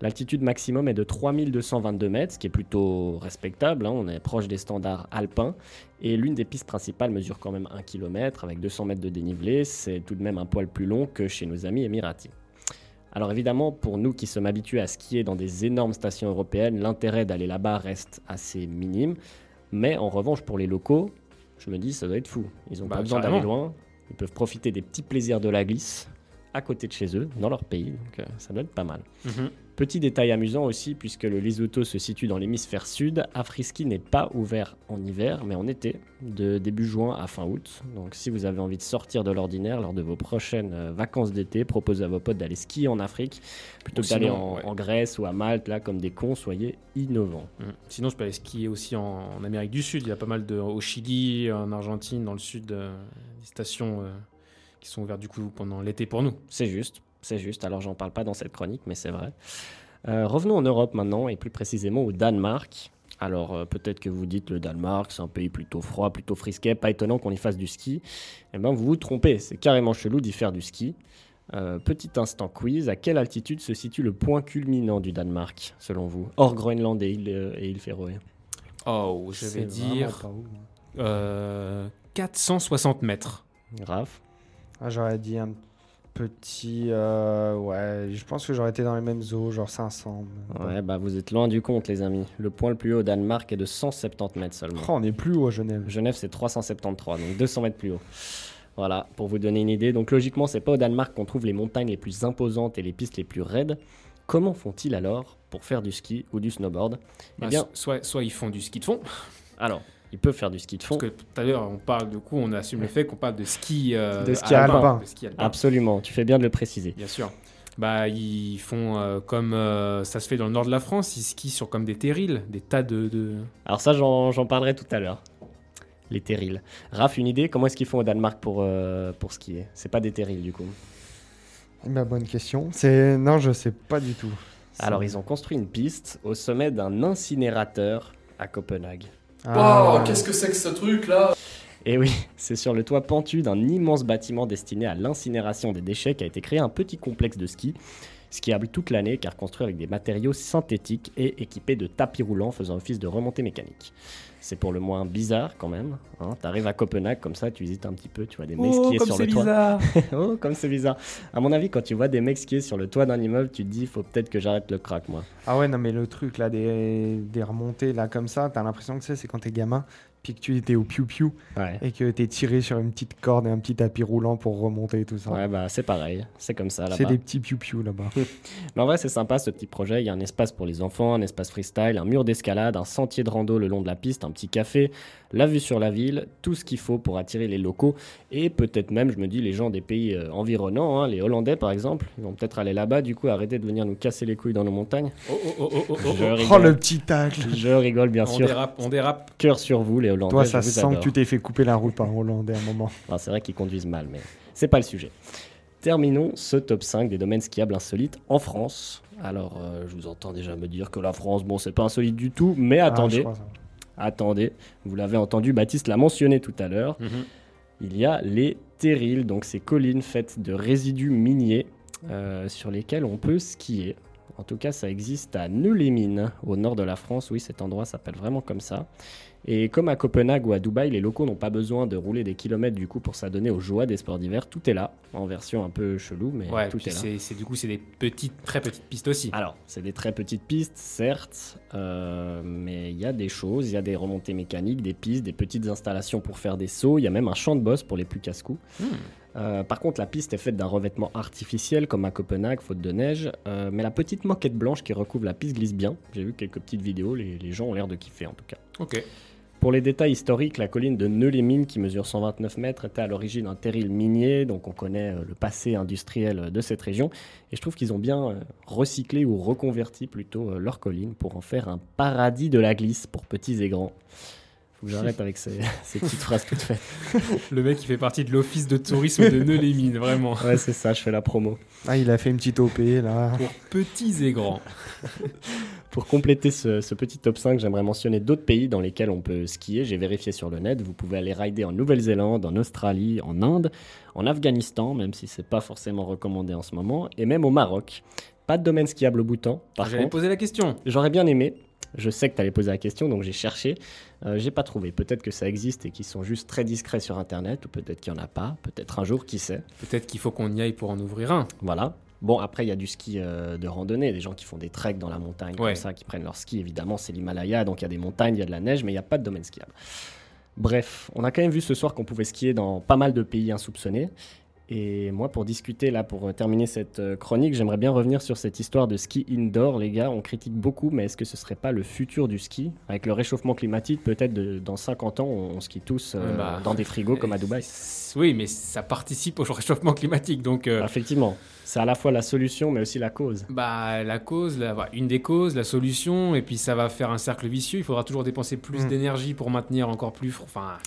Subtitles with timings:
[0.00, 4.48] L'altitude maximum est de 3222 mètres, ce qui est plutôt respectable, hein, on est proche
[4.48, 5.54] des standards alpins.
[6.00, 9.62] Et l'une des pistes principales mesure quand même 1 km avec 200 mètres de dénivelé.
[9.62, 12.30] C'est tout de même un poil plus long que chez nos amis émiratis.
[13.12, 17.24] Alors évidemment, pour nous qui sommes habitués à skier dans des énormes stations européennes, l'intérêt
[17.26, 19.14] d'aller là-bas reste assez minime.
[19.70, 21.10] Mais en revanche, pour les locaux,
[21.58, 22.44] je me dis ça doit être fou.
[22.70, 23.36] Ils n'ont Bah, pas besoin carrément.
[23.38, 23.74] d'aller loin.
[24.10, 26.08] Ils peuvent profiter des petits plaisirs de la glisse
[26.54, 27.90] à côté de chez eux, dans leur pays.
[27.92, 29.00] Donc euh, ça doit être pas mal.
[29.82, 34.30] Petit détail amusant aussi, puisque le Lesotho se situe dans l'hémisphère sud, Afriski n'est pas
[34.32, 37.82] ouvert en hiver, mais en été, de début juin à fin août.
[37.96, 41.32] Donc si vous avez envie de sortir de l'ordinaire lors de vos prochaines euh, vacances
[41.32, 43.42] d'été, proposez à vos potes d'aller skier en Afrique,
[43.82, 44.64] plutôt que d'aller en, ouais.
[44.64, 47.48] en Grèce ou à Malte, là, comme des cons, soyez innovants.
[47.58, 47.64] Mm.
[47.88, 50.02] Sinon, je peux aller skier aussi en, en Amérique du Sud.
[50.04, 50.58] Il y a pas mal de.
[50.58, 52.94] Au Chili, en Argentine, dans le sud, euh,
[53.40, 54.12] des stations euh,
[54.78, 56.34] qui sont ouvertes du coup pendant l'été pour nous.
[56.48, 57.64] C'est juste, c'est juste.
[57.64, 59.32] Alors j'en parle pas dans cette chronique, mais c'est vrai.
[60.08, 62.90] Euh, revenons en Europe maintenant, et plus précisément au Danemark.
[63.20, 66.74] Alors euh, peut-être que vous dites le Danemark, c'est un pays plutôt froid, plutôt frisquet,
[66.74, 68.02] pas étonnant qu'on y fasse du ski.
[68.52, 70.94] Eh bien vous vous trompez, c'est carrément chelou d'y faire du ski.
[71.54, 76.06] Euh, petit instant quiz, à quelle altitude se situe le point culminant du Danemark, selon
[76.06, 76.28] vous?
[76.36, 78.18] Hors Groenland et île, et île Féroé.
[78.86, 80.46] Oh, je vais dire ouf.
[80.98, 83.44] euh, 460 mètres.
[83.86, 84.20] Raph?
[84.80, 85.50] Ah, j'aurais dit un
[86.14, 86.86] petit.
[86.90, 90.24] euh, ouais, je pense que j'aurais été dans les mêmes eaux, genre 500.
[90.58, 92.26] mais- Ouais, bah vous êtes loin du compte, les amis.
[92.38, 94.80] Le point le plus haut au Danemark est de 170 mètres seulement.
[94.88, 95.84] Oh, on est plus haut à Genève.
[95.88, 98.00] Genève, c'est 373, donc 200 mètres plus haut.
[98.76, 99.92] Voilà, pour vous donner une idée.
[99.92, 102.92] Donc logiquement, c'est pas au Danemark qu'on trouve les montagnes les plus imposantes et les
[102.92, 103.76] pistes les plus raides.
[104.26, 106.98] Comment font-ils alors pour faire du ski ou du snowboard?
[107.02, 109.00] Eh Bah, bien, so- soit, soit ils font du ski de fond,
[109.58, 109.82] alors,
[110.12, 110.98] ils peuvent faire du ski de fond.
[110.98, 113.36] parce que tout à l'heure on parle de coup, on assume le fait qu'on parle
[113.36, 114.98] de ski, euh, De ski alpin.
[115.00, 115.42] de ski alpin.
[115.44, 116.92] Absolument, tu fais bien de le préciser.
[116.92, 117.30] Bien sûr.
[117.78, 121.16] Bah, ils font euh, comme euh, ça se fait dans le nord de la France,
[121.16, 123.08] ils skient sur comme des terrils, des tas de.
[123.08, 125.22] de- Alors ça, j'en parlerai tout à l'heure.
[126.10, 126.60] Les terrils.
[126.92, 127.48] Raph, une idée?
[127.48, 129.64] Comment est-ce qu'ils font au Danemark pour, euh, pour skier?
[129.72, 130.66] C'est pas des terrils du coup.
[131.86, 132.68] Bah, bonne question.
[132.72, 134.30] C'est non, je sais pas du tout.
[134.78, 139.04] Alors, ils ont construit une piste au sommet d'un incinérateur à Copenhague.
[139.44, 141.34] Ah, Oh, qu'est-ce que c'est que ce truc là?
[141.84, 146.14] Et oui, c'est sur le toit pentu d'un immense bâtiment destiné à l'incinération des déchets
[146.14, 147.74] qu'a été créé un petit complexe de ski,
[148.30, 152.76] skiable toute l'année car construit avec des matériaux synthétiques et équipé de tapis roulants faisant
[152.76, 153.92] office de remontée mécanique.
[154.42, 155.96] C'est pour le moins bizarre quand même.
[156.20, 156.30] Hein.
[156.42, 158.98] T'arrives à Copenhague comme ça, tu visites un petit peu, tu vois des mecs skier
[158.98, 159.78] sur le toit.
[160.12, 160.96] oh, comme c'est bizarre.
[161.32, 163.64] À mon avis, quand tu vois des mecs skier sur le toit d'un immeuble, tu
[163.64, 165.22] te dis, faut peut-être que j'arrête le crack, moi.
[165.46, 168.98] Ah ouais, non, mais le truc là, des, des remontées là comme ça, t'as l'impression
[168.98, 169.84] que c'est c'est quand t'es gamin,
[170.22, 171.78] puis que tu étais au piou-piou Ouais.
[171.82, 175.00] et que t'es tiré sur une petite corde et un petit tapis roulant pour remonter
[175.00, 175.30] et tout ça.
[175.30, 177.10] Ouais, bah c'est pareil, c'est comme ça c'est là-bas.
[177.12, 178.10] des petits piou-piou là-bas.
[178.76, 180.02] Mais en vrai, c'est sympa ce petit projet.
[180.02, 182.84] Il y a un espace pour les enfants, un espace freestyle, un mur d'escalade, un
[182.84, 184.90] sentier de rando le long de la piste, un petit café,
[185.32, 187.94] la vue sur la ville, tout ce qu'il faut pour attirer les locaux
[188.30, 191.56] et peut-être même, je me dis, les gens des pays euh, environnants, hein, les Hollandais
[191.56, 194.36] par exemple, ils vont peut-être aller là-bas, du coup, arrêter de venir nous casser les
[194.36, 195.10] couilles dans nos montagnes.
[195.30, 196.34] Oh, oh, oh, oh, oh, oh, Je oh.
[196.34, 196.46] rigole.
[196.50, 198.46] Oh le petit tacle Je rigole bien On sûr.
[198.46, 199.30] dérape, on dérape.
[199.38, 200.30] Cœur sur vous, les Hollandais.
[200.30, 200.98] Toi, ça vous sent adore.
[200.98, 202.90] que tu t'es fait couper la route par un Hollandais à un moment.
[203.08, 204.20] Alors, c'est vrai qu'ils conduisent mal, mais
[204.54, 205.10] c'est pas le sujet.
[205.80, 209.02] Terminons ce top 5 des domaines skiables insolites en France.
[209.22, 212.14] Alors, euh, je vous entends déjà me dire que la France, bon, c'est pas insolite
[212.14, 213.24] du tout, mais Ah, attendez,
[213.96, 214.52] attendez,
[214.84, 217.08] vous l'avez entendu, Baptiste l'a mentionné tout à l'heure, Mhm.
[217.80, 221.66] il y a les terrils, donc ces collines faites de résidus miniers
[222.10, 223.96] euh, sur lesquelles on peut skier.
[224.38, 227.30] En tout cas, ça existe à Neu-les-Mines, au nord de la France.
[227.30, 228.86] Oui, cet endroit s'appelle vraiment comme ça.
[229.44, 232.34] Et comme à Copenhague ou à Dubaï, les locaux n'ont pas besoin de rouler des
[232.34, 234.46] kilomètres du coup pour s'adonner aux joies des sports d'hiver.
[234.48, 236.92] Tout est là, en version un peu chelou, mais Ouais, tout est là.
[236.92, 239.30] c'est, c'est- du coup, c'est des petites, très petites pistes aussi.
[239.32, 243.74] Alors, c'est des très petites pistes, certes, euh, mais il y a des choses, il
[243.74, 247.02] y a des remontées mécaniques, des pistes, des petites installations pour faire des sauts, il
[247.02, 248.58] y a même un champ de boss pour les plus casse-cou.
[248.78, 248.84] Hmm.
[249.34, 252.92] Euh, par contre, la piste est faite d'un revêtement artificiel, comme à Copenhague, faute de
[252.92, 255.96] neige, euh, mais la petite moquette blanche qui recouvre la piste glisse bien.
[256.12, 258.58] J'ai vu quelques petites vidéos, les, les gens ont l'air de kiffer en tout cas.
[258.78, 259.02] Ok.
[259.62, 263.46] Pour les détails historiques, la colline de Neu-les-Mines, qui mesure 129 mètres, était à l'origine
[263.46, 267.10] un terril minier, donc on connaît euh, le passé industriel euh, de cette région.
[267.52, 271.40] Et je trouve qu'ils ont bien euh, recyclé ou reconverti plutôt leur colline pour en
[271.40, 273.92] faire un paradis de la glisse pour petits et grands.
[274.80, 276.80] Faut que j'arrête avec ces, ces petites phrases toutes faites.
[277.52, 280.34] Le mec, il fait partie de l'office de tourisme de Neu-les-Mines, vraiment.
[280.44, 281.56] Ouais, c'est ça, je fais la promo.
[281.86, 283.30] Ah, il a fait une petite OP là.
[283.38, 284.60] Pour petits et grands.
[285.92, 289.46] Pour compléter ce, ce petit top 5, j'aimerais mentionner d'autres pays dans lesquels on peut
[289.46, 289.84] skier.
[289.84, 290.80] J'ai vérifié sur le net.
[290.80, 293.70] Vous pouvez aller rider en Nouvelle-Zélande, en Australie, en Inde,
[294.14, 298.02] en Afghanistan, même si c'est pas forcément recommandé en ce moment, et même au Maroc.
[298.46, 299.60] Pas de domaine skiable au Bhoutan.
[299.76, 300.76] Par J'allais poser la question.
[300.86, 301.54] j'aurais bien aimé.
[301.98, 303.74] Je sais que tu allais poser la question, donc j'ai cherché.
[304.24, 304.92] Euh, j'ai pas trouvé.
[304.92, 308.14] Peut-être que ça existe et qu'ils sont juste très discrets sur Internet, ou peut-être qu'il
[308.14, 308.56] y en a pas.
[308.62, 309.62] Peut-être un jour, qui sait.
[309.78, 311.46] Peut-être qu'il faut qu'on y aille pour en ouvrir un.
[311.60, 311.94] Voilà.
[312.22, 314.70] Bon, après, il y a du ski euh, de randonnée, des gens qui font des
[314.70, 315.72] treks dans la montagne, Ouais.
[315.72, 316.60] comme ça, qui prennent leur ski.
[316.60, 318.84] Évidemment, c'est l'Himalaya, donc il y a des montagnes, il y a de la neige,
[318.84, 319.72] mais il n'y a pas de domaine skiable.
[320.56, 323.22] Bref, on a quand même vu ce soir qu'on pouvait skier dans pas mal de
[323.22, 324.10] pays insoupçonnés.
[324.74, 328.38] Et moi, pour discuter, là, pour euh, terminer cette euh, chronique, j'aimerais bien revenir sur
[328.38, 329.78] cette histoire de ski indoor.
[329.78, 332.70] Les gars, on critique beaucoup, mais est-ce que ce serait pas le futur du ski?
[332.88, 336.84] Avec le réchauffement climatique, peut-être dans 50 ans, on, skie tous euh, bah, dans des
[336.84, 337.62] frigos comme à Dubaï.
[338.16, 340.40] Oui, mais ça participe au réchauffement climatique.
[340.40, 343.44] Donc, euh, Effectivement, c'est à la fois la solution, mais aussi la cause.
[343.50, 347.18] bah, la cause, la- une des causes, la solution, et puis ça va faire un
[347.18, 347.78] cercle vicieux.
[347.80, 348.88] Il faudra toujours dépenser plus Mm.
[348.88, 350.34] d'énergie pour maintenir encore plus.
[350.42, 350.78] Enfin,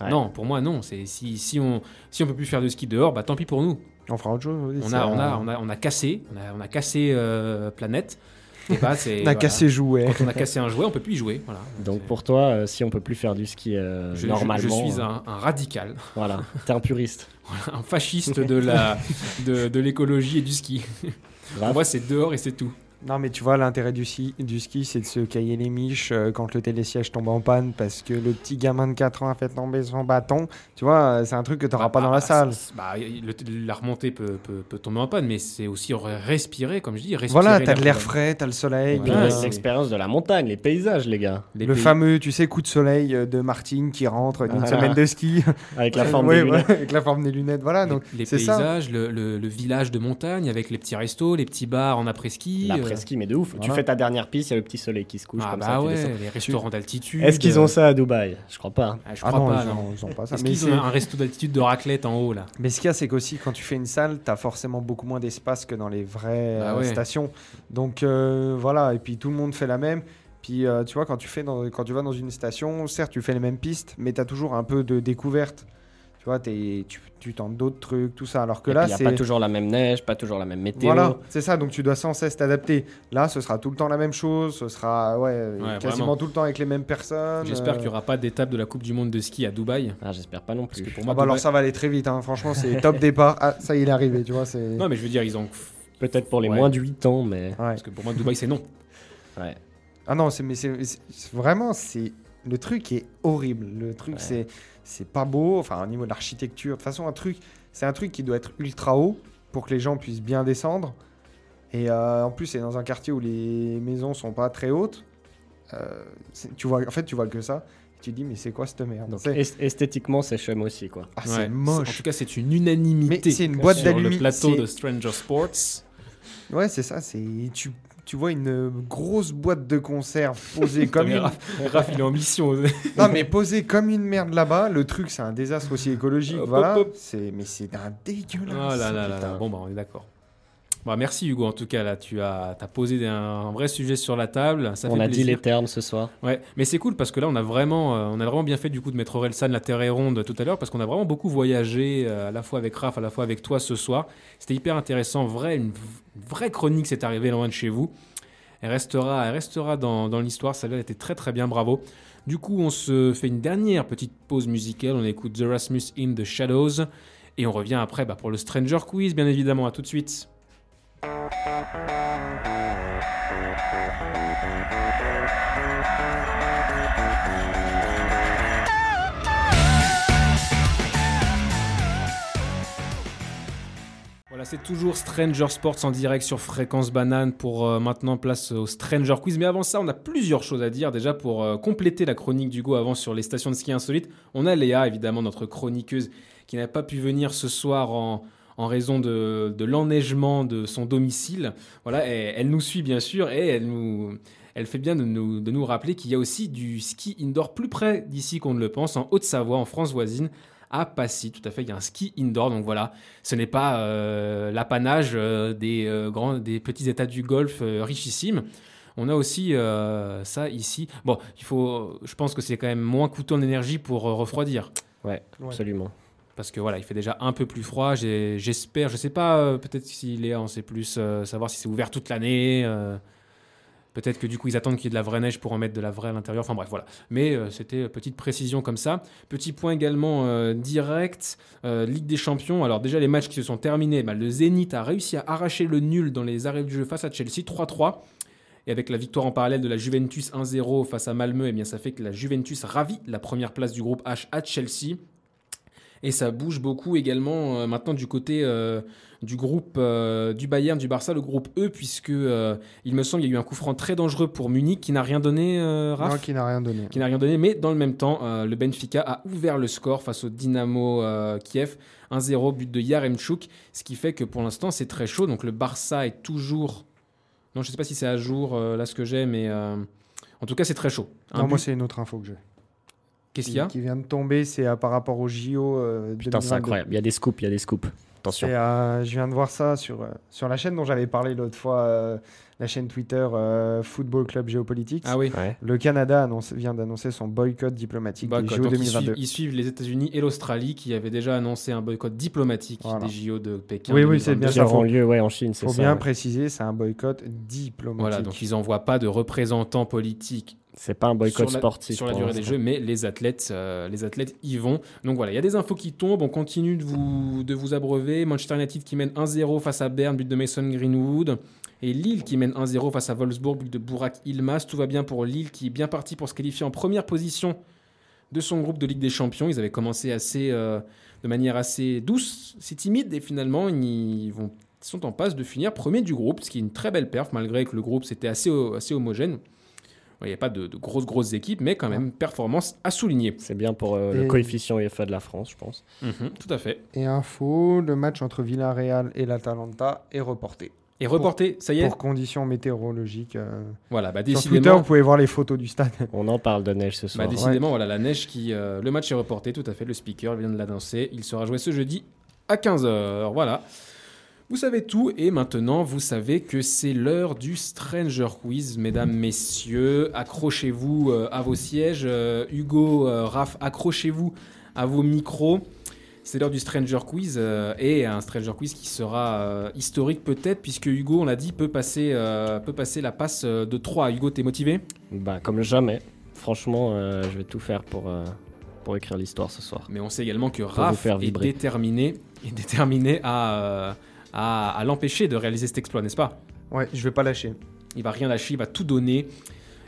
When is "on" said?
1.60-1.80, 2.22-2.26, 4.08-4.16, 4.84-4.92, 5.06-5.18, 5.42-5.48, 5.58-5.68, 6.32-6.36, 6.56-6.60, 9.16-9.20, 10.24-10.28, 10.84-10.90, 12.84-12.90, 139.60-139.68, 144.88-144.94, 147.28-147.34, 148.08-148.20, 162.60-162.70, 164.94-165.04, 167.44-167.50, 189.80-189.86, 194.34-194.44, 218.96-219.10, 316.20-316.28, 356.14-356.26, 381.20-381.24, 390.00-390.10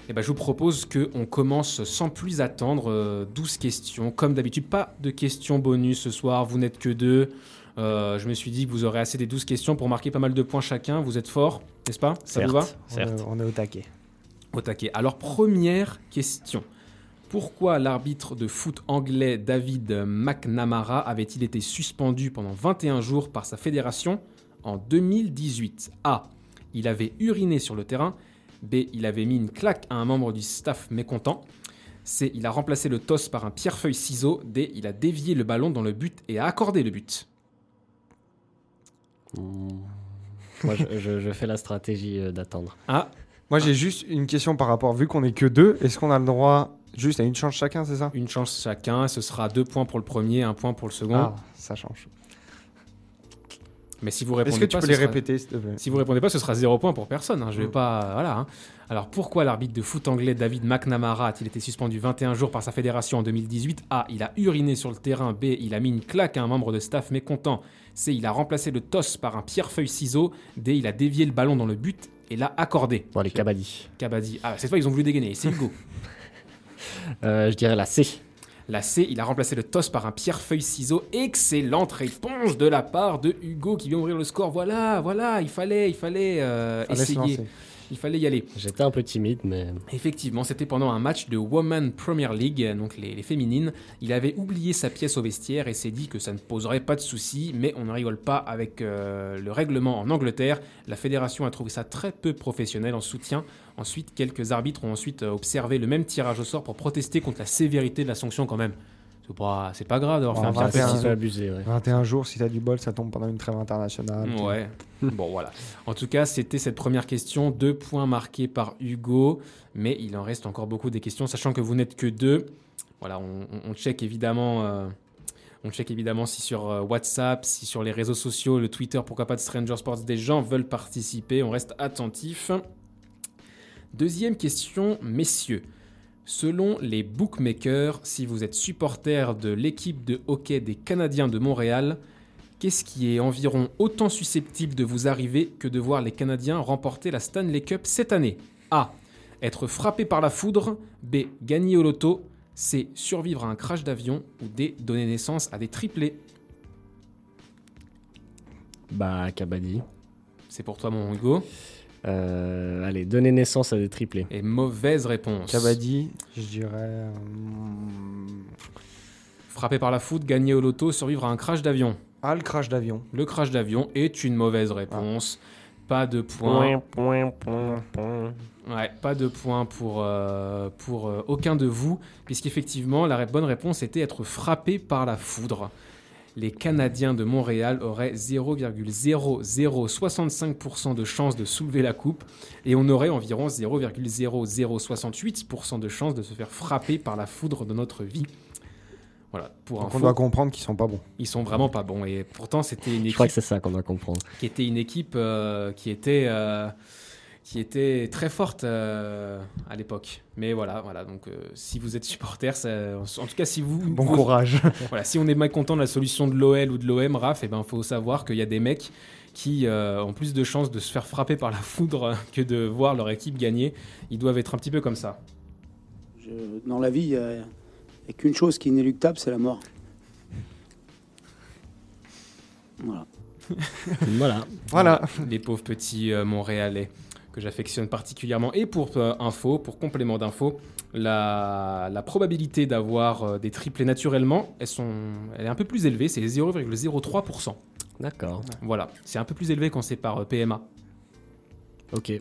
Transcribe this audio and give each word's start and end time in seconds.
Et 0.09 0.12
ben, 0.14 0.22
je 0.22 0.28
vous 0.28 0.34
propose 0.34 0.86
qu'on 0.86 1.26
commence 1.26 1.84
sans 1.84 2.09
plus 2.09 2.41
attendre. 2.41 2.91
euh, 2.91 3.26
12 3.34 3.59
questions. 3.59 4.11
Comme 4.11 4.32
d'habitude, 4.34 4.66
pas 4.66 4.95
de 5.01 5.11
questions 5.11 5.59
bonus 5.59 6.01
ce 6.01 6.11
soir. 6.11 6.47
Vous 6.47 6.57
n'êtes 6.59 6.78
que 6.78 6.89
deux. 6.89 7.28
Euh, 7.76 8.18
je 8.18 8.26
me 8.28 8.32
suis 8.34 8.51
dit 8.51 8.66
que 8.66 8.70
vous 8.70 8.84
aurez 8.84 9.01
assez 9.01 9.18
des 9.18 9.26
12 9.26 9.45
questions 9.45 9.76
pour 9.76 9.89
marquer 9.89 10.11
pas 10.11 10.18
mal 10.18 10.32
de 10.34 10.43
points 10.43 10.62
chacun. 10.62 11.01
Vous 11.01 11.18
êtes 11.18 11.28
forts, 11.28 11.62
n'est-ce 11.86 11.99
pas? 11.99 12.14
Ça 12.24 12.45
vous 12.47 12.53
va 12.53 12.62
Certes, 12.62 12.78
On 12.91 12.95
certes. 12.95 13.20
est, 13.20 13.24
on 13.28 13.39
est 13.39 13.45
au 13.45 13.51
taquet. 13.51 13.84
Au 14.55 14.61
taquet. 14.62 14.91
Alors, 14.95 15.18
première 15.18 16.01
question. 16.11 16.64
Pourquoi 17.29 17.79
l'arbitre 17.79 18.35
de 18.35 18.47
foot 18.47 18.83
anglais 18.89 19.37
David 19.37 20.05
McNamara 20.07 21.01
avait-il 21.01 21.43
été 21.43 21.61
suspendu 21.61 22.31
pendant 22.31 22.53
21 22.53 23.01
jours 23.03 23.29
par 23.31 23.45
sa 23.45 23.57
fédération 23.59 24.20
en 24.62 24.79
2018 24.79 25.91
A. 26.05 26.24
Il 26.72 26.89
avait 26.89 27.12
uriné 27.18 27.59
sur 27.59 27.74
le 27.74 27.85
terrain. 27.85 28.14
B. 28.62 28.76
Il 28.93 29.05
avait 29.07 29.26
mis 29.26 29.37
une 29.37 29.51
claque 29.51 29.85
à 29.91 29.97
un 29.97 30.05
membre 30.07 30.33
du 30.33 30.41
staff 30.43 30.91
mécontent. 30.91 31.43
C. 32.03 32.33
Il 32.35 32.47
a 32.47 32.51
remplacé 32.51 32.89
le 32.89 32.99
toss 32.99 33.29
par 33.29 33.45
un 33.45 33.51
pierre-feuille-ciseau. 33.51 34.41
D. 34.45 34.70
Il 34.74 34.87
a 34.87 34.93
dévié 34.93 35.35
le 35.35 35.45
ballon 35.45 35.70
dans 35.70 35.83
le 35.83 35.93
but 35.93 36.18
et 36.29 36.39
a 36.39 36.47
accordé 36.47 36.83
le 36.83 36.91
but. 36.91 37.29
Hmm. 39.37 39.68
Moi, 40.64 40.74
je, 40.74 40.99
je- 40.99 41.20
je 41.20 41.31
fais 41.33 41.47
la 41.47 41.57
stratégie 41.59 42.18
euh, 42.18 42.33
d'attendre. 42.33 42.76
A. 42.89 43.11
Moi, 43.51 43.59
j'ai 43.61 43.74
juste 43.74 44.05
une 44.09 44.26
question 44.26 44.57
par 44.57 44.66
rapport. 44.66 44.93
Vu 44.95 45.07
qu'on 45.07 45.22
est 45.24 45.33
que 45.33 45.47
deux, 45.47 45.79
est-ce 45.83 45.99
qu'on 45.99 46.11
a 46.11 46.18
le 46.18 46.24
droit 46.24 46.76
juste 46.97 47.20
à 47.20 47.24
une 47.24 47.34
chance 47.34 47.55
chacun, 47.55 47.84
c'est 47.84 47.97
ça? 47.97 48.11
Une 48.14 48.28
chance 48.28 48.61
chacun. 48.62 49.09
Ce 49.09 49.20
sera 49.20 49.49
deux 49.49 49.64
points 49.64 49.84
pour 49.84 49.99
le 49.99 50.05
premier, 50.05 50.43
un 50.43 50.55
point 50.55 50.72
pour 50.74 50.89
le 50.89 50.93
second. 50.93 51.14
Ah, 51.16 51.36
ça 51.55 51.74
change. 51.74 52.09
Mais 54.01 54.12
si 54.12 54.24
vous 54.24 54.34
répondez 54.36 54.55
Est-ce 54.55 54.61
que 54.61 54.64
tu 54.66 54.76
pas, 54.76 54.80
peux 54.80 54.86
les 54.86 54.95
sera- 54.95 55.07
répéter, 55.09 55.39
s'il 55.39 55.49
te 55.49 55.57
plaît? 55.57 55.72
Si 55.76 55.91
vous 55.91 55.97
répondez 55.97 56.20
pas, 56.20 56.28
ce 56.28 56.39
sera 56.39 56.55
zéro 56.55 56.78
point 56.78 56.93
pour 56.93 57.09
personne. 57.09 57.43
hein. 57.43 57.51
Je 57.51 57.59
vais 57.61 57.66
Mm. 57.66 57.70
pas. 57.72 58.11
Voilà. 58.12 58.39
hein. 58.39 58.47
Alors 58.89 59.09
pourquoi 59.09 59.43
l'arbitre 59.43 59.74
de 59.74 59.82
foot 59.82 60.07
anglais 60.07 60.34
David 60.34 60.64
McNamara 60.64 61.26
a-t-il 61.26 61.49
été 61.49 61.59
suspendu 61.59 61.99
21 61.99 62.32
jours 62.34 62.53
par 62.53 62.62
sa 62.62 62.70
fédération 62.70 63.18
en 63.18 63.22
2018 63.24 63.82
A. 63.91 64.07
Il 64.09 64.22
a 64.22 64.32
uriné 64.36 64.76
sur 64.76 64.91
le 64.91 64.97
terrain. 64.97 65.32
B. 65.32 65.45
Il 65.59 65.74
a 65.74 65.80
mis 65.80 65.89
une 65.89 66.01
claque 66.01 66.36
à 66.36 66.43
un 66.43 66.47
membre 66.47 66.70
de 66.72 66.78
staff 66.78 67.11
mécontent. 67.11 67.61
C. 67.93 68.14
Il 68.14 68.24
a 68.24 68.30
remplacé 68.30 68.70
le 68.70 68.80
toss 68.80 69.16
par 69.16 69.36
un 69.36 69.43
pierre-feuille-ciseau. 69.43 70.30
D. 70.57 70.76
Il 70.76 70.86
a 70.86 70.93
dévié 70.93 71.26
le 71.26 71.32
ballon 71.32 71.57
dans 71.57 71.66
le 71.66 71.74
but 71.74 72.09
et 72.30 72.36
l'a 72.36 72.55
accordé. 72.57 73.05
Bon, 73.12 73.20
les 73.22 73.32
Kabaddi. 73.32 73.89
Kabaddi. 73.99 74.39
Ah, 74.45 74.55
cette 74.59 74.68
fois, 74.68 74.78
ils 74.78 74.86
ont 74.86 74.93
voulu 74.93 75.03
dégainer. 75.03 75.34
C'est 75.34 75.49
Hugo. 75.51 75.72
Euh, 77.24 77.51
je 77.51 77.57
dirais 77.57 77.76
la 77.76 77.87
C. 77.87 78.07
La 78.68 78.83
C, 78.83 79.07
il 79.09 79.18
a 79.18 79.24
remplacé 79.24 79.55
le 79.57 79.62
toss 79.62 79.89
par 79.89 80.05
un 80.05 80.12
pierre-feuille-ciseau. 80.12 81.05
Excellente 81.12 81.93
réponse 81.93 82.59
de 82.59 82.66
la 82.66 82.83
part 82.83 83.18
de 83.18 83.35
Hugo 83.41 83.79
qui 83.79 83.89
vient 83.89 83.99
ouvrir 83.99 84.18
le 84.18 84.24
score. 84.24 84.51
Voilà, 84.51 85.01
voilà, 85.01 85.41
il 85.41 85.49
fallait, 85.49 85.89
il 85.89 85.95
fallait 85.97 86.39
euh, 86.41 86.85
essayer. 86.91 87.41
Il 87.91 87.97
fallait 87.97 88.18
y 88.18 88.26
aller. 88.26 88.45
J'étais 88.57 88.82
un 88.82 88.91
peu 88.91 89.03
timide, 89.03 89.41
mais 89.45 89.68
Effectivement, 89.93 90.45
c'était 90.45 90.66
pendant 90.66 90.91
un 90.91 90.99
match 90.99 91.28
de 91.28 91.36
Women 91.36 91.93
Premier 91.93 92.28
League, 92.34 92.76
donc 92.76 92.97
les, 92.97 93.14
les 93.14 93.22
féminines. 93.22 93.72
Il 94.01 94.12
avait 94.12 94.34
oublié 94.36 94.72
sa 94.72 94.91
pièce 94.91 95.16
au 95.16 95.22
vestiaire 95.22 95.68
et 95.68 95.74
s'est 95.74 95.91
dit 95.91 96.09
que 96.09 96.18
ça 96.18 96.32
ne 96.32 96.39
poserait 96.39 96.80
pas 96.80 96.97
de 96.97 97.01
soucis, 97.01 97.53
mais 97.55 97.72
on 97.76 97.84
ne 97.84 97.93
rigole 97.93 98.18
pas 98.18 98.36
avec 98.36 98.82
euh, 98.82 99.39
le 99.39 99.53
règlement 99.53 99.99
en 99.99 100.11
Angleterre. 100.11 100.61
La 100.86 100.97
fédération 100.97 101.47
a 101.47 101.51
trouvé 101.51 101.70
ça 101.70 101.84
très 101.84 102.12
peu 102.12 102.32
professionnel 102.32 102.95
en 102.95 103.01
soutien. 103.01 103.45
Ensuite, 103.76 104.14
quelques 104.14 104.53
arbitres 104.53 104.84
ont 104.84 104.93
ensuite 104.93 105.22
observé 105.22 105.78
le 105.78 105.86
même 105.86 106.05
tirage 106.05 106.41
au 106.41 106.45
sort 106.45 106.64
pour 106.64 106.76
protester 106.76 107.20
contre 107.20 107.39
la 107.39 107.47
sévérité 107.47 108.03
de 108.03 108.09
la 108.09 108.14
sanction 108.14 108.47
quand 108.47 108.57
même. 108.57 108.72
C'est 109.29 109.37
pas, 109.37 109.70
c'est 109.74 109.87
pas 109.87 110.01
grave 110.01 110.22
d'avoir 110.22 110.37
Bon, 110.37 110.41
fait 110.43 110.47
un 110.47 110.51
on 110.51 110.53
va 110.55 110.68
pierre 110.70 110.72
c'est 110.72 110.81
un 110.81 110.87
faire 110.87 110.93
petit 110.95 110.99
un- 111.01 111.03
peu 111.03 111.11
abusé. 111.11 111.51
ouais. 111.51 111.62
21 111.64 112.03
jours, 112.03 112.26
si 112.26 112.39
t'as 112.39 112.49
du 112.49 112.61
bol, 112.61 112.79
ça 112.81 112.93
tombe 112.95 113.11
pendant 113.11 113.29
une 113.29 113.37
trêve 113.37 113.57
internationale. 113.57 114.31
Ouais. 114.41 114.68
bon, 115.03 115.29
voilà. 115.31 115.53
En 115.87 115.93
tout 115.95 116.07
cas, 116.09 116.24
c'était 116.24 116.57
cette 116.59 116.74
première 116.74 117.07
question. 117.07 117.51
Deux 117.51 117.74
points 117.74 118.07
marqués 118.07 118.49
par 118.49 118.74
Hugo. 118.81 119.41
Mais 119.74 119.97
il 120.01 120.16
en 120.16 120.22
reste 120.22 120.47
encore 120.47 120.66
beaucoup 120.66 120.89
des 120.91 121.01
questions, 121.01 121.26
sachant 121.26 121.53
que 121.53 121.61
vous 121.61 121.74
n'êtes 121.74 121.95
que 121.95 122.07
deux. 122.07 122.47
Voilà, 123.01 123.18
on, 123.20 123.43
on- 123.43 123.70
on 123.70 123.74
check 123.74 124.03
évidemment. 124.03 124.64
euh, 124.64 124.89
on 125.62 125.70
check 125.70 125.91
évidemment 125.91 126.24
si 126.24 126.41
sur 126.41 126.70
euh, 126.70 126.81
WhatsApp, 126.81 127.45
si 127.45 127.66
sur 127.66 127.83
les 127.83 127.93
réseaux 127.93 128.14
sociaux, 128.14 128.59
le 128.59 128.68
Twitter, 128.68 129.01
pourquoi 129.05 129.26
pas 129.26 129.37
de 129.37 129.41
Stranger 129.41 129.76
Sports, 129.76 129.99
des 130.05 130.17
gens 130.17 130.41
veulent 130.41 130.67
participer. 130.67 131.42
On 131.42 131.50
reste 131.50 131.75
attentif. 131.79 132.50
Deuxième 133.95 134.37
question, 134.37 134.99
messieurs. 135.03 135.63
Selon 136.29 136.76
les 136.83 137.03
bookmakers, 137.03 138.00
si 138.03 138.26
vous 138.26 138.45
êtes 138.45 138.53
supporter 138.53 139.34
de 139.34 139.49
l'équipe 139.49 140.05
de 140.05 140.21
hockey 140.26 140.61
des 140.61 140.75
Canadiens 140.75 141.26
de 141.26 141.38
Montréal, 141.38 141.96
qu'est-ce 142.59 142.84
qui 142.84 143.14
est 143.14 143.18
environ 143.18 143.71
autant 143.79 144.11
susceptible 144.11 144.75
de 144.75 144.84
vous 144.84 145.09
arriver 145.09 145.46
que 145.59 145.68
de 145.68 145.80
voir 145.80 146.03
les 146.03 146.11
Canadiens 146.13 146.59
remporter 146.59 147.11
la 147.11 147.18
Stanley 147.18 147.63
Cup 147.63 147.80
cette 147.84 148.13
année? 148.13 148.37
A. 148.71 148.92
Être 149.41 149.67
frappé 149.67 150.05
par 150.05 150.21
la 150.21 150.29
foudre. 150.29 150.76
B. 151.03 151.29
Gagner 151.42 151.79
au 151.79 151.83
loto. 151.83 152.21
C. 152.55 152.91
Survivre 152.95 153.46
à 153.46 153.49
un 153.49 153.57
crash 153.57 153.83
d'avion. 153.83 154.22
Ou 154.42 154.49
D. 154.49 154.76
Donner 154.80 155.07
naissance 155.07 155.49
à 155.50 155.57
des 155.57 155.68
triplés. 155.68 156.21
Bah, 158.92 159.33
Kabaddi. 159.33 159.80
C'est 160.50 160.63
pour 160.63 160.76
toi, 160.76 160.91
mon 160.91 161.14
Hugo. 161.14 161.42
Euh, 162.07 162.84
allez, 162.87 163.04
donner 163.04 163.33
naissance 163.33 163.72
à 163.72 163.76
des 163.76 163.88
triplés. 163.88 164.26
Et 164.30 164.42
mauvaise 164.42 165.07
réponse. 165.07 165.50
Kabaddi, 165.50 166.11
je 166.37 166.42
dirais. 166.42 167.07
hum, 167.16 168.45
Frappé 169.49 169.79
par 169.79 169.91
la 169.91 169.99
foudre, 169.99 170.25
gagner 170.25 170.54
au 170.54 170.61
loto, 170.61 170.92
survivre 170.92 171.25
à 171.25 171.30
un 171.30 171.37
crash 171.37 171.62
d'avion. 171.62 171.96
Ah, 172.22 172.34
le 172.34 172.42
crash 172.42 172.68
d'avion. 172.68 173.03
Le 173.12 173.25
crash 173.25 173.50
d'avion 173.50 173.88
est 173.95 174.22
une 174.22 174.34
mauvaise 174.37 174.70
réponse. 174.70 175.41
Pas 175.88 176.07
de 176.07 176.20
points. 176.20 176.80
Point, 176.92 177.30
point, 177.30 177.30
point, 177.30 177.83
point. 177.92 178.34
Ouais, 178.68 178.91
pas 179.00 179.14
de 179.14 179.26
points 179.29 179.64
pour, 179.64 180.03
euh, 180.03 180.68
pour 180.79 181.08
euh, 181.08 181.25
aucun 181.26 181.57
de 181.57 181.66
vous, 181.66 181.99
puisqu'effectivement, 182.26 183.07
la 183.07 183.25
bonne 183.25 183.45
réponse 183.45 183.83
était 183.83 184.00
être 184.00 184.25
frappé 184.25 184.79
par 184.79 185.07
la 185.07 185.16
foudre. 185.16 185.70
Les 186.38 186.50
Canadiens 186.52 187.14
de 187.14 187.24
Montréal 187.24 187.82
auraient 187.82 188.12
0,0065% 188.12 190.94
de 190.94 191.02
chances 191.04 191.34
de 191.34 191.44
soulever 191.44 191.82
la 191.82 191.92
coupe 191.92 192.22
et 192.64 192.76
on 192.76 192.88
aurait 192.88 193.08
environ 193.08 193.48
0,0068% 193.48 195.80
de 195.80 195.88
chances 195.88 196.14
de 196.14 196.22
se 196.22 196.34
faire 196.34 196.50
frapper 196.50 196.98
par 196.98 197.16
la 197.16 197.26
foudre 197.26 197.66
de 197.66 197.74
notre 197.74 198.04
vie. 198.04 198.22
Voilà, 199.32 199.50
pour 199.64 199.80
Donc 199.80 199.88
info, 199.88 199.96
on 199.98 200.00
doit 200.00 200.14
comprendre 200.14 200.52
qu'ils 200.52 200.62
sont 200.62 200.76
pas 200.76 200.86
bons. 200.86 201.00
ils 201.18 201.26
sont 201.26 201.42
vraiment 201.42 201.68
pas 201.68 201.82
bons 201.82 202.04
et 202.04 202.22
pourtant 202.24 202.62
c'était 202.62 202.92
une 202.92 202.98
Je 203.00 203.06
équipe 203.06 203.14
crois 203.14 203.26
que 203.26 203.32
c'est 203.32 203.40
ça 203.40 203.58
qu'on 203.60 203.72
doit 203.72 203.82
comprendre. 203.82 204.20
qui 204.38 204.46
était 204.46 204.64
une 204.66 204.76
équipe 204.78 205.14
euh, 205.16 205.72
qui 205.72 205.90
était 205.90 206.26
euh, 206.28 206.68
qui 207.50 207.61
était 207.61 208.11
très 208.12 208.29
forte 208.29 208.62
euh, 208.64 209.41
à 209.70 209.75
l'époque. 209.75 210.22
Mais 210.37 210.53
voilà, 210.53 210.83
voilà. 210.83 211.07
Donc, 211.07 211.29
euh, 211.29 211.34
si 211.54 211.79
vous 211.79 211.96
êtes 211.96 212.04
supporter, 212.04 212.54
ça- 212.54 212.99
en 212.99 213.26
tout 213.26 213.34
cas, 213.34 213.46
si 213.46 213.62
vous, 213.62 213.79
Bon 213.79 214.04
vous- 214.04 214.14
courage. 214.16 214.61
voilà, 214.91 215.03
si 215.03 215.18
on 215.18 215.26
est 215.26 215.34
mécontent 215.34 215.75
de 215.75 215.80
la 215.80 215.87
solution 215.87 216.29
de 216.29 216.34
l'OL 216.34 216.70
ou 216.70 216.76
de 216.76 216.87
l'OM, 216.87 217.16
Raph, 217.16 217.41
il 217.45 217.49
ben, 217.49 217.62
faut 217.64 217.83
savoir 217.83 218.26
qu'il 218.26 218.37
y 218.37 218.42
a 218.42 218.46
des 218.46 218.61
mecs 218.61 218.91
qui 219.33 219.66
euh, 219.66 220.04
ont 220.04 220.12
plus 220.12 220.34
de 220.34 220.45
chances 220.45 220.70
de 220.70 220.79
se 220.79 220.92
faire 220.92 221.07
frapper 221.07 221.37
par 221.37 221.50
la 221.50 221.57
foudre 221.57 222.14
que 222.34 222.42
de 222.42 222.66
voir 222.66 222.95
leur 222.95 223.08
équipe 223.08 223.38
gagner. 223.38 223.72
Ils 224.11 224.18
doivent 224.18 224.37
être 224.37 224.54
un 224.54 224.58
petit 224.58 224.70
peu 224.70 224.83
comme 224.83 224.96
ça. 224.96 225.18
Je- 226.20 226.29
dans 226.68 226.80
la 226.80 226.91
vie, 226.91 227.00
il 227.04 227.08
n'y 227.08 227.16
a, 227.16 228.12
qu'une 228.18 228.34
chose 228.34 228.58
qui 228.58 228.68
est 228.68 228.72
inéluctable, 228.72 229.18
c'est 229.18 229.30
la 229.30 229.38
mort. 229.38 229.61
Voilà. 232.79 233.07
voilà. 234.03 234.46
Voilà. 234.68 235.00
Les 235.30 235.38
pauvres 235.38 235.62
petits 235.64 236.12
euh, 236.12 236.26
Montréalais 236.26 236.91
que 237.38 237.42
j'affectionne 237.44 237.86
particulièrement. 237.88 238.52
Et 238.52 238.66
pour 238.66 238.90
euh, 238.96 239.14
info, 239.20 239.58
pour 239.58 239.78
complément 239.78 240.18
d'info, 240.18 240.60
la, 240.92 241.88
la 241.92 242.02
probabilité 242.02 242.66
d'avoir 242.66 243.22
euh, 243.22 243.38
des 243.38 243.50
triplés 243.50 243.84
naturellement, 243.84 244.56
elles 244.58 244.66
sont, 244.66 244.90
elle 245.36 245.46
est 245.46 245.48
un 245.48 245.54
peu 245.54 245.64
plus 245.64 245.86
élevée, 245.86 246.08
c'est 246.08 246.20
0,03%. 246.20 247.54
D'accord. 248.00 248.42
Voilà, 248.62 248.88
c'est 249.04 249.18
un 249.18 249.24
peu 249.24 249.34
plus 249.34 249.50
élevé 249.50 249.70
quand 249.70 249.82
c'est 249.82 249.96
par 249.96 250.18
euh, 250.18 250.24
PMA. 250.24 250.60
Ok. 251.92 252.12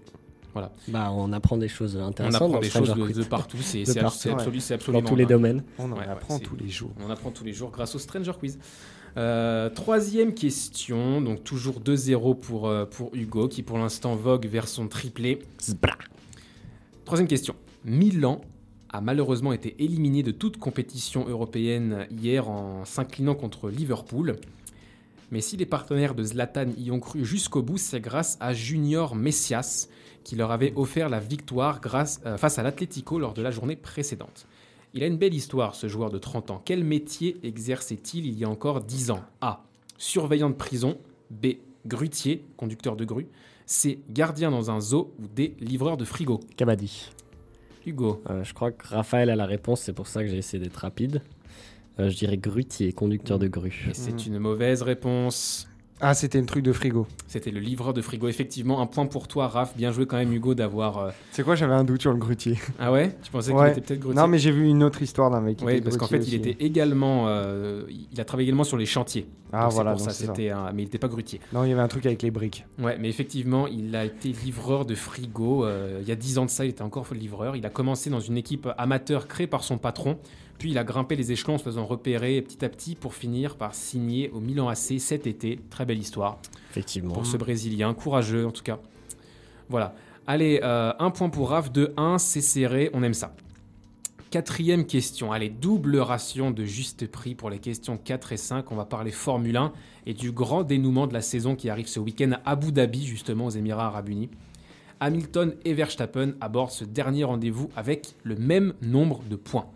Voilà. 0.53 0.71
Bah, 0.87 1.11
on 1.11 1.33
apprend 1.33 1.57
des 1.57 1.67
choses 1.67 1.95
On 1.97 2.05
intéressantes. 2.07 2.35
apprend 2.41 2.49
dans 2.49 2.59
des 2.59 2.69
choses 2.69 2.93
de, 2.93 3.23
partout, 3.25 3.57
c'est 3.61 3.85
c'est 3.85 3.99
ouais. 4.01 4.05
absolu- 4.07 4.59
c'est 4.59 4.73
Dans 4.73 4.75
absolument 4.79 5.01
tous 5.09 5.15
les 5.15 5.25
domaines. 5.25 5.63
On 5.77 5.91
en 5.91 5.97
Ouais, 5.97 6.07
apprend 6.07 6.39
tous 6.39 6.55
les 6.55 6.69
jours. 6.69 6.91
On 7.05 7.09
apprend 7.11 7.29
tous 7.31 7.43
les 7.43 7.53
jours 7.53 7.69
grâce 7.69 7.93
au 7.95 7.99
Stranger 7.99 8.31
Quiz. 8.39 8.57
Euh, 9.17 9.69
troisième 9.69 10.35
question, 10.35 11.21
donc 11.21 11.43
toujours 11.43 11.79
2-0 11.79 12.39
pour, 12.39 12.67
euh, 12.67 12.85
pour 12.85 13.15
Hugo, 13.15 13.47
qui 13.47 13.63
pour 13.63 13.79
l'instant 13.79 14.15
vogue 14.15 14.45
vers 14.45 14.67
son 14.67 14.87
triplé. 14.87 15.39
Zbra. 15.59 15.97
Troisième 17.03 17.27
question. 17.27 17.55
Milan 17.83 18.41
a 18.89 19.01
malheureusement 19.01 19.53
été 19.53 19.75
éliminé 19.83 20.21
de 20.21 20.31
toute 20.31 20.57
compétition 20.57 21.27
européenne 21.27 22.05
hier 22.11 22.47
en 22.47 22.85
s'inclinant 22.85 23.33
contre 23.33 23.69
Liverpool. 23.69 24.35
Mais 25.31 25.41
si 25.41 25.57
les 25.57 25.65
partenaires 25.65 26.15
de 26.15 26.23
Zlatan 26.23 26.67
y 26.77 26.91
ont 26.91 26.99
cru 26.99 27.25
jusqu'au 27.25 27.63
bout, 27.63 27.77
c'est 27.77 27.99
grâce 27.99 28.37
à 28.39 28.53
Junior 28.53 29.15
Messias 29.15 29.89
qui 30.23 30.35
leur 30.35 30.51
avait 30.51 30.73
offert 30.75 31.09
la 31.09 31.19
victoire 31.19 31.81
grâce, 31.81 32.21
euh, 32.25 32.37
face 32.37 32.59
à 32.59 32.63
l'Atlético 32.63 33.17
lors 33.17 33.33
de 33.33 33.41
la 33.41 33.49
journée 33.49 33.75
précédente. 33.77 34.45
Il 34.97 35.03
a 35.03 35.05
une 35.05 35.17
belle 35.17 35.35
histoire, 35.35 35.75
ce 35.75 35.87
joueur 35.87 36.09
de 36.09 36.17
30 36.17 36.49
ans. 36.49 36.59
Quel 36.65 36.83
métier 36.83 37.37
exerçait-il 37.43 38.25
il 38.25 38.33
y 38.39 38.43
a 38.45 38.49
encore 38.49 38.81
10 38.81 39.11
ans? 39.11 39.21
A. 39.41 39.63
Surveillant 39.99 40.49
de 40.49 40.55
prison. 40.55 40.97
B. 41.29 41.57
Grutier, 41.85 42.43
conducteur 42.57 42.95
de 42.95 43.05
grue. 43.05 43.27
C. 43.67 43.99
Gardien 44.09 44.49
dans 44.49 44.71
un 44.71 44.81
zoo. 44.81 45.13
Ou 45.21 45.27
D. 45.27 45.55
Livreur 45.59 45.97
de 45.97 46.03
frigo. 46.03 46.39
Kabaddi. 46.55 47.11
Hugo. 47.85 48.23
Euh, 48.31 48.43
je 48.43 48.55
crois 48.55 48.71
que 48.71 48.87
Raphaël 48.87 49.29
a 49.29 49.35
la 49.35 49.45
réponse, 49.45 49.81
c'est 49.81 49.93
pour 49.93 50.07
ça 50.07 50.23
que 50.23 50.29
j'ai 50.29 50.37
essayé 50.37 50.63
d'être 50.63 50.77
rapide. 50.77 51.21
Euh, 51.99 52.09
je 52.09 52.17
dirais 52.17 52.37
grutier, 52.37 52.91
conducteur 52.91 53.37
de 53.37 53.47
grue. 53.47 53.85
Et 53.91 53.93
c'est 53.93 54.25
Mhm. 54.27 54.33
une 54.33 54.39
mauvaise 54.39 54.81
réponse. 54.81 55.66
Ah, 55.99 56.13
c'était 56.13 56.39
le 56.39 56.45
truc 56.45 56.63
de 56.63 56.71
frigo. 56.73 57.07
C'était 57.27 57.49
le 57.49 57.59
livreur 57.59 57.91
de 57.91 58.01
frigo. 58.03 58.27
Effectivement, 58.27 58.81
un 58.81 58.85
point 58.85 59.07
pour 59.07 59.27
toi, 59.27 59.47
Raph. 59.47 59.75
Bien 59.75 59.91
joué 59.91 60.05
quand 60.05 60.17
même, 60.17 60.31
Hugo, 60.31 60.53
d'avoir. 60.53 60.97
euh, 60.99 61.09
C'est 61.31 61.41
quoi 61.43 61.55
J'avais 61.55 61.73
un 61.73 61.83
doute 61.83 62.01
sur 62.01 62.11
le 62.11 62.19
grutier. 62.19 62.55
Ah 62.79 62.91
ouais? 62.91 63.15
Tu 63.23 63.31
pensais 63.31 63.51
qu'il 63.51 63.65
était 63.65 63.81
peut-être 63.81 63.99
grutier? 64.01 64.21
Non, 64.21 64.27
mais 64.27 64.37
j'ai 64.37 64.51
vu 64.51 64.67
une 64.67 64.83
autre 64.83 65.01
histoire 65.01 65.31
d'un 65.31 65.41
mec 65.41 65.57
Oui, 65.65 65.81
parce 65.81 65.97
qu'en 65.97 66.05
fait, 66.05 66.19
il 66.27 66.35
était 66.35 66.55
également. 66.63 67.25
euh, 67.29 67.83
il 68.11 68.21
a 68.21 68.25
travaillé 68.25 68.47
également 68.49 68.63
sur 68.63 68.77
les 68.77 68.85
chantiers. 68.85 69.25
Ah, 69.51 69.63
Donc, 69.63 69.73
voilà, 69.73 69.91
C'est 69.93 69.97
pour 69.97 70.05
donc 70.07 70.13
ça. 70.15 70.25
c'était 70.35 70.49
un- 70.51 70.71
mais 70.71 70.83
il 70.83 70.85
n'était 70.85 70.99
pas 70.99 71.07
grutier. 71.07 71.39
Non, 71.51 71.63
il 71.63 71.69
y 71.69 71.73
avait 71.73 71.81
un 71.81 71.87
truc 71.87 72.05
avec 72.05 72.21
les 72.21 72.29
briques. 72.31 72.65
Ouais, 72.79 72.97
mais 72.99 73.09
effectivement, 73.09 73.65
il 73.65 73.95
a 73.95 74.05
été 74.05 74.29
livreur 74.29 74.85
de 74.85 74.93
frigo. 74.93 75.65
euh, 75.65 75.99
il 76.03 76.07
y 76.07 76.11
a 76.11 76.15
10 76.15 76.37
ans 76.37 76.45
de 76.45 76.49
ça, 76.51 76.63
il 76.65 76.69
était 76.69 76.83
encore 76.83 77.07
livreur. 77.13 77.55
Il 77.55 77.65
a 77.65 77.69
commencé 77.71 78.11
dans 78.11 78.19
une 78.19 78.37
équipe 78.37 78.67
amateur 78.77 79.27
créée 79.27 79.47
par 79.47 79.63
son 79.63 79.77
patron. 79.79 80.19
Puis 80.57 80.71
il 80.71 80.77
a 80.77 80.83
grimpé 80.83 81.15
les 81.15 81.31
échelons 81.31 81.55
en 81.55 81.57
se 81.57 81.63
faisant 81.63 81.85
repérer 81.85 82.41
petit 82.41 82.65
à 82.65 82.69
petit 82.69 82.95
pour 82.95 83.13
finir 83.13 83.57
par 83.57 83.75
signer 83.75 84.29
au 84.31 84.39
Milan 84.39 84.69
AC 84.69 84.99
cet 84.99 85.27
été. 85.27 85.59
Très 85.69 85.85
belle 85.85 85.99
histoire 85.99 86.39
Effectivement. 86.71 87.13
pour 87.13 87.25
ce 87.25 87.37
Brésilien, 87.37 87.93
courageux 87.93 88.45
en 88.45 88.51
tout 88.51 88.63
cas. 88.63 88.79
Voilà. 89.69 89.93
Allez, 90.25 90.59
euh, 90.63 90.93
un 90.99 91.09
point 91.11 91.29
pour 91.29 91.49
Raph, 91.51 91.71
2-1, 91.71 92.17
c'est 92.17 92.41
serré, 92.41 92.89
on 92.93 93.03
aime 93.03 93.13
ça. 93.13 93.33
Quatrième 94.29 94.85
question, 94.85 95.31
allez, 95.31 95.47
double 95.47 95.99
ration 95.99 96.51
de 96.51 96.65
juste 96.65 97.07
prix 97.07 97.33
pour 97.33 97.49
les 97.49 97.59
questions 97.59 97.97
4 97.97 98.33
et 98.33 98.37
5. 98.37 98.71
On 98.73 98.75
va 98.75 98.83
parler 98.83 99.11
Formule 99.11 99.55
1 99.55 99.71
et 100.05 100.13
du 100.13 100.33
grand 100.33 100.63
dénouement 100.63 101.07
de 101.07 101.13
la 101.13 101.21
saison 101.21 101.55
qui 101.55 101.69
arrive 101.69 101.87
ce 101.87 102.01
week-end 102.01 102.31
à 102.43 102.51
Abu 102.51 102.73
Dhabi, 102.73 103.05
justement 103.05 103.45
aux 103.45 103.51
Émirats 103.51 103.85
Arabes 103.85 104.09
Unis. 104.09 104.29
Hamilton 104.99 105.53
et 105.63 105.73
Verstappen 105.73 106.33
abordent 106.41 106.71
ce 106.71 106.83
dernier 106.83 107.23
rendez-vous 107.23 107.69
avec 107.77 108.15
le 108.23 108.35
même 108.35 108.73
nombre 108.81 109.21
de 109.29 109.37
points. 109.37 109.67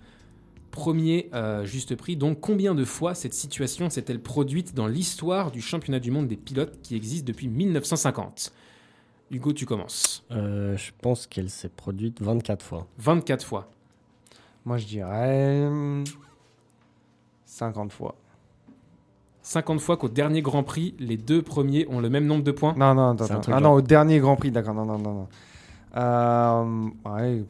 Premier 0.72 1.30
euh, 1.34 1.66
juste 1.66 1.96
prix, 1.96 2.16
donc 2.16 2.40
combien 2.40 2.74
de 2.74 2.86
fois 2.86 3.14
cette 3.14 3.34
situation 3.34 3.90
s'est-elle 3.90 4.22
produite 4.22 4.74
dans 4.74 4.88
l'histoire 4.88 5.52
du 5.52 5.62
championnat 5.62 6.00
du 6.00 6.12
monde 6.12 6.28
des 6.28 6.38
pilotes 6.38 6.80
qui 6.82 6.96
existe 6.96 7.26
depuis 7.26 7.48
1950 7.48 8.54
Hugo, 9.32 9.54
tu 9.54 9.66
commences. 9.66 10.26
Euh, 10.32 10.76
je 10.76 10.92
pense 11.02 11.26
qu'elle 11.26 11.50
s'est 11.50 11.70
produite 11.70 12.22
24 12.22 12.66
fois. 12.66 12.88
24 12.98 13.46
fois. 13.46 13.70
Moi, 14.66 14.78
je 14.78 14.86
dirais. 14.86 15.66
hum, 15.66 16.04
50 17.46 17.92
fois. 17.94 18.16
50 19.42 19.80
fois 19.80 19.98
qu'au 19.98 20.10
dernier 20.10 20.42
Grand 20.42 20.64
Prix, 20.64 20.96
les 21.00 21.18
deux 21.18 21.42
premiers 21.42 21.88
ont 21.90 22.00
le 22.00 22.10
même 22.10 22.26
nombre 22.26 22.44
de 22.44 22.52
points? 22.52 22.76
Non, 22.78 22.94
non, 22.94 23.12
attends. 23.12 23.26
Attends. 23.26 23.52
Ah 23.54 23.60
non, 23.60 23.72
au 23.72 23.82
dernier 23.82 24.20
Grand 24.20 24.36
Prix, 24.36 24.52
d'accord. 24.52 24.74
Non, 24.74 24.86
non, 24.86 25.00
non, 25.00 25.14
non. 25.14 25.28
Euh, 25.96 26.90
ouais, 27.06 27.44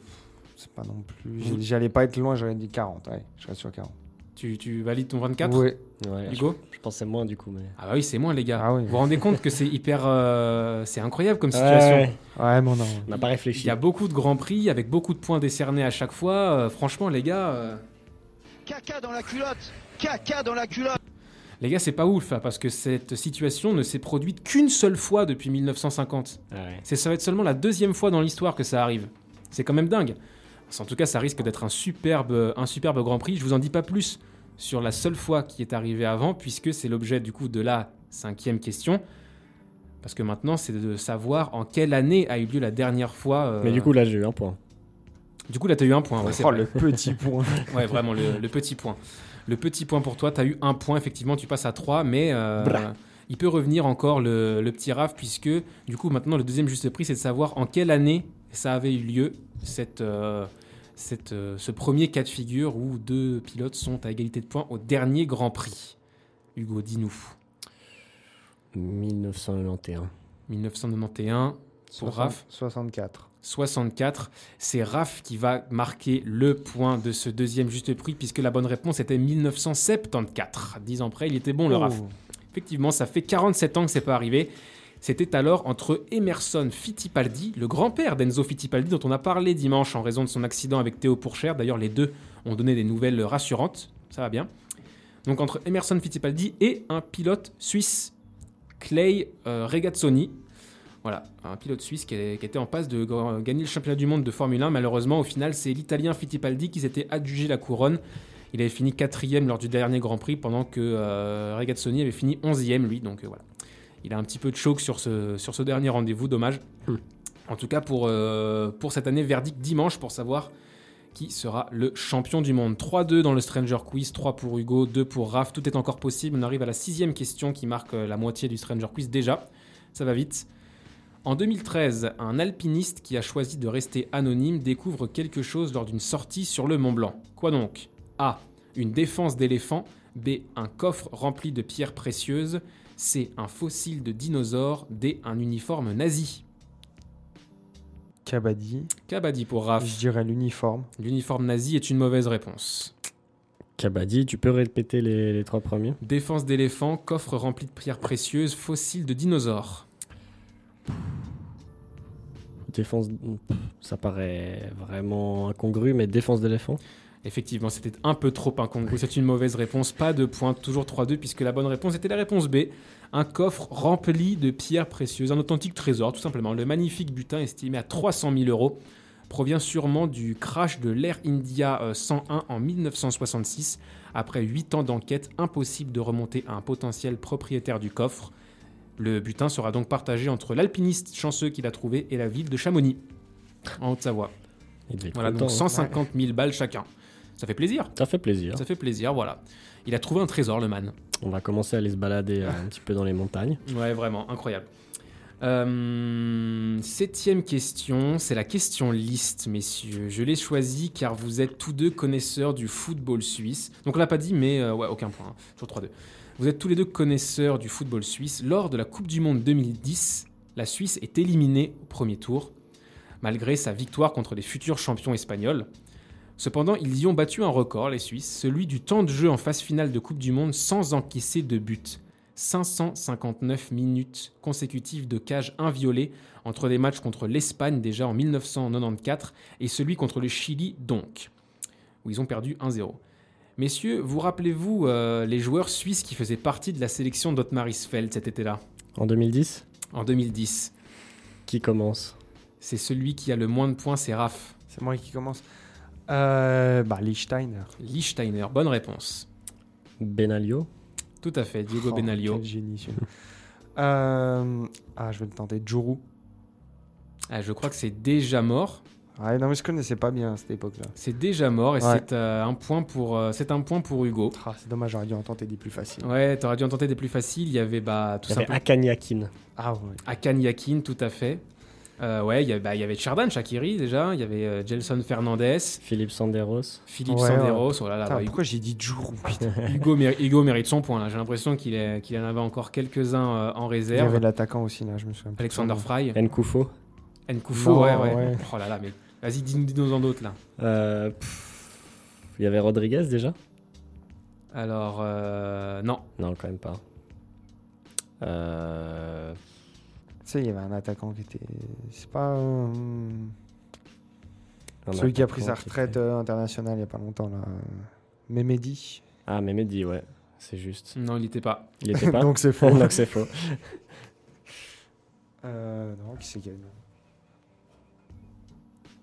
c'est 0.62 0.72
pas 0.72 0.82
non 0.82 1.02
plus. 1.06 1.60
J'allais 1.60 1.88
pas 1.88 2.04
être 2.04 2.16
loin, 2.16 2.34
j'aurais 2.34 2.54
dit 2.54 2.68
40. 2.68 3.08
Ouais, 3.08 3.22
je 3.38 3.46
reste 3.46 3.60
sur 3.60 3.70
40. 3.72 3.90
Tu, 4.34 4.56
tu 4.58 4.82
valides 4.82 5.08
ton 5.08 5.18
24 5.18 5.56
Ouais. 5.58 5.78
Ouais, 6.08 6.26
je, 6.30 6.36
Hugo 6.36 6.56
je 6.72 6.78
pensais 6.80 7.04
moins 7.04 7.24
du 7.24 7.36
coup. 7.36 7.50
Mais... 7.52 7.60
Ah 7.78 7.86
bah 7.86 7.92
oui, 7.94 8.02
c'est 8.02 8.18
moins 8.18 8.32
les 8.34 8.44
gars. 8.44 8.60
Ah 8.64 8.74
oui. 8.74 8.82
Vous 8.82 8.88
vous 8.88 8.96
rendez 8.96 9.18
compte 9.18 9.40
que 9.40 9.50
c'est 9.50 9.66
hyper... 9.66 10.02
euh, 10.04 10.84
c'est 10.86 11.00
incroyable 11.00 11.38
comme 11.38 11.52
situation. 11.52 11.96
Ouais, 11.98 12.12
Ouais, 12.40 12.60
bon, 12.62 12.74
non. 12.74 12.86
on 13.06 13.10
n'a 13.10 13.18
pas 13.18 13.28
Il 13.28 13.32
réfléchi. 13.32 13.66
y 13.66 13.70
a 13.70 13.76
beaucoup 13.76 14.08
de 14.08 14.12
Grands 14.14 14.36
Prix 14.36 14.70
avec 14.70 14.88
beaucoup 14.88 15.12
de 15.14 15.18
points 15.18 15.38
décernés 15.38 15.84
à 15.84 15.90
chaque 15.90 16.12
fois. 16.12 16.32
Euh, 16.34 16.70
franchement, 16.70 17.08
les 17.08 17.22
gars... 17.22 17.50
euh, 17.50 17.76
Caca 18.64 19.00
dans 19.00 19.12
la 19.12 19.22
culotte 19.22 19.72
Caca 19.98 20.42
dans 20.42 20.54
la 20.54 20.66
culotte 20.66 20.98
Les 21.60 21.68
gars, 21.68 21.78
c'est 21.78 21.92
pas 21.92 22.06
ouf, 22.06 22.32
hein, 22.32 22.40
parce 22.42 22.58
que 22.58 22.68
cette 22.70 23.14
situation 23.14 23.72
ne 23.74 23.82
s'est 23.82 23.98
produite 24.00 24.42
qu'une 24.42 24.68
seule 24.70 24.96
fois 24.96 25.26
depuis 25.26 25.50
1950. 25.50 26.40
Ah 26.50 26.54
ouais. 26.56 26.80
Ça 26.96 27.08
va 27.10 27.14
être 27.14 27.22
seulement 27.22 27.42
la 27.44 27.54
deuxième 27.54 27.92
fois 27.94 28.10
dans 28.10 28.20
l'histoire 28.20 28.54
que 28.54 28.64
ça 28.64 28.82
arrive. 28.82 29.08
C'est 29.50 29.62
quand 29.62 29.74
même 29.74 29.88
dingue. 29.88 30.14
En 30.80 30.84
tout 30.84 30.96
cas, 30.96 31.06
ça 31.06 31.18
risque 31.18 31.42
d'être 31.42 31.64
un 31.64 31.68
superbe, 31.68 32.54
un 32.56 32.66
superbe 32.66 33.02
Grand 33.02 33.18
Prix. 33.18 33.36
Je 33.36 33.44
vous 33.44 33.52
en 33.52 33.58
dis 33.58 33.70
pas 33.70 33.82
plus 33.82 34.18
sur 34.56 34.80
la 34.80 34.92
seule 34.92 35.14
fois 35.14 35.42
qui 35.42 35.62
est 35.62 35.72
arrivée 35.72 36.04
avant, 36.04 36.34
puisque 36.34 36.72
c'est 36.72 36.88
l'objet 36.88 37.20
du 37.20 37.32
coup 37.32 37.48
de 37.48 37.60
la 37.60 37.90
cinquième 38.10 38.58
question. 38.60 39.00
Parce 40.02 40.14
que 40.14 40.22
maintenant, 40.22 40.56
c'est 40.56 40.72
de 40.72 40.96
savoir 40.96 41.54
en 41.54 41.64
quelle 41.64 41.94
année 41.94 42.28
a 42.28 42.38
eu 42.38 42.46
lieu 42.46 42.58
la 42.60 42.70
dernière 42.70 43.14
fois. 43.14 43.44
euh, 43.46 43.60
Mais 43.64 43.72
du 43.72 43.80
coup, 43.82 43.92
là, 43.92 44.04
j'ai 44.04 44.18
eu 44.18 44.24
un 44.24 44.32
point. 44.32 44.56
du 45.48 45.58
coup, 45.58 45.68
là, 45.68 45.76
t'as 45.76 45.84
eu 45.84 45.94
un 45.94 46.02
point. 46.02 46.22
Ouais, 46.22 46.32
c'est 46.32 46.44
Oh, 46.44 46.50
le 46.50 46.64
petit 46.66 47.14
point. 47.14 47.44
Ouais, 47.74 47.86
vraiment, 47.86 48.12
le, 48.12 48.38
le 48.40 48.48
petit 48.48 48.74
point. 48.74 48.96
Le 49.46 49.56
petit 49.56 49.84
point 49.84 50.00
pour 50.00 50.16
toi, 50.16 50.32
tu 50.32 50.40
as 50.40 50.44
eu 50.44 50.56
un 50.62 50.74
point, 50.74 50.96
effectivement, 50.96 51.36
tu 51.36 51.46
passes 51.46 51.66
à 51.66 51.72
3, 51.72 52.02
mais 52.04 52.30
euh, 52.32 52.64
il 53.28 53.36
peut 53.36 53.48
revenir 53.48 53.86
encore 53.86 54.20
le, 54.20 54.60
le 54.60 54.72
petit 54.72 54.92
Raph, 54.92 55.14
puisque 55.16 55.50
du 55.86 55.96
coup, 55.96 56.10
maintenant, 56.10 56.36
le 56.36 56.44
deuxième 56.44 56.68
juste 56.68 56.88
prix, 56.90 57.04
c'est 57.04 57.14
de 57.14 57.18
savoir 57.18 57.56
en 57.58 57.66
quelle 57.66 57.90
année 57.90 58.24
ça 58.52 58.74
avait 58.74 58.94
eu 58.94 58.98
lieu, 59.02 59.32
cette, 59.62 60.00
euh, 60.00 60.46
cette, 60.94 61.32
euh, 61.32 61.56
ce 61.58 61.70
premier 61.70 62.10
cas 62.10 62.22
de 62.22 62.28
figure 62.28 62.76
où 62.76 62.98
deux 62.98 63.40
pilotes 63.40 63.74
sont 63.74 64.04
à 64.06 64.10
égalité 64.10 64.40
de 64.40 64.46
points 64.46 64.66
au 64.70 64.78
dernier 64.78 65.26
Grand 65.26 65.50
Prix. 65.50 65.96
Hugo, 66.56 66.82
dis-nous. 66.82 67.14
1991. 68.74 70.06
1991, 70.48 71.54
pour 71.98 72.14
Raph. 72.14 72.44
64. 72.48 73.28
64. 73.42 74.30
C'est 74.58 74.82
Raph 74.82 75.22
qui 75.22 75.36
va 75.36 75.66
marquer 75.70 76.22
le 76.24 76.56
point 76.56 76.98
de 76.98 77.12
ce 77.12 77.28
deuxième 77.28 77.68
juste 77.68 77.92
prix, 77.94 78.14
puisque 78.14 78.38
la 78.38 78.50
bonne 78.50 78.66
réponse 78.66 79.00
était 79.00 79.18
1974. 79.18 80.76
Dix 80.82 81.02
ans 81.02 81.08
après, 81.08 81.26
il 81.26 81.36
était 81.36 81.52
bon 81.52 81.68
le 81.68 81.76
Raph. 81.76 82.00
Oh. 82.00 82.08
Effectivement, 82.52 82.90
ça 82.90 83.06
fait 83.06 83.22
47 83.22 83.76
ans 83.76 83.84
que 83.86 83.90
c'est 83.90 84.02
pas 84.02 84.14
arrivé. 84.14 84.50
C'était 85.02 85.34
alors 85.34 85.66
entre 85.66 86.04
Emerson 86.12 86.68
Fittipaldi, 86.70 87.52
le 87.56 87.66
grand-père 87.66 88.14
d'Enzo 88.14 88.44
Fittipaldi, 88.44 88.88
dont 88.88 89.00
on 89.02 89.10
a 89.10 89.18
parlé 89.18 89.52
dimanche 89.52 89.96
en 89.96 90.02
raison 90.02 90.22
de 90.22 90.28
son 90.28 90.44
accident 90.44 90.78
avec 90.78 91.00
Théo 91.00 91.16
Pourchère. 91.16 91.56
D'ailleurs, 91.56 91.76
les 91.76 91.88
deux 91.88 92.12
ont 92.46 92.54
donné 92.54 92.76
des 92.76 92.84
nouvelles 92.84 93.20
rassurantes. 93.24 93.90
Ça 94.10 94.20
va 94.22 94.28
bien. 94.28 94.46
Donc 95.26 95.40
entre 95.40 95.60
Emerson 95.66 95.98
Fittipaldi 96.00 96.54
et 96.60 96.84
un 96.88 97.00
pilote 97.00 97.52
suisse, 97.58 98.12
Clay 98.78 99.28
euh, 99.48 99.66
Regazzoni. 99.66 100.30
Voilà, 101.02 101.24
un 101.42 101.56
pilote 101.56 101.80
suisse 101.80 102.04
qui, 102.04 102.14
était 102.14 102.58
en 102.60 102.66
passe 102.66 102.86
de 102.86 103.04
ga- 103.04 103.40
gagner 103.40 103.62
le 103.62 103.68
championnat 103.68 103.96
du 103.96 104.06
monde 104.06 104.22
de 104.22 104.30
Formule 104.30 104.62
1. 104.62 104.70
Malheureusement, 104.70 105.18
au 105.18 105.24
final, 105.24 105.52
c'est 105.52 105.72
l'Italien 105.72 106.14
Fittipaldi 106.14 106.70
qui 106.70 106.78
s'était 106.78 107.08
adjugé 107.10 107.48
la 107.48 107.56
couronne. 107.56 107.98
Il 108.54 108.60
avait 108.60 108.68
fini 108.70 108.92
quatrième 108.92 109.48
lors 109.48 109.58
du 109.58 109.68
dernier 109.68 109.98
Grand 109.98 110.18
Prix, 110.18 110.36
pendant 110.36 110.62
que 110.62 110.80
euh, 110.80 111.56
Regazzoni 111.58 112.02
avait 112.02 112.12
fini 112.12 112.38
onzième, 112.44 112.86
lui. 112.86 113.00
Donc 113.00 113.24
euh, 113.24 113.26
voilà, 113.26 113.42
il 114.04 114.12
a 114.12 114.18
un 114.18 114.22
petit 114.22 114.38
peu 114.38 114.50
de 114.50 114.56
choc 114.56 114.80
sur 114.80 115.00
ce, 115.00 115.36
sur 115.36 115.54
ce 115.54 115.62
dernier 115.62 115.88
rendez-vous, 115.88 116.28
dommage. 116.28 116.60
Hmm. 116.86 116.96
En 117.48 117.56
tout 117.56 117.68
cas, 117.68 117.80
pour, 117.80 118.06
euh, 118.06 118.70
pour 118.70 118.92
cette 118.92 119.06
année, 119.06 119.22
verdict 119.22 119.58
dimanche 119.58 119.98
pour 119.98 120.10
savoir 120.10 120.50
qui 121.14 121.30
sera 121.30 121.68
le 121.70 121.92
champion 121.94 122.40
du 122.40 122.52
monde. 122.52 122.76
3-2 122.76 123.20
dans 123.20 123.34
le 123.34 123.40
Stranger 123.40 123.78
Quiz, 123.84 124.12
3 124.12 124.36
pour 124.36 124.58
Hugo, 124.58 124.86
2 124.86 125.04
pour 125.04 125.32
Raph. 125.32 125.52
Tout 125.52 125.68
est 125.68 125.76
encore 125.76 125.98
possible. 125.98 126.38
On 126.38 126.42
arrive 126.42 126.62
à 126.62 126.66
la 126.66 126.72
sixième 126.72 127.14
question 127.14 127.52
qui 127.52 127.66
marque 127.66 127.94
euh, 127.94 128.06
la 128.06 128.16
moitié 128.16 128.48
du 128.48 128.56
Stranger 128.56 128.86
Quiz 128.92 129.10
déjà. 129.10 129.46
Ça 129.92 130.04
va 130.04 130.14
vite. 130.14 130.46
En 131.24 131.36
2013, 131.36 132.12
un 132.18 132.38
alpiniste 132.38 133.02
qui 133.02 133.16
a 133.16 133.22
choisi 133.22 133.56
de 133.56 133.68
rester 133.68 134.08
anonyme 134.10 134.58
découvre 134.58 135.06
quelque 135.06 135.42
chose 135.42 135.72
lors 135.72 135.84
d'une 135.84 136.00
sortie 136.00 136.44
sur 136.44 136.66
le 136.66 136.78
Mont 136.78 136.92
Blanc. 136.92 137.14
Quoi 137.36 137.50
donc? 137.50 137.88
A. 138.18 138.40
Une 138.74 138.90
défense 138.90 139.36
d'éléphant. 139.36 139.84
B. 140.16 140.40
Un 140.56 140.66
coffre 140.66 141.08
rempli 141.12 141.52
de 141.52 141.62
pierres 141.62 141.92
précieuses. 141.92 142.60
C. 143.02 143.32
Un 143.36 143.48
fossile 143.48 144.04
de 144.04 144.12
dinosaure. 144.12 144.86
D. 144.88 145.20
Un 145.24 145.40
uniforme 145.40 145.92
nazi. 145.92 146.44
Kabaddi. 148.24 148.84
Kabaddi 149.08 149.44
pour 149.44 149.64
Je 149.64 149.68
Raph. 149.68 149.98
dirais 149.98 150.22
l'uniforme. 150.22 150.84
L'uniforme 151.00 151.46
nazi 151.46 151.74
est 151.74 151.90
une 151.90 151.96
mauvaise 151.96 152.28
réponse. 152.28 152.94
Kabaddi, 153.76 154.24
tu 154.24 154.38
peux 154.38 154.52
répéter 154.52 155.00
les, 155.00 155.32
les 155.32 155.42
trois 155.42 155.60
premiers? 155.60 155.94
Défense 156.00 156.46
d'éléphant, 156.46 156.96
coffre 156.96 157.36
rempli 157.36 157.66
de 157.66 157.72
pierres 157.72 157.98
précieuses, 157.98 158.54
fossile 158.54 159.04
de 159.04 159.14
dinosaure. 159.14 159.88
Défense, 162.72 163.08
ça 163.80 163.96
paraît 163.96 164.70
vraiment 164.78 165.48
incongru, 165.48 165.92
mais 165.92 166.06
défense 166.06 166.40
d'éléphant 166.40 166.76
Effectivement, 167.24 167.70
c'était 167.70 167.92
un 168.02 168.14
peu 168.14 168.32
trop 168.32 168.54
incongru. 168.58 168.98
C'est 168.98 169.16
une 169.16 169.24
mauvaise 169.24 169.54
réponse. 169.54 169.92
Pas 169.92 170.12
de 170.12 170.24
point, 170.24 170.54
toujours 170.54 170.84
3-2, 170.84 171.18
puisque 171.18 171.40
la 171.40 171.52
bonne 171.52 171.66
réponse 171.66 171.94
était 171.94 172.08
la 172.08 172.16
réponse 172.16 172.48
B. 172.48 172.56
Un 173.12 173.24
coffre 173.24 173.68
rempli 173.70 174.36
de 174.36 174.50
pierres 174.50 174.88
précieuses, 174.88 175.30
un 175.30 175.38
authentique 175.38 175.74
trésor, 175.74 176.12
tout 176.12 176.20
simplement. 176.20 176.52
Le 176.52 176.64
magnifique 176.64 177.14
butin, 177.14 177.38
estimé 177.38 177.78
à 177.78 177.84
300 177.84 178.32
000 178.36 178.50
euros, 178.50 178.80
provient 179.28 179.60
sûrement 179.60 180.08
du 180.08 180.34
crash 180.34 180.80
de 180.80 180.90
l'Air 180.90 181.18
India 181.24 181.80
euh, 181.80 181.94
101 181.94 182.44
en 182.48 182.58
1966. 182.58 183.78
Après 184.14 184.42
8 184.42 184.74
ans 184.74 184.82
d'enquête, 184.82 185.30
impossible 185.38 185.92
de 185.92 186.00
remonter 186.00 186.42
à 186.48 186.54
un 186.54 186.60
potentiel 186.60 187.16
propriétaire 187.16 187.78
du 187.78 187.90
coffre. 187.90 188.32
Le 188.98 189.20
butin 189.20 189.48
sera 189.48 189.70
donc 189.70 189.88
partagé 189.88 190.28
entre 190.28 190.54
l'alpiniste 190.54 191.14
chanceux 191.14 191.50
qui 191.50 191.62
l'a 191.62 191.70
trouvé 191.70 192.08
et 192.10 192.16
la 192.16 192.28
ville 192.28 192.50
de 192.50 192.56
Chamonix, 192.56 192.96
en 193.80 193.92
Haute-Savoie. 193.92 194.30
Voilà, 195.14 195.30
donc 195.30 195.42
hein. 195.42 195.48
150 195.48 196.08
000 196.14 196.32
balles 196.32 196.52
chacun. 196.52 196.84
Ça 197.42 197.46
fait 197.48 197.54
plaisir. 197.54 197.90
Ça 197.98 198.06
fait 198.06 198.18
plaisir. 198.18 198.56
Ça 198.56 198.64
fait 198.64 198.76
plaisir, 198.76 199.12
voilà. 199.12 199.42
Il 199.84 199.96
a 199.96 199.98
trouvé 199.98 200.20
un 200.20 200.26
trésor, 200.26 200.60
le 200.60 200.68
man. 200.68 200.92
On 201.22 201.28
va 201.28 201.40
commencer 201.40 201.74
à 201.74 201.80
aller 201.80 201.90
se 201.90 201.96
balader 201.96 202.42
euh, 202.42 202.50
un 202.50 202.66
petit 202.68 202.78
peu 202.78 202.94
dans 202.94 203.02
les 203.02 203.12
montagnes. 203.12 203.58
Ouais, 203.74 203.92
vraiment, 203.94 204.30
incroyable. 204.30 204.66
Euh, 205.42 206.78
septième 206.82 207.42
question, 207.42 208.20
c'est 208.20 208.36
la 208.36 208.44
question 208.44 208.92
liste, 208.92 209.48
messieurs. 209.48 210.08
Je 210.08 210.22
l'ai 210.22 210.36
choisie 210.36 210.90
car 210.90 211.16
vous 211.16 211.40
êtes 211.40 211.58
tous 211.58 211.72
deux 211.72 211.90
connaisseurs 211.90 212.54
du 212.54 212.68
football 212.68 213.22
suisse. 213.24 213.72
Donc 213.84 213.96
on 213.96 213.98
l'a 213.98 214.06
pas 214.06 214.18
dit, 214.18 214.34
mais 214.34 214.60
euh, 214.60 214.72
ouais, 214.72 214.86
aucun 214.86 215.10
point. 215.10 215.26
hein. 215.30 215.34
Toujours 215.56 215.82
3-2. 215.82 215.88
Vous 216.38 216.46
êtes 216.46 216.60
tous 216.60 216.68
les 216.68 216.76
deux 216.76 216.84
connaisseurs 216.84 217.58
du 217.58 217.68
football 217.68 218.04
suisse. 218.04 218.44
Lors 218.44 218.70
de 218.70 218.76
la 218.76 218.84
Coupe 218.84 219.08
du 219.08 219.20
Monde 219.20 219.42
2010, 219.42 220.26
la 220.54 220.64
Suisse 220.64 220.96
est 221.02 221.18
éliminée 221.18 221.74
au 221.82 221.86
premier 221.86 222.16
tour, 222.16 222.52
malgré 223.20 223.56
sa 223.56 223.72
victoire 223.72 224.12
contre 224.12 224.36
les 224.36 224.42
futurs 224.42 224.78
champions 224.78 225.12
espagnols. 225.12 225.66
Cependant, 226.42 226.74
ils 226.74 226.98
y 226.98 227.06
ont 227.06 227.12
battu 227.12 227.44
un 227.44 227.48
record, 227.48 227.88
les 227.88 228.00
Suisses, 228.00 228.28
celui 228.28 228.66
du 228.66 228.80
temps 228.80 229.04
de 229.04 229.08
jeu 229.08 229.30
en 229.30 229.36
phase 229.36 229.60
finale 229.60 229.92
de 229.92 229.98
Coupe 230.00 230.18
du 230.18 230.32
Monde 230.32 230.52
sans 230.52 230.92
encaisser 230.92 231.40
de 231.40 231.56
but. 231.56 232.00
559 232.34 233.70
minutes 233.70 234.32
consécutives 234.40 235.06
de 235.06 235.18
cage 235.18 235.54
inviolée 235.56 236.10
entre 236.44 236.66
les 236.66 236.78
matchs 236.78 236.98
contre 236.98 237.28
l'Espagne 237.28 237.80
déjà 237.80 238.08
en 238.08 238.12
1994 238.12 239.32
et 239.60 239.68
celui 239.68 239.94
contre 239.94 240.18
le 240.18 240.26
Chili 240.26 240.74
donc, 240.80 241.30
où 242.04 242.10
ils 242.10 242.20
ont 242.20 242.26
perdu 242.26 242.56
1-0. 242.56 242.92
Messieurs, 243.56 244.00
vous 244.00 244.18
rappelez-vous 244.18 244.88
euh, 244.88 245.24
les 245.26 245.38
joueurs 245.38 245.68
suisses 245.68 246.02
qui 246.02 246.16
faisaient 246.16 246.36
partie 246.36 246.72
de 246.72 246.80
la 246.80 246.88
sélection 246.88 247.32
d'Ottmarisfeld 247.32 248.12
cet 248.12 248.26
été-là, 248.26 248.58
En 248.96 249.06
2010, 249.06 249.64
en 249.92 250.02
2010 250.02 250.72
qui 251.46 251.60
commence? 251.60 252.16
C'est 252.58 252.78
celui 252.78 253.14
qui 253.14 253.30
a 253.30 253.36
le 253.36 253.46
moins 253.46 253.68
de 253.68 253.74
points, 253.74 253.94
c'est 253.94 254.12
Raph. 254.12 254.56
C'est 254.68 254.82
moi 254.82 254.96
qui 254.96 255.12
commence. 255.12 255.44
Euh, 256.12 256.82
bah, 256.82 256.98
Liechtensteiner. 257.00 257.62
Liechtensteiner, 257.80 258.46
bonne 258.52 258.68
réponse. 258.68 259.28
Benalio 260.00 260.66
Tout 261.20 261.32
à 261.36 261.44
fait, 261.44 261.62
Diego 261.62 261.88
Oh, 261.92 261.94
Benalio. 261.94 262.34
Quel 262.36 262.44
génie. 262.44 262.86
Euh, 263.78 264.66
ah, 264.96 265.12
je 265.12 265.18
vais 265.20 265.24
le 265.26 265.30
tenter. 265.30 265.62
Juru. 265.64 265.96
Ah, 267.30 267.40
je 267.40 267.52
crois 267.52 267.70
que 267.70 267.76
c'est 267.76 267.90
déjà 268.02 268.42
mort. 268.42 268.82
Ouais, 269.22 269.38
non, 269.38 269.48
mais 269.48 269.54
je 269.54 269.62
connaissais 269.62 269.96
pas 269.96 270.10
bien 270.10 270.32
à 270.32 270.36
cette 270.36 270.50
époque-là. 270.50 270.86
C'est 270.94 271.16
déjà 271.16 271.48
mort 271.50 271.76
et 271.76 271.82
Ouais. 271.82 271.98
c'est 271.98 272.12
euh, 272.12 272.44
un 272.44 272.54
point 272.54 272.82
pour 272.82 273.16
euh, 273.16 273.30
c'est 273.32 273.50
un 273.50 273.60
point 273.60 273.80
pour 273.80 274.04
Hugo. 274.04 274.32
Ah, 274.44 274.54
c'est 274.58 274.68
dommage, 274.68 274.90
j'aurais 274.92 275.06
dû 275.06 275.14
en 275.14 275.22
tenter 275.22 275.46
des 275.46 275.56
plus 275.56 275.70
faciles. 275.70 276.04
Ouais, 276.06 276.36
t'aurais 276.38 276.56
dû 276.56 276.64
en 276.64 276.68
tenter 276.68 276.86
des 276.88 276.94
plus 276.94 277.08
faciles. 277.08 277.46
Il 277.46 277.52
y 277.52 277.58
avait 277.58 277.80
bah 277.80 278.18
tout 278.20 278.28
Il 278.28 278.30
y 278.30 278.32
avait 278.32 278.40
simplement 278.46 278.56
Akanyakin. 278.56 279.28
Ah 279.56 279.74
ouais. 279.74 279.80
Akan 280.06 280.38
Yakin, 280.40 280.80
tout 280.80 280.96
à 281.00 281.08
fait. 281.10 281.38
Euh, 282.02 282.20
ouais, 282.22 282.42
il 282.42 282.48
y 282.48 282.52
avait, 282.52 282.60
bah, 282.60 282.74
il 282.74 282.80
y 282.80 282.84
avait 282.84 282.96
Cherdan 282.96 283.30
Shakiri 283.30 283.76
déjà. 283.76 284.12
Il 284.14 284.18
y 284.18 284.24
avait 284.24 284.44
euh, 284.44 284.66
Gelson 284.66 285.00
Fernandez, 285.06 285.58
Philippe 285.60 286.10
Sanderos. 286.10 286.80
Philippe 286.84 287.16
Ouais, 287.18 287.28
Sanderos. 287.28 287.80
Oh 287.80 287.88
là 287.88 287.96
là, 287.96 288.04
Putain, 288.06 288.16
bah, 288.16 288.22
pourquoi 288.24 288.42
j'ai 288.44 288.58
dit 288.58 288.76
putain 288.76 289.52
Hugo, 289.72 289.96
Hugo 289.96 290.42
mérite 290.42 290.66
son 290.66 290.82
point. 290.82 290.98
là. 290.98 291.08
J'ai 291.08 291.16
l'impression 291.16 291.54
qu'il 291.56 292.00
qu'il 292.02 292.18
en 292.18 292.24
avait 292.24 292.40
encore 292.40 292.72
quelques-uns 292.72 293.24
euh, 293.36 293.52
en 293.54 293.66
Il 293.70 293.76
y 293.76 293.78
réserve. 293.78 294.08
avait 294.08 294.18
l'attaquant 294.20 294.64
aussi, 294.64 294.84
là, 294.84 294.98
je 294.98 295.06
me 295.06 295.12
souviens. 295.12 295.34
Alexander. 295.38 295.74
Fry, 295.78 296.12
Nkufo. 296.16 296.68
Nkoufo, 297.32 297.70
Non, 297.70 297.80
ouais, 297.82 297.94
ouais, 297.94 298.14
ouais. 298.14 298.36
Oh 298.52 298.58
là 298.58 298.68
là, 298.68 298.80
mais 298.82 298.92
vas-y, 299.22 299.42
dis- 299.42 299.64
dis-nous 299.64 299.92
en 299.92 300.00
d'autres 300.00 300.24
là. 300.24 300.32
Euh, 300.60 301.10
Il 302.40 302.42
y 302.42 302.46
avait 302.48 302.58
Rodriguez 302.58 303.04
déjà? 303.08 303.32
Alors, 304.52 304.98
euh, 305.00 305.82
non. 305.82 306.00
Non, 306.18 306.34
quand 306.34 306.48
même 306.48 306.58
pas. 306.58 306.74
Euh, 308.22 309.32
sais, 310.32 310.40
il 310.40 310.46
y 310.46 310.50
avait 310.50 310.58
un 310.58 310.72
attaquant 310.72 311.12
qui 311.12 311.22
était. 311.22 311.38
C'est 311.90 312.08
pas. 312.10 312.34
euh, 312.36 312.68
Celui 314.92 315.12
qui 315.12 315.22
a 315.22 315.26
pris 315.26 315.42
sa 315.42 315.54
retraite 315.54 315.90
était- 315.90 315.98
euh, 316.00 316.18
internationale 316.18 316.76
il 316.76 316.80
y 316.80 316.84
a 316.84 316.86
pas 316.86 316.98
longtemps, 316.98 317.28
là. 317.28 317.38
Memedi. 318.30 319.02
Ah, 319.26 319.40
mais 319.40 319.52
Mehdi, 319.52 319.84
ouais. 319.84 320.02
C'est 320.38 320.56
juste. 320.58 320.96
Non, 320.96 321.16
il 321.16 321.22
n'était 321.22 321.40
pas. 321.40 321.68
Il 321.82 321.90
était 321.90 322.10
pas 322.10 322.20
Donc 322.22 322.38
c'est 322.38 322.52
faux. 322.52 322.70
Donc 322.78 322.92
c'est 322.92 323.06
faux. 323.06 323.26
Euh, 325.44 325.94
non, 326.06 326.14
qui 326.14 326.26
c'est 326.28 326.38
qui 326.38 326.50
a 326.50 326.52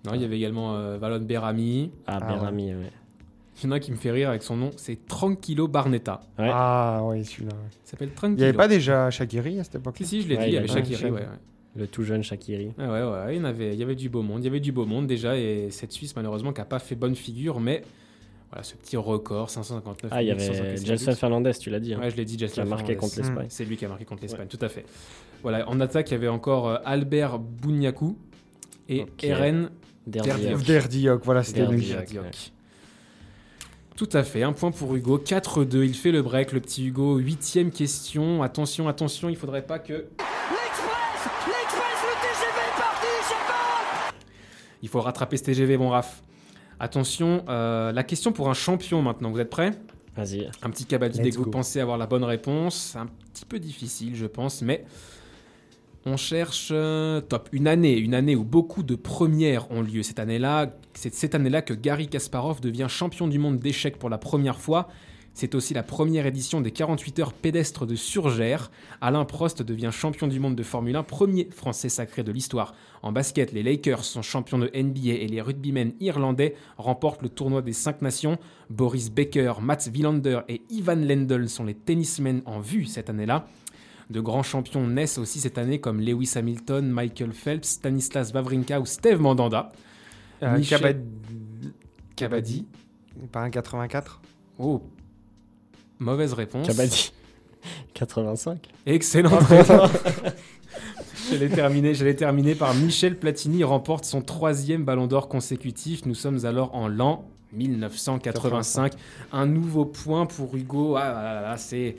Non, 0.06 0.14
il 0.14 0.22
y 0.22 0.24
avait 0.24 0.38
également 0.38 0.74
euh, 0.74 0.96
Valon 0.96 1.20
Berami. 1.20 1.92
Ah, 2.06 2.18
Ah, 2.22 2.26
Berami, 2.32 2.74
ouais. 2.74 2.90
Il 3.62 3.66
y 3.66 3.68
en 3.68 3.72
a 3.72 3.76
un 3.76 3.78
qui 3.78 3.90
me 3.92 3.96
fait 3.96 4.10
rire 4.10 4.30
avec 4.30 4.42
son 4.42 4.56
nom, 4.56 4.70
c'est 4.76 5.06
Tranquillo 5.06 5.68
Barnetta. 5.68 6.20
Ouais. 6.38 6.48
Ah, 6.50 7.00
oui, 7.04 7.24
celui-là. 7.24 7.52
ouais. 7.52 7.68
Il 7.84 7.88
s'appelle 7.88 8.08
Il 8.08 8.14
Tranquillo. 8.14 8.36
n'y 8.38 8.44
avait 8.44 8.52
pas 8.56 8.68
déjà 8.68 9.10
Shakiri 9.10 9.60
à 9.60 9.64
cette 9.64 9.76
époque 9.76 9.96
Si, 9.98 10.06
si, 10.06 10.22
je 10.22 10.28
l'ai 10.28 10.36
Ouais, 10.36 10.44
dit, 10.44 10.46
il 10.46 10.48
y 10.48 10.50
il 10.52 10.54
y 10.54 10.58
avait 10.58 10.70
avait 10.70 10.80
Shakiri. 10.80 10.94
Shakiri. 10.96 11.10
Ouais, 11.12 11.20
ouais. 11.20 11.26
Le 11.76 11.86
tout 11.86 12.02
jeune 12.02 12.22
Shakiri. 12.22 12.72
Ah 12.78 12.90
ouais, 12.90 13.02
ouais, 13.02 13.34
il 13.36 13.38
y, 13.38 13.40
en 13.40 13.44
avait, 13.44 13.72
il 13.74 13.78
y 13.78 13.82
avait 13.82 13.94
du 13.94 14.08
beau 14.08 14.22
monde. 14.22 14.40
Il 14.42 14.44
y 14.44 14.48
avait 14.48 14.58
du 14.60 14.72
beau 14.72 14.86
monde 14.86 15.06
déjà, 15.06 15.36
et 15.36 15.68
cette 15.70 15.92
Suisse, 15.92 16.16
malheureusement, 16.16 16.52
qui 16.52 16.60
n'a 16.60 16.64
pas 16.64 16.78
fait 16.80 16.96
bonne 16.96 17.14
figure, 17.14 17.60
mais 17.60 17.82
voilà, 18.50 18.64
ce 18.64 18.74
petit 18.74 18.96
record, 18.96 19.50
559 19.50 20.10
Ah, 20.12 20.22
il 20.22 20.26
y 20.28 20.30
avait. 20.32 20.76
Fernandez, 21.14 21.52
tu 21.60 21.70
l'as 21.70 21.78
dit. 21.78 21.94
hein. 21.94 22.00
Ouais, 22.00 22.10
je 22.10 22.16
l'ai 22.16 22.24
dit, 22.24 22.36
Gelson 22.38 22.54
qui 22.54 22.60
a 22.60 22.64
marqué 22.64 22.94
Fernandez. 22.94 22.96
contre 23.00 23.18
l'Espagne. 23.18 23.46
C'est 23.50 23.64
lui 23.64 23.76
qui 23.76 23.84
a 23.84 23.88
marqué 23.88 24.04
contre 24.04 24.22
l'Espagne, 24.22 24.48
tout 24.48 24.58
à 24.60 24.68
fait. 24.68 24.84
Voilà, 25.42 25.68
en 25.68 25.78
attaque, 25.80 26.10
il 26.10 26.14
y 26.14 26.16
avait 26.16 26.28
encore 26.28 26.68
euh, 26.68 26.76
Albert 26.84 27.38
Bouniakou 27.38 28.16
et 28.88 29.02
Ok. 29.02 29.22
Eren. 29.24 29.70
Derdiak. 30.06 30.62
Derdiok, 30.64 31.24
voilà, 31.24 31.42
c'était 31.44 31.66
lui. 31.66 31.86
Derdiak. 31.86 32.08
Diok. 32.08 32.52
Tout 34.00 34.08
à 34.14 34.22
fait, 34.22 34.42
un 34.42 34.54
point 34.54 34.70
pour 34.70 34.96
Hugo, 34.96 35.18
4-2, 35.18 35.84
il 35.84 35.92
fait 35.92 36.10
le 36.10 36.22
break, 36.22 36.52
le 36.52 36.60
petit 36.60 36.86
Hugo, 36.86 37.18
huitième 37.18 37.70
question, 37.70 38.42
attention, 38.42 38.88
attention, 38.88 39.28
il 39.28 39.36
faudrait 39.36 39.60
pas 39.60 39.78
que... 39.78 39.92
L'Express! 39.92 41.28
L'Express, 41.46 42.00
le 42.08 42.14
TGV 42.22 42.60
est 42.66 42.80
parti, 42.80 43.06
c'est 43.28 43.34
bon! 43.34 44.16
Il 44.80 44.88
faut 44.88 45.02
rattraper 45.02 45.36
ce 45.36 45.42
TGV, 45.42 45.76
bon 45.76 45.90
Raph. 45.90 46.22
Attention, 46.78 47.44
euh, 47.50 47.92
la 47.92 48.02
question 48.02 48.32
pour 48.32 48.48
un 48.48 48.54
champion 48.54 49.02
maintenant, 49.02 49.30
vous 49.32 49.38
êtes 49.38 49.50
prêts? 49.50 49.72
Vas-y. 50.16 50.50
Un 50.62 50.70
petit 50.70 50.86
cabadi 50.86 51.20
dès 51.20 51.30
que 51.30 51.36
vous 51.36 51.50
pensez 51.50 51.78
avoir 51.78 51.98
la 51.98 52.06
bonne 52.06 52.24
réponse. 52.24 52.92
C'est 52.92 52.98
un 52.98 53.08
petit 53.34 53.44
peu 53.44 53.58
difficile, 53.58 54.16
je 54.16 54.24
pense, 54.24 54.62
mais 54.62 54.86
on 56.06 56.16
cherche 56.16 56.68
euh, 56.72 57.20
top. 57.20 57.48
Une 57.52 57.66
année, 57.68 58.36
où 58.36 58.44
beaucoup 58.44 58.82
de 58.82 58.94
premières 58.94 59.70
ont 59.70 59.82
lieu. 59.82 60.02
Cette 60.02 60.18
année-là, 60.18 60.74
c'est 60.94 61.14
cette 61.14 61.34
année-là 61.34 61.62
que 61.62 61.74
Gary 61.74 62.08
Kasparov 62.08 62.60
devient 62.60 62.86
champion 62.88 63.28
du 63.28 63.38
monde 63.38 63.58
d'échecs 63.58 63.98
pour 63.98 64.08
la 64.08 64.18
première 64.18 64.58
fois. 64.58 64.88
C'est 65.32 65.54
aussi 65.54 65.74
la 65.74 65.82
première 65.82 66.26
édition 66.26 66.60
des 66.60 66.72
48 66.72 67.18
heures 67.20 67.32
pédestres 67.32 67.86
de 67.86 67.94
Surgère. 67.94 68.70
Alain 69.00 69.24
Prost 69.24 69.62
devient 69.62 69.90
champion 69.92 70.26
du 70.26 70.40
monde 70.40 70.56
de 70.56 70.62
Formule 70.62 70.96
1, 70.96 71.04
premier 71.04 71.48
français 71.50 71.88
sacré 71.88 72.24
de 72.24 72.32
l'histoire. 72.32 72.74
En 73.02 73.12
basket, 73.12 73.52
les 73.52 73.62
Lakers 73.62 74.04
sont 74.04 74.22
champions 74.22 74.58
de 74.58 74.70
NBA 74.74 75.12
et 75.12 75.28
les 75.28 75.40
rugbymen 75.40 75.92
irlandais 76.00 76.56
remportent 76.78 77.22
le 77.22 77.28
tournoi 77.28 77.62
des 77.62 77.72
5 77.72 78.02
nations. 78.02 78.38
Boris 78.70 79.10
Becker, 79.10 79.54
Mats 79.62 79.88
Wilander 79.92 80.40
et 80.48 80.62
Ivan 80.68 80.96
Lendl 80.96 81.48
sont 81.48 81.64
les 81.64 81.74
tennismen 81.74 82.42
en 82.44 82.60
vue 82.60 82.86
cette 82.86 83.08
année-là. 83.08 83.46
De 84.10 84.20
grands 84.20 84.42
champions 84.42 84.86
naissent 84.86 85.18
aussi 85.18 85.38
cette 85.40 85.56
année 85.56 85.80
comme 85.80 86.00
Lewis 86.00 86.32
Hamilton, 86.34 86.88
Michael 86.90 87.32
Phelps, 87.32 87.68
Stanislas 87.68 88.32
Wawrinka 88.32 88.80
ou 88.80 88.86
Steve 88.86 89.20
Mandanda. 89.20 89.70
Euh, 90.42 90.56
Michel- 90.58 90.80
Kabad- 90.80 91.04
Kabaddi. 92.16 92.66
Pas 93.30 93.40
un 93.42 93.50
84 93.50 94.20
Oh, 94.58 94.82
mauvaise 96.00 96.32
réponse. 96.32 96.66
Kabaddi. 96.66 97.12
85. 97.94 98.68
Excellente 98.86 99.42
réponse. 99.44 99.90
J'allais 101.30 101.48
terminer, 101.50 101.94
j'allais 101.94 102.14
terminer 102.14 102.54
par 102.54 102.74
Michel 102.74 103.16
Platini 103.18 103.62
remporte 103.62 104.04
son 104.04 104.22
troisième 104.22 104.84
Ballon 104.84 105.06
d'Or 105.06 105.28
consécutif. 105.28 106.04
Nous 106.06 106.14
sommes 106.14 106.44
alors 106.46 106.74
en 106.74 106.88
l'an 106.88 107.24
1985. 107.52 108.92
Un 109.32 109.46
nouveau 109.46 109.84
point 109.84 110.26
pour 110.26 110.56
Hugo. 110.56 110.96
Ah 110.96 111.12
là 111.12 111.34
là 111.34 111.40
là, 111.42 111.56
c'est 111.56 111.96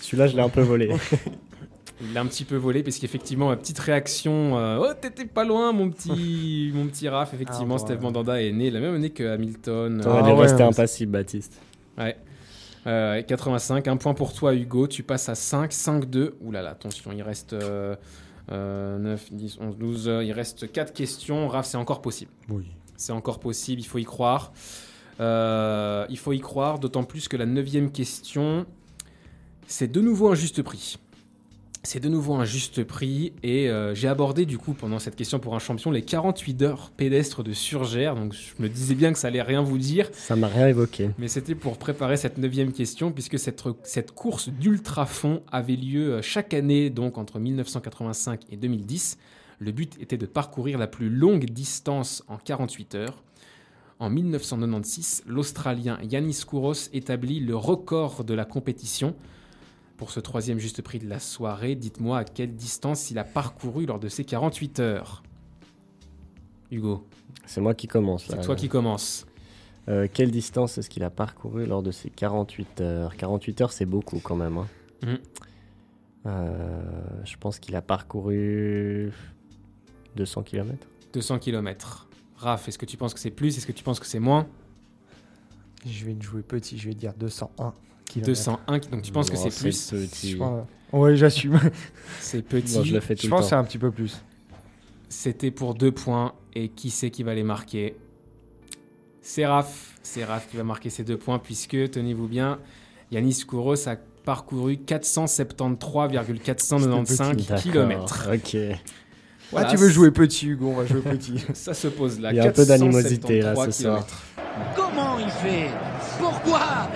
Celui-là, 0.00 0.26
je 0.26 0.36
l'ai 0.36 0.42
un 0.42 0.48
peu 0.48 0.60
volé. 0.62 0.90
il 2.00 2.12
l'a 2.12 2.20
un 2.20 2.26
petit 2.26 2.44
peu 2.44 2.56
volé 2.56 2.82
parce 2.82 2.98
qu'effectivement, 2.98 3.48
ma 3.48 3.56
petite 3.56 3.78
réaction. 3.78 4.56
euh, 4.58 4.78
oh, 4.90 4.94
t'étais 5.00 5.24
pas 5.26 5.44
loin, 5.44 5.72
mon 5.72 5.90
petit, 5.90 6.70
mon 6.74 6.86
petit 6.86 7.08
Raph. 7.08 7.34
Effectivement, 7.34 7.74
Ah, 7.76 7.78
Steve 7.78 7.96
ouais. 7.96 8.02
Mandanda 8.02 8.42
est 8.42 8.52
né 8.52 8.70
la 8.70 8.80
même 8.80 8.94
année 8.94 9.10
que 9.10 9.24
Hamilton. 9.24 10.00
T'aurais 10.02 10.18
Ah 10.20 10.22
dû 10.22 10.30
ouais, 10.30 10.42
rester 10.42 10.62
impassible, 10.62 11.12
Baptiste. 11.12 11.60
Ouais. 11.96 12.16
Euh, 12.86 13.20
85, 13.22 13.86
un 13.88 13.96
point 13.96 14.14
pour 14.14 14.32
toi 14.32 14.54
Hugo, 14.54 14.86
tu 14.86 15.02
passes 15.02 15.28
à 15.28 15.34
5, 15.34 15.72
5, 15.72 16.04
2. 16.08 16.36
Ouh 16.40 16.52
là 16.52 16.62
là, 16.62 16.70
attention, 16.70 17.10
il 17.12 17.22
reste 17.22 17.52
euh, 17.52 17.96
euh, 18.52 18.98
9, 18.98 19.32
10, 19.32 19.58
11, 19.60 19.76
12, 19.76 20.08
euh, 20.08 20.24
il 20.24 20.32
reste 20.32 20.70
4 20.72 20.92
questions. 20.94 21.48
Raph, 21.48 21.66
c'est 21.66 21.76
encore 21.76 22.00
possible. 22.00 22.30
Oui. 22.48 22.64
C'est 22.96 23.12
encore 23.12 23.40
possible, 23.40 23.80
il 23.80 23.84
faut 23.84 23.98
y 23.98 24.04
croire. 24.04 24.52
Euh, 25.20 26.06
il 26.08 26.16
faut 26.18 26.32
y 26.32 26.40
croire, 26.40 26.78
d'autant 26.78 27.02
plus 27.02 27.26
que 27.28 27.36
la 27.36 27.44
neuvième 27.46 27.90
question, 27.90 28.64
c'est 29.68 29.92
de 29.92 30.00
nouveau 30.00 30.28
un 30.28 30.34
juste 30.34 30.62
prix. 30.62 30.98
C'est 31.84 32.00
de 32.00 32.08
nouveau 32.08 32.34
un 32.34 32.44
juste 32.44 32.82
prix 32.84 33.32
et 33.42 33.68
euh, 33.68 33.94
j'ai 33.94 34.08
abordé 34.08 34.46
du 34.46 34.58
coup 34.58 34.72
pendant 34.72 34.98
cette 34.98 35.14
question 35.14 35.38
pour 35.38 35.54
un 35.54 35.58
champion 35.60 35.90
les 35.90 36.02
48 36.02 36.62
heures 36.62 36.90
pédestres 36.96 37.44
de 37.44 37.52
Surgère, 37.52 38.16
donc 38.16 38.32
je 38.32 38.60
me 38.60 38.68
disais 38.68 38.94
bien 38.94 39.12
que 39.12 39.18
ça 39.18 39.28
allait 39.28 39.42
rien 39.42 39.62
vous 39.62 39.78
dire. 39.78 40.08
Ça 40.12 40.34
m'a 40.36 40.48
rien 40.48 40.68
évoqué. 40.68 41.10
Mais 41.18 41.28
c'était 41.28 41.54
pour 41.54 41.76
préparer 41.76 42.16
cette 42.16 42.38
neuvième 42.38 42.72
question, 42.72 43.12
puisque 43.12 43.38
cette, 43.38 43.62
cette 43.84 44.12
course 44.12 44.48
d'ultra-fond 44.48 45.42
avait 45.52 45.76
lieu 45.76 46.14
euh, 46.14 46.22
chaque 46.22 46.52
année, 46.54 46.90
donc 46.90 47.16
entre 47.16 47.38
1985 47.38 48.40
et 48.50 48.56
2010. 48.56 49.18
Le 49.60 49.70
but 49.70 49.96
était 50.00 50.16
de 50.16 50.26
parcourir 50.26 50.78
la 50.78 50.86
plus 50.86 51.10
longue 51.10 51.44
distance 51.44 52.24
en 52.26 52.38
48 52.38 52.94
heures. 52.94 53.22
En 54.00 54.08
1996, 54.08 55.24
l'Australien 55.26 55.98
Yanis 56.02 56.42
Kouros 56.46 56.88
établit 56.92 57.40
le 57.40 57.56
record 57.56 58.24
de 58.24 58.34
la 58.34 58.44
compétition. 58.44 59.14
Pour 59.98 60.10
ce 60.12 60.20
troisième 60.20 60.58
juste 60.58 60.80
prix 60.80 60.98
de 61.00 61.08
la 61.08 61.18
soirée, 61.18 61.74
dites-moi 61.74 62.18
à 62.18 62.24
quelle 62.24 62.54
distance 62.54 63.10
il 63.10 63.18
a 63.18 63.24
parcouru 63.24 63.84
lors 63.84 63.98
de 63.98 64.08
ces 64.08 64.24
48 64.24 64.78
heures. 64.80 65.22
Hugo, 66.70 67.04
C'est 67.46 67.60
moi 67.60 67.74
qui 67.74 67.88
commence. 67.88 68.28
là. 68.28 68.36
c'est 68.38 68.46
toi 68.46 68.54
qui 68.56 68.68
commences. 68.68 69.26
Euh, 69.88 70.06
quelle 70.12 70.30
distance 70.30 70.78
est-ce 70.78 70.88
qu'il 70.90 71.02
a 71.02 71.10
parcouru 71.10 71.66
lors 71.66 71.82
de 71.82 71.90
ces 71.90 72.10
48 72.10 72.80
heures? 72.80 73.16
48 73.16 73.60
heures, 73.62 73.72
c'est 73.72 73.86
beaucoup 73.86 74.20
quand 74.20 74.36
même. 74.36 74.56
hein. 74.58 74.66
Mhm. 75.02 75.18
Euh, 76.26 76.80
je 77.24 77.36
pense 77.38 77.58
qu'il 77.58 77.74
a 77.74 77.82
parcouru 77.82 79.12
200 80.16 80.42
km. 80.42 80.86
200 81.12 81.38
km. 81.38 82.06
Raph, 82.36 82.68
est-ce 82.68 82.78
que 82.78 82.86
tu 82.86 82.96
penses 82.96 83.14
que 83.14 83.20
c'est 83.20 83.30
plus? 83.30 83.56
Est-ce 83.56 83.66
que 83.66 83.72
tu 83.72 83.82
penses 83.82 83.98
que 83.98 84.06
c'est 84.06 84.18
moins? 84.20 84.46
Je 85.86 86.04
vais 86.04 86.14
te 86.14 86.22
jouer 86.22 86.42
petit, 86.42 86.76
je 86.78 86.88
vais 86.88 86.94
te 86.94 87.00
dire 87.00 87.14
201 87.14 87.72
km. 88.08 88.26
201, 88.26 88.78
donc 88.90 89.02
tu 89.02 89.12
penses 89.12 89.30
que 89.30 89.36
c'est 89.36 89.50
plus 89.50 89.90
petit. 89.90 90.32
Je 90.32 90.38
Ouais, 90.92 91.16
j'assume. 91.16 91.58
C'est 92.20 92.42
petit. 92.42 92.74
Moi, 92.74 92.84
je 92.84 92.94
le 92.94 93.00
fais 93.00 93.14
tout 93.14 93.22
Je 93.22 93.26
le 93.26 93.30
pense 93.30 93.42
que 93.42 93.48
c'est 93.50 93.54
un 93.54 93.64
petit 93.64 93.78
peu 93.78 93.90
plus. 93.90 94.20
C'était 95.08 95.50
pour 95.50 95.74
deux 95.74 95.92
points. 95.92 96.34
Et 96.54 96.70
qui 96.70 96.88
c'est 96.90 97.10
qui 97.10 97.22
va 97.22 97.34
les 97.34 97.42
marquer? 97.42 97.94
C'est 99.20 99.44
Raph. 99.46 99.98
C'est 100.02 100.24
Raph 100.24 100.48
qui 100.50 100.56
va 100.56 100.64
marquer 100.64 100.88
ces 100.90 101.04
deux 101.04 101.18
points, 101.18 101.38
puisque, 101.38 101.90
tenez-vous 101.90 102.26
bien, 102.26 102.58
Yanis 103.12 103.44
Kouros 103.46 103.86
a 103.88 103.96
parcouru 104.24 104.78
473,495 104.78 107.36
D'accord, 107.36 107.62
km. 107.62 108.28
Ok. 108.34 108.56
ah, 109.54 109.64
tu 109.66 109.76
veux 109.76 109.90
jouer 109.90 110.10
petit, 110.10 110.48
Hugo 110.48 110.70
On 110.70 110.74
va 110.74 110.86
jouer 110.86 111.02
petit. 111.02 111.34
Ça 111.54 111.74
se 111.74 111.88
pose 111.88 112.18
là. 112.18 112.32
Il 112.32 112.36
y 112.36 112.40
a 112.40 112.44
un 112.44 112.50
peu 112.50 112.64
d'animosité, 112.64 113.42
là, 113.42 113.52
473 113.54 113.76
ce 113.76 113.82
soir. 113.82 114.06
kilomètres. 114.06 114.22
Comment 114.74 115.18
il 115.18 115.28
fait? 115.30 115.68
Pourquoi? 116.18 116.88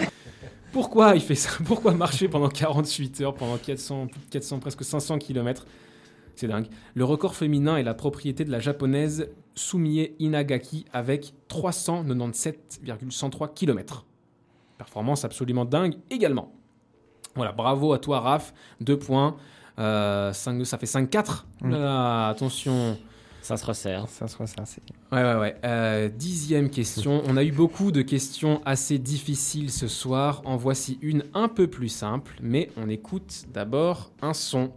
Pourquoi 0.73 1.15
il 1.15 1.21
fait 1.21 1.35
ça 1.35 1.51
Pourquoi 1.65 1.93
marcher 1.93 2.29
pendant 2.29 2.49
48 2.49 3.21
heures, 3.21 3.35
pendant 3.35 3.59
400, 3.59 4.07
plus 4.07 4.21
de 4.21 4.27
400, 4.31 4.59
presque 4.59 4.85
500 4.85 5.19
km 5.19 5.67
C'est 6.35 6.49
dingue. 6.49 6.67
Le 6.95 7.05
record 7.05 7.35
féminin 7.35 7.77
est 7.77 7.83
la 7.83 7.95
propriété 7.95 8.45
de 8.45 8.51
la 8.51 8.59
japonaise 8.59 9.29
Sumie 9.55 10.13
Inagaki 10.19 10.87
avec 10.93 11.35
397,103 11.49 13.49
km. 13.49 14.07
Performance 14.79 15.25
absolument 15.25 15.65
dingue 15.65 15.97
également. 16.11 16.53
Voilà, 17.35 17.53
bravo 17.53 17.93
à 17.93 17.99
toi 17.99 18.21
Raph, 18.21 18.55
2 18.81 18.99
points. 18.99 19.37
Euh, 19.79 20.33
5, 20.33 20.67
ça 20.67 20.79
fait 20.79 20.87
5-4. 20.87 21.45
Mm. 21.63 21.75
Attention. 21.75 22.99
Ça 23.43 23.57
se 23.57 23.67
resserre. 23.67 24.09
Ça 24.09 24.29
se 24.29 24.37
resserre, 24.37 24.67
c'est- 24.67 24.81
Ouais, 25.11 25.23
ouais, 25.23 25.35
ouais. 25.39 25.57
Euh, 25.65 26.09
dixième 26.09 26.71
question. 26.71 27.23
On 27.27 27.37
a 27.37 27.43
eu 27.45 27.53
beaucoup 27.53 27.91
de 27.93 28.01
questions 28.03 28.63
assez 28.65 28.99
difficiles 28.99 29.71
ce 29.71 29.89
soir. 29.89 30.43
En 30.45 30.57
voici 30.57 30.99
une 31.03 31.25
un 31.35 31.49
peu 31.49 31.67
plus 31.67 31.89
simple, 31.89 32.35
mais 32.41 32.71
on 32.77 32.89
écoute 32.89 33.45
d'abord 33.53 34.13
un 34.23 34.33
son. 34.33 34.73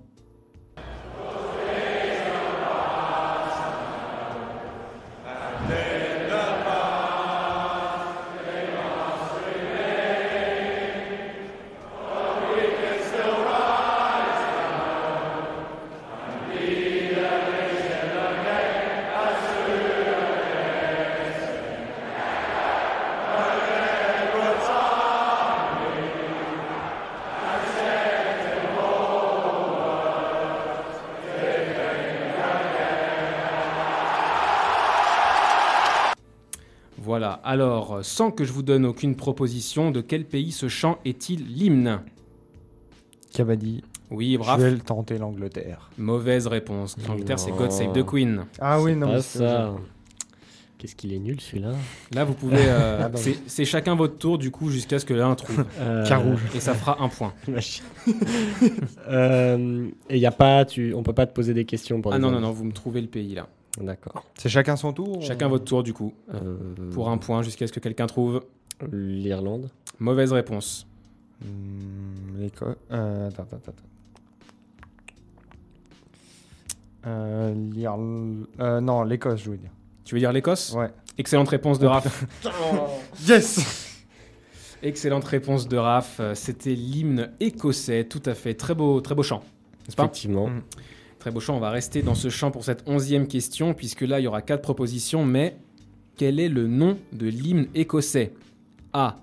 Sans 38.05 38.31
que 38.31 38.45
je 38.45 38.53
vous 38.53 38.61
donne 38.63 38.85
aucune 38.85 39.15
proposition, 39.15 39.91
de 39.91 40.01
quel 40.01 40.25
pays 40.25 40.51
ce 40.51 40.67
chant 40.69 40.99
est-il 41.05 41.45
l'hymne 41.47 42.01
Kabaddi. 43.33 43.83
Oui, 44.11 44.33
Je 44.33 44.37
bravo. 44.37 44.61
vais 44.63 44.71
le 44.71 44.79
tenter 44.79 45.17
l'Angleterre. 45.17 45.89
Mauvaise 45.97 46.45
réponse. 46.47 46.95
L'Angleterre, 47.07 47.39
c'est. 47.39 47.51
God 47.51 47.71
Save 47.71 47.91
the 47.93 48.05
Queen. 48.05 48.45
Ah 48.59 48.79
oui, 48.81 48.95
non, 48.95 49.07
Pas 49.07 49.21
c'est- 49.21 49.39
ça. 49.39 49.73
Qu'est-ce 50.77 50.95
qu'il 50.95 51.13
est 51.13 51.19
nul 51.19 51.41
celui-là 51.41 51.71
Là, 52.13 52.23
vous 52.25 52.33
pouvez. 52.35 52.57
euh, 52.59 53.01
Ah 53.05 53.09
c'est- 53.15 53.39
c'est 53.47 53.65
chacun 53.65 53.95
votre 53.95 54.17
tour, 54.17 54.37
du 54.37 54.51
coup, 54.51 54.69
jusqu'à 54.69 54.99
ce 54.99 55.05
que 55.05 55.13
l'un 55.15 55.33
trouve. 55.33 55.65
Euh, 55.79 56.05
Carouge. 56.05 56.41
Et 56.55 56.59
ça 56.59 56.75
fera 56.75 57.01
un 57.01 57.09
point. 57.09 57.33
Euh, 59.07 59.87
et 60.09 60.17
y 60.19 60.25
a 60.25 60.31
pas, 60.31 60.65
tu, 60.65 60.93
on 60.93 61.03
peut 61.03 61.13
pas 61.13 61.25
te 61.25 61.33
poser 61.33 61.53
des 61.53 61.65
questions 61.65 62.01
pour 62.01 62.13
Ah 62.13 62.19
non, 62.19 62.31
non, 62.31 62.39
non, 62.39 62.51
vous 62.51 62.63
me 62.65 62.71
trouvez 62.71 63.01
le 63.01 63.07
pays 63.07 63.35
là. 63.35 63.47
D'accord. 63.81 64.23
C'est 64.37 64.49
chacun 64.49 64.75
son 64.75 64.93
tour 64.93 65.21
Chacun 65.21 65.47
votre 65.47 65.65
tour, 65.65 65.83
du 65.83 65.93
coup. 65.93 66.13
Euh, 66.33 66.57
Pour 66.93 67.09
un 67.09 67.17
point, 67.17 67.41
jusqu'à 67.41 67.67
ce 67.67 67.73
que 67.73 67.79
quelqu'un 67.79 68.07
trouve. 68.07 68.43
L'Irlande. 68.91 69.69
Mauvaise 69.99 70.33
réponse. 70.33 70.87
Hmm, 71.41 72.37
L'Écosse. 72.37 72.75
Euh, 72.91 73.27
attends, 73.27 73.43
attends, 73.43 73.57
attends. 73.57 73.73
Euh, 77.07 77.53
euh, 78.59 78.81
non, 78.81 79.03
l'Écosse, 79.03 79.41
je 79.43 79.51
veux 79.51 79.57
dire. 79.57 79.69
Tu 80.03 80.15
veux 80.15 80.19
dire 80.19 80.31
l'Écosse 80.31 80.73
Ouais. 80.73 80.91
Excellente 81.17 81.49
réponse 81.49 81.79
de 81.79 81.87
Raph. 81.87 82.25
Yes 83.27 84.03
Excellente 84.83 85.23
réponse 85.25 85.67
de 85.67 85.77
Raph. 85.77 86.19
C'était 86.33 86.73
l'hymne 86.75 87.31
écossais. 87.39 88.05
Tout 88.05 88.21
à 88.25 88.33
fait. 88.33 88.53
Très 88.53 88.75
beau, 88.75 89.01
très 89.01 89.15
beau 89.15 89.23
chant. 89.23 89.43
N'est-ce 89.85 89.95
pas? 89.95 90.03
Effectivement. 90.03 90.47
Mm. 90.47 90.61
Très 91.25 91.31
beau 91.31 91.39
chant. 91.39 91.55
On 91.55 91.59
va 91.59 91.71
rester 91.71 92.03
dans 92.03 92.13
ce 92.13 92.29
chant 92.29 92.51
pour 92.51 92.63
cette 92.63 92.87
onzième 92.87 93.25
question, 93.27 93.73
puisque 93.73 94.01
là, 94.01 94.19
il 94.19 94.23
y 94.25 94.27
aura 94.27 94.43
quatre 94.43 94.61
propositions. 94.61 95.25
Mais 95.25 95.57
quel 96.17 96.39
est 96.39 96.49
le 96.49 96.67
nom 96.67 96.99
de 97.13 97.25
l'hymne 97.25 97.65
écossais? 97.73 98.31
A. 98.93 99.15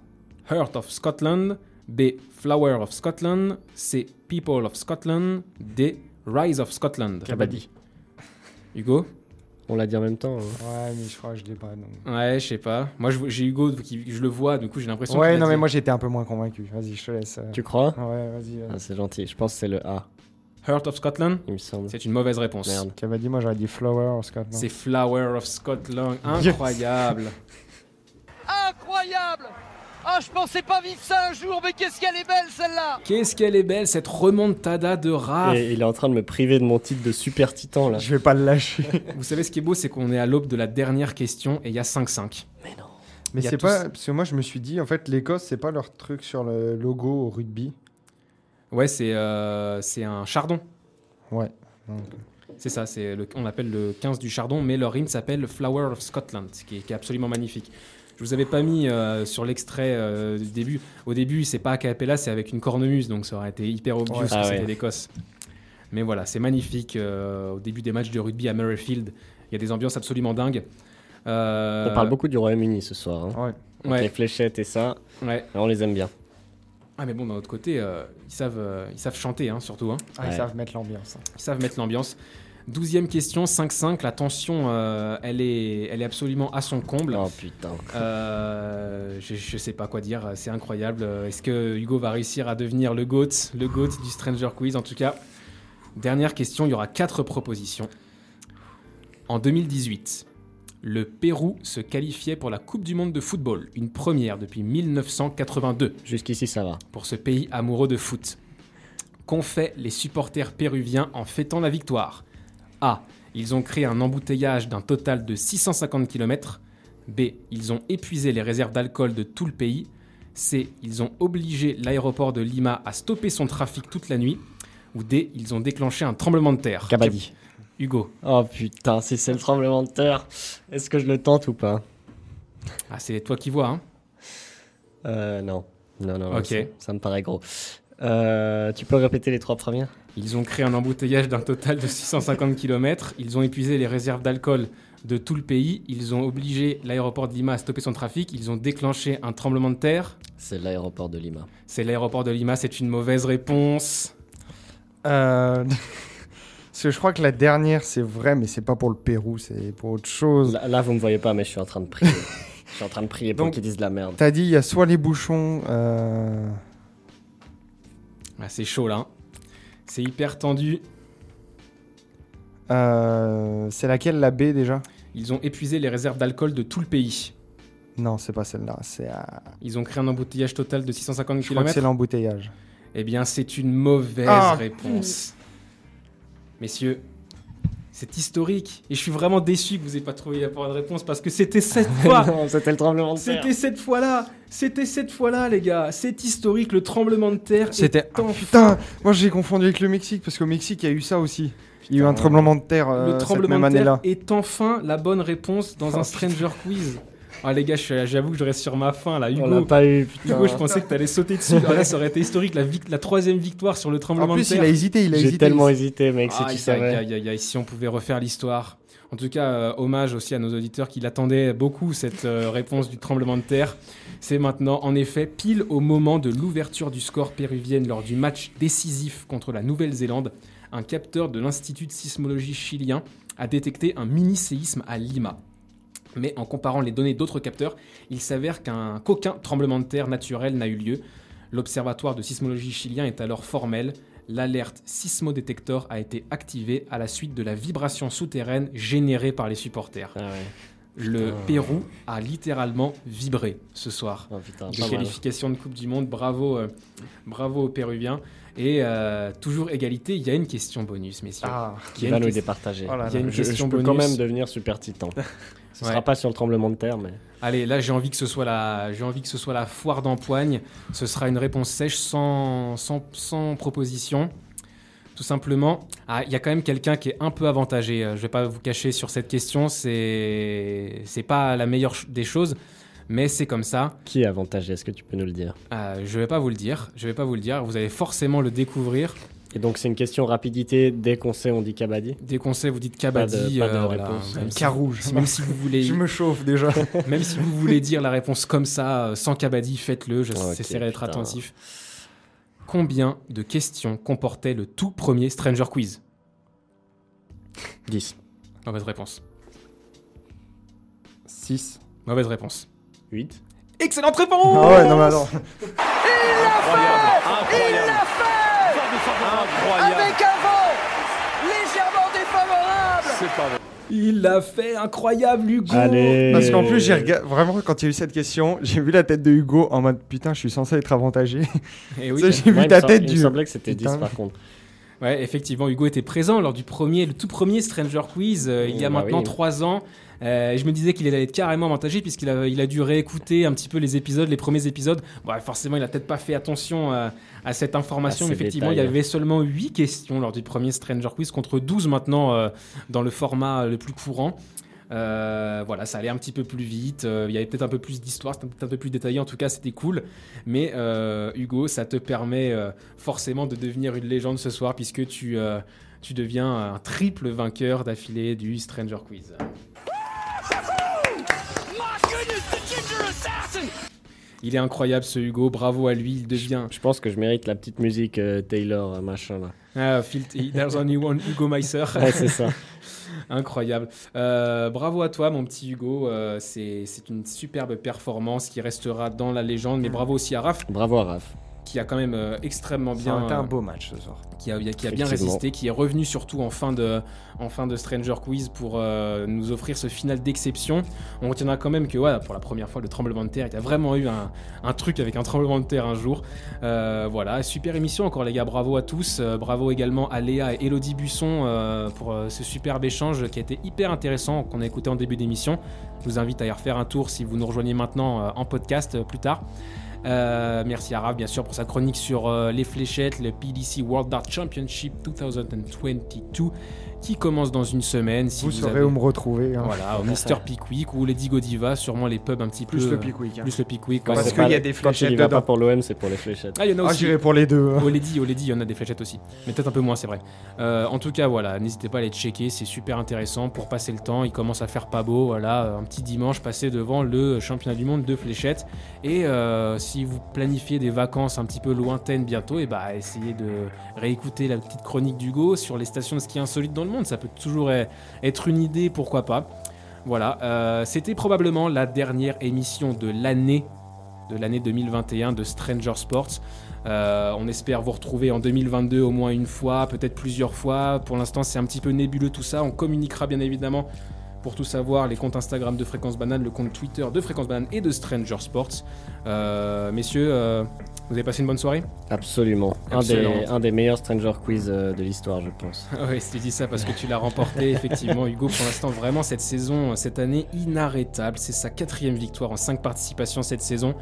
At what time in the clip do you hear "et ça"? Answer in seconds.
74.61-74.95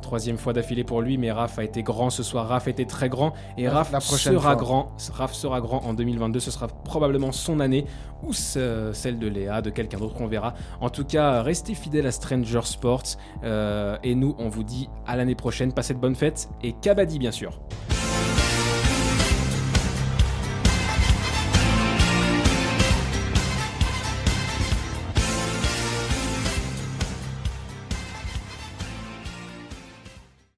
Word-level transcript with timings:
Troisième 0.00 0.38
fois 0.38 0.52
d'affilée 0.52 0.84
pour 0.84 1.02
lui, 1.02 1.18
mais 1.18 1.30
Raph 1.32 1.58
a 1.58 1.64
été 1.64 1.82
grand 1.82 2.10
ce 2.10 2.22
soir. 2.22 2.48
Raph 2.48 2.68
était 2.68 2.84
très 2.86 3.08
grand 3.08 3.32
et 3.56 3.68
Raph 3.68 3.90
la 3.92 4.00
sera 4.00 4.40
fois. 4.40 4.54
grand. 4.56 4.92
Raph 5.12 5.34
sera 5.34 5.60
grand 5.60 5.84
en 5.84 5.92
2022. 5.94 6.40
Ce 6.40 6.50
sera 6.50 6.68
probablement 6.68 7.32
son 7.32 7.60
année 7.60 7.84
ou 8.22 8.32
ce- 8.32 8.90
celle 8.94 9.18
de 9.18 9.26
Léa, 9.28 9.60
de 9.60 9.70
quelqu'un 9.70 9.98
d'autre 9.98 10.14
qu'on 10.14 10.26
verra. 10.28 10.54
En 10.80 10.88
tout 10.90 11.04
cas, 11.04 11.42
restez 11.42 11.74
fidèles 11.74 12.06
à 12.06 12.12
Stranger 12.12 12.60
Sports 12.64 13.02
euh, 13.44 13.96
et 14.02 14.14
nous, 14.14 14.34
on 14.38 14.48
vous 14.48 14.62
dit 14.64 14.88
à 15.06 15.16
l'année 15.16 15.34
prochaine. 15.34 15.72
Passez 15.72 15.94
de 15.94 15.98
bonnes 15.98 16.14
fêtes 16.16 16.48
et 16.62 16.72
Kabaddi, 16.72 17.18
bien 17.18 17.32
sûr. 17.32 17.60